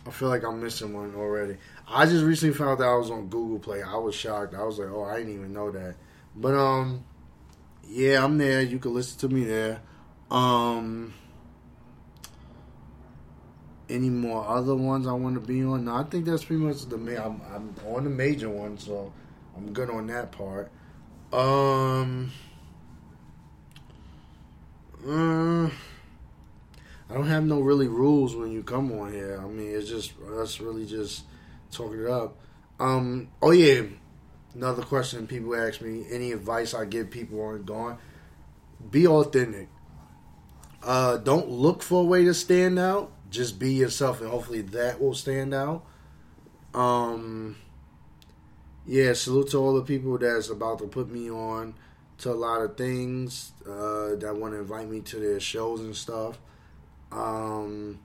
I 0.07 0.11
feel 0.11 0.29
like 0.29 0.45
I'm 0.45 0.63
missing 0.63 0.93
one 0.95 1.15
already. 1.15 1.57
I 1.87 2.07
just 2.07 2.25
recently 2.25 2.55
found 2.55 2.81
out 2.81 2.95
I 2.95 2.97
was 2.97 3.11
on 3.11 3.29
Google 3.29 3.59
Play. 3.59 3.83
I 3.83 3.97
was 3.97 4.15
shocked. 4.15 4.55
I 4.55 4.63
was 4.63 4.79
like, 4.79 4.89
oh, 4.91 5.05
I 5.05 5.19
didn't 5.19 5.35
even 5.35 5.53
know 5.53 5.71
that. 5.71 5.97
But 6.35 6.55
um, 6.55 7.05
yeah, 7.87 8.25
I'm 8.25 8.39
there. 8.39 8.63
You 8.63 8.79
can 8.79 8.95
listen 8.95 9.19
to 9.21 9.35
me 9.35 9.45
there. 9.45 9.83
Um, 10.31 11.13
any 13.91 14.09
more 14.09 14.47
other 14.47 14.75
ones 14.75 15.07
I 15.07 15.13
want 15.13 15.35
to 15.35 15.41
be 15.41 15.63
on? 15.65 15.85
No, 15.85 15.97
I 15.97 16.05
think 16.05 16.25
that's 16.25 16.45
pretty 16.45 16.63
much 16.63 16.87
the 16.87 16.97
main. 16.97 17.19
I'm, 17.19 17.41
I'm 17.53 17.75
on 17.87 18.05
the 18.05 18.11
major 18.11 18.49
one, 18.49 18.79
so 18.79 19.13
I'm 19.57 19.73
good 19.73 19.91
on 19.91 20.07
that 20.07 20.33
part. 20.33 20.71
Um, 21.33 22.33
uh, 25.07 25.67
I 25.67 27.15
don't 27.15 27.27
have 27.27 27.45
no 27.45 27.61
really 27.61 27.89
rules 27.89 28.35
when 28.35 28.53
you 28.53 28.63
come 28.63 28.93
on 28.93 29.13
here. 29.13 29.41
I 29.43 29.47
mean, 29.47 29.75
it's 29.75 29.89
just 29.89 30.13
us 30.39 30.61
really 30.61 30.87
just 30.87 31.25
talking 31.71 32.01
it 32.01 32.11
up. 32.11 32.37
Um, 32.79 33.29
oh 33.43 33.51
yeah, 33.51 33.83
another 34.55 34.83
question 34.83 35.27
people 35.27 35.55
ask 35.55 35.81
me: 35.81 36.07
any 36.11 36.33
advice 36.33 36.75
I 36.75 36.85
give 36.85 37.11
people 37.11 37.41
on 37.43 37.65
going? 37.65 37.99
Be 38.91 39.07
authentic. 39.07 39.69
Uh, 40.83 41.19
don't 41.19 41.49
look 41.49 41.83
for 41.83 42.03
a 42.03 42.07
way 42.07 42.25
to 42.25 42.33
stand 42.33 42.79
out 42.79 43.13
just 43.31 43.59
be 43.59 43.73
yourself, 43.73 44.21
and 44.21 44.31
hopefully 44.31 44.63
that 44.63 45.01
will 45.01 45.15
stand 45.15 45.55
out. 45.55 45.85
Um, 46.75 47.57
yeah, 48.87 49.13
salute 49.13 49.51
to 49.51 49.59
all 49.59 49.75
the 49.75 49.83
people 49.83 50.19
that's 50.19 50.51
about 50.51 50.79
to 50.81 50.87
put 50.87 51.11
me 51.11 51.31
on 51.31 51.75
to 52.19 52.31
a 52.31 52.35
lot 52.35 52.61
of 52.61 52.77
things 52.77 53.53
uh, 53.67 54.17
that 54.17 54.37
want 54.37 54.55
to 54.55 54.61
invite 54.61 54.89
me 54.89 55.01
to 55.01 55.17
their 55.17 55.41
shows 55.41 55.81
and 55.81 55.97
stuff. 55.97 56.39
Um, 57.13 57.99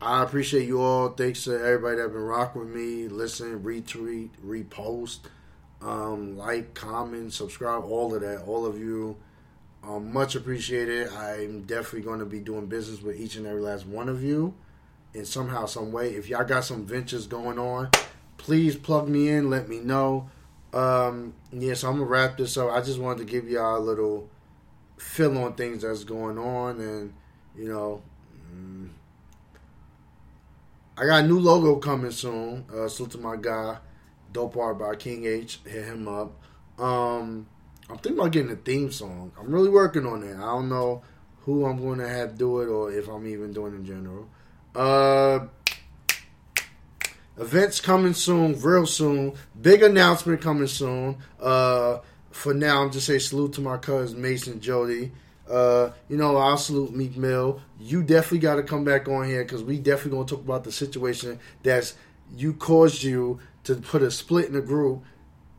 I 0.00 0.22
appreciate 0.22 0.66
you 0.66 0.80
all. 0.80 1.10
Thanks 1.10 1.44
to 1.44 1.54
everybody 1.54 1.96
that 1.96 2.08
been 2.12 2.22
rocking 2.22 2.62
with 2.62 2.70
me, 2.74 3.08
listen, 3.08 3.60
retweet, 3.60 4.30
repost, 4.44 5.20
um, 5.80 6.36
like, 6.36 6.74
comment, 6.74 7.32
subscribe, 7.32 7.84
all 7.84 8.14
of 8.14 8.20
that. 8.20 8.42
All 8.46 8.66
of 8.66 8.78
you 8.78 9.16
um, 9.86 10.12
much 10.12 10.34
appreciated. 10.34 11.08
I'm 11.12 11.62
definitely 11.62 12.02
going 12.02 12.20
to 12.20 12.26
be 12.26 12.40
doing 12.40 12.66
business 12.66 13.02
with 13.02 13.20
each 13.20 13.36
and 13.36 13.46
every 13.46 13.60
last 13.60 13.86
one 13.86 14.08
of 14.08 14.22
you 14.22 14.54
in 15.12 15.24
somehow, 15.24 15.66
some 15.66 15.92
way. 15.92 16.10
If 16.14 16.28
y'all 16.28 16.44
got 16.44 16.64
some 16.64 16.84
ventures 16.86 17.26
going 17.26 17.58
on, 17.58 17.90
please 18.36 18.76
plug 18.76 19.08
me 19.08 19.28
in. 19.28 19.50
Let 19.50 19.68
me 19.68 19.80
know. 19.80 20.30
Um, 20.72 21.34
yeah, 21.52 21.74
so 21.74 21.88
I'm 21.88 21.98
gonna 21.98 22.06
wrap 22.06 22.36
this 22.36 22.56
up. 22.56 22.72
I 22.72 22.80
just 22.80 22.98
wanted 22.98 23.18
to 23.18 23.24
give 23.32 23.48
y'all 23.48 23.78
a 23.78 23.78
little 23.78 24.28
fill 24.96 25.38
on 25.38 25.54
things 25.54 25.82
that's 25.82 26.02
going 26.02 26.36
on, 26.36 26.80
and 26.80 27.14
you 27.56 27.68
know, 27.68 28.02
mm, 28.52 28.88
I 30.98 31.06
got 31.06 31.24
a 31.24 31.26
new 31.28 31.38
logo 31.38 31.76
coming 31.76 32.10
soon. 32.10 32.64
Uh, 32.74 32.88
salute 32.88 33.12
to 33.12 33.18
my 33.18 33.36
guy, 33.36 33.76
Dope 34.32 34.56
Art 34.56 34.78
by 34.80 34.96
King 34.96 35.26
H. 35.26 35.60
Hit 35.64 35.84
him 35.84 36.08
up. 36.08 36.32
Um, 36.76 37.46
I'm 37.88 37.98
thinking 37.98 38.18
about 38.18 38.32
getting 38.32 38.50
a 38.50 38.56
theme 38.56 38.90
song. 38.90 39.32
I'm 39.38 39.50
really 39.50 39.68
working 39.68 40.06
on 40.06 40.22
it. 40.22 40.36
I 40.36 40.40
don't 40.40 40.68
know 40.68 41.02
who 41.44 41.66
I'm 41.66 41.76
going 41.76 41.98
to 41.98 42.08
have 42.08 42.38
do 42.38 42.60
it 42.60 42.68
or 42.68 42.90
if 42.90 43.08
I'm 43.08 43.26
even 43.26 43.52
doing 43.52 43.74
it 43.74 43.76
in 43.76 43.86
general. 43.86 44.28
Uh, 44.74 45.46
events 47.38 47.80
coming 47.80 48.14
soon, 48.14 48.58
real 48.60 48.86
soon. 48.86 49.34
Big 49.60 49.82
announcement 49.82 50.40
coming 50.40 50.66
soon. 50.66 51.18
Uh, 51.38 51.98
for 52.30 52.54
now, 52.54 52.82
I'm 52.82 52.90
just 52.90 53.06
say 53.06 53.18
salute 53.18 53.52
to 53.54 53.60
my 53.60 53.76
cousin 53.76 54.20
Mason 54.20 54.60
Jody. 54.60 55.12
Uh, 55.48 55.90
you 56.08 56.16
know, 56.16 56.38
I'll 56.38 56.56
salute 56.56 56.94
Meek 56.94 57.18
Mill. 57.18 57.60
You 57.78 58.02
definitely 58.02 58.38
got 58.38 58.54
to 58.56 58.62
come 58.62 58.82
back 58.82 59.08
on 59.08 59.26
here 59.26 59.44
because 59.44 59.62
we 59.62 59.78
definitely 59.78 60.12
going 60.12 60.26
to 60.26 60.34
talk 60.36 60.44
about 60.44 60.64
the 60.64 60.72
situation 60.72 61.38
that's 61.62 61.94
you 62.34 62.54
caused 62.54 63.02
you 63.02 63.40
to 63.64 63.76
put 63.76 64.02
a 64.02 64.10
split 64.10 64.46
in 64.46 64.54
the 64.54 64.62
group 64.62 65.04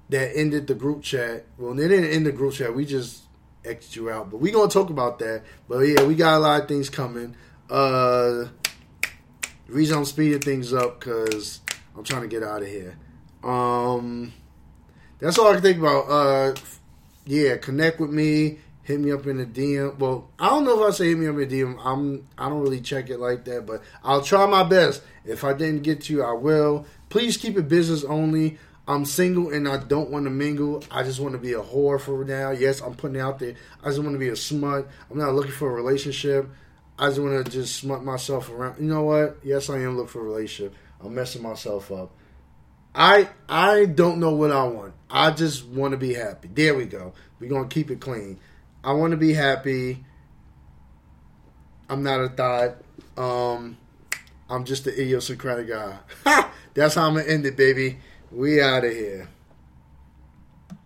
that 0.10 0.36
ended 0.36 0.68
the 0.68 0.76
group 0.76 1.02
chat. 1.02 1.46
Well, 1.58 1.74
it 1.80 1.88
didn't 1.88 2.12
end 2.12 2.26
the 2.26 2.32
group 2.32 2.54
chat. 2.54 2.76
We 2.76 2.86
just 2.86 3.24
exited 3.64 3.96
you 3.96 4.10
out. 4.10 4.30
But 4.30 4.38
we 4.38 4.52
gonna 4.52 4.70
talk 4.70 4.90
about 4.90 5.20
that. 5.20 5.44
But 5.68 5.80
yeah, 5.80 6.04
we 6.04 6.16
got 6.16 6.38
a 6.38 6.40
lot 6.40 6.62
of 6.62 6.68
things 6.68 6.90
coming. 6.90 7.36
Uh, 7.70 8.46
reason 9.68 9.98
I'm 9.98 10.06
speeding 10.06 10.40
things 10.40 10.74
up 10.74 11.00
because 11.00 11.62
I'm 11.98 12.04
trying 12.04 12.22
to 12.22 12.28
get 12.28 12.44
out 12.44 12.62
of 12.62 12.68
here. 12.68 12.98
Um, 13.44 14.34
that's 15.20 15.38
all 15.38 15.48
I 15.48 15.54
can 15.54 15.62
think 15.62 15.80
about. 15.80 16.10
Uh, 16.10 16.56
yeah, 17.26 17.58
connect 17.58 18.00
with 18.00 18.12
me. 18.12 18.60
Hit 18.84 19.00
me 19.00 19.12
up 19.12 19.26
in 19.26 19.38
the 19.38 19.46
DM. 19.46 19.98
Well, 19.98 20.30
I 20.38 20.50
don't 20.50 20.64
know 20.64 20.84
if 20.84 20.94
I 20.94 20.96
say 20.96 21.08
hit 21.08 21.18
me 21.18 21.28
up 21.28 21.38
in 21.38 21.50
the 21.50 21.62
DM. 21.62 21.80
I'm 21.84 22.28
I 22.38 22.50
don't 22.50 22.62
really 22.62 22.82
check 22.82 23.10
it 23.10 23.20
like 23.20 23.46
that, 23.46 23.66
but 23.66 23.82
I'll 24.04 24.22
try 24.22 24.46
my 24.46 24.64
best. 24.64 25.02
If 25.24 25.44
I 25.44 25.54
didn't 25.54 25.82
get 25.82 26.02
to 26.02 26.14
you, 26.14 26.24
I 26.24 26.34
will. 26.34 26.86
Please 27.10 27.38
keep 27.38 27.58
it 27.58 27.68
business 27.68 28.04
only. 28.04 28.60
I'm 28.88 29.06
single 29.06 29.52
and 29.52 29.68
I 29.68 29.78
don't 29.78 30.12
want 30.12 30.26
to 30.26 30.30
mingle. 30.30 30.84
I 30.92 31.04
just 31.04 31.20
want 31.20 31.34
to 31.34 31.40
be 31.40 31.54
a 31.54 31.62
whore 31.62 32.00
for 32.00 32.24
now. 32.24 32.52
Yes, 32.52 32.82
I'm 32.82 32.94
putting 32.94 33.20
out 33.20 33.40
there. 33.40 33.56
I 33.84 33.88
just 33.88 34.00
want 34.00 34.14
to 34.14 34.20
be 34.20 34.30
a 34.30 34.36
smut. 34.36 34.88
I'm 35.10 35.18
not 35.18 35.34
looking 35.34 35.52
for 35.52 35.70
a 35.70 35.74
relationship. 35.74 36.50
I 36.98 37.08
just 37.08 37.20
want 37.20 37.46
to 37.46 37.52
just 37.52 37.76
smut 37.76 38.04
myself 38.04 38.50
around. 38.50 38.80
You 38.80 38.88
know 38.88 39.04
what? 39.04 39.40
Yes, 39.44 39.70
I 39.70 39.80
am 39.80 39.98
looking 39.98 40.10
for 40.10 40.20
a 40.22 40.24
relationship. 40.24 40.76
I'm 41.02 41.16
messing 41.16 41.42
myself 41.42 41.92
up. 41.92 42.12
I 42.94 43.30
I 43.50 43.86
don't 43.86 44.20
know 44.20 44.32
what 44.32 44.52
I 44.52 44.64
want. 44.64 44.94
I 45.10 45.32
just 45.32 45.66
want 45.66 45.92
to 45.92 45.98
be 45.98 46.14
happy. 46.14 46.50
There 46.54 46.76
we 46.76 46.86
go. 46.86 47.14
We're 47.40 47.50
gonna 47.50 47.68
keep 47.68 47.92
it 47.92 48.00
clean. 48.00 48.40
I 48.84 48.94
want 48.94 49.12
to 49.12 49.18
be 49.18 49.34
happy. 49.34 50.06
I'm 51.90 52.04
not 52.04 52.22
a 52.22 52.30
thought. 52.30 52.78
Um, 53.18 53.78
I'm 54.50 54.64
just 54.64 54.86
the 54.86 54.92
idiosyncratic 54.94 55.68
guy. 55.68 55.98
That's 56.74 56.96
how 56.96 57.08
I'm 57.08 57.16
gonna 57.16 57.28
end 57.28 57.46
it, 57.46 57.58
baby. 57.58 57.98
We 58.32 58.62
out 58.62 58.84
of 58.84 58.92
here. 58.92 59.30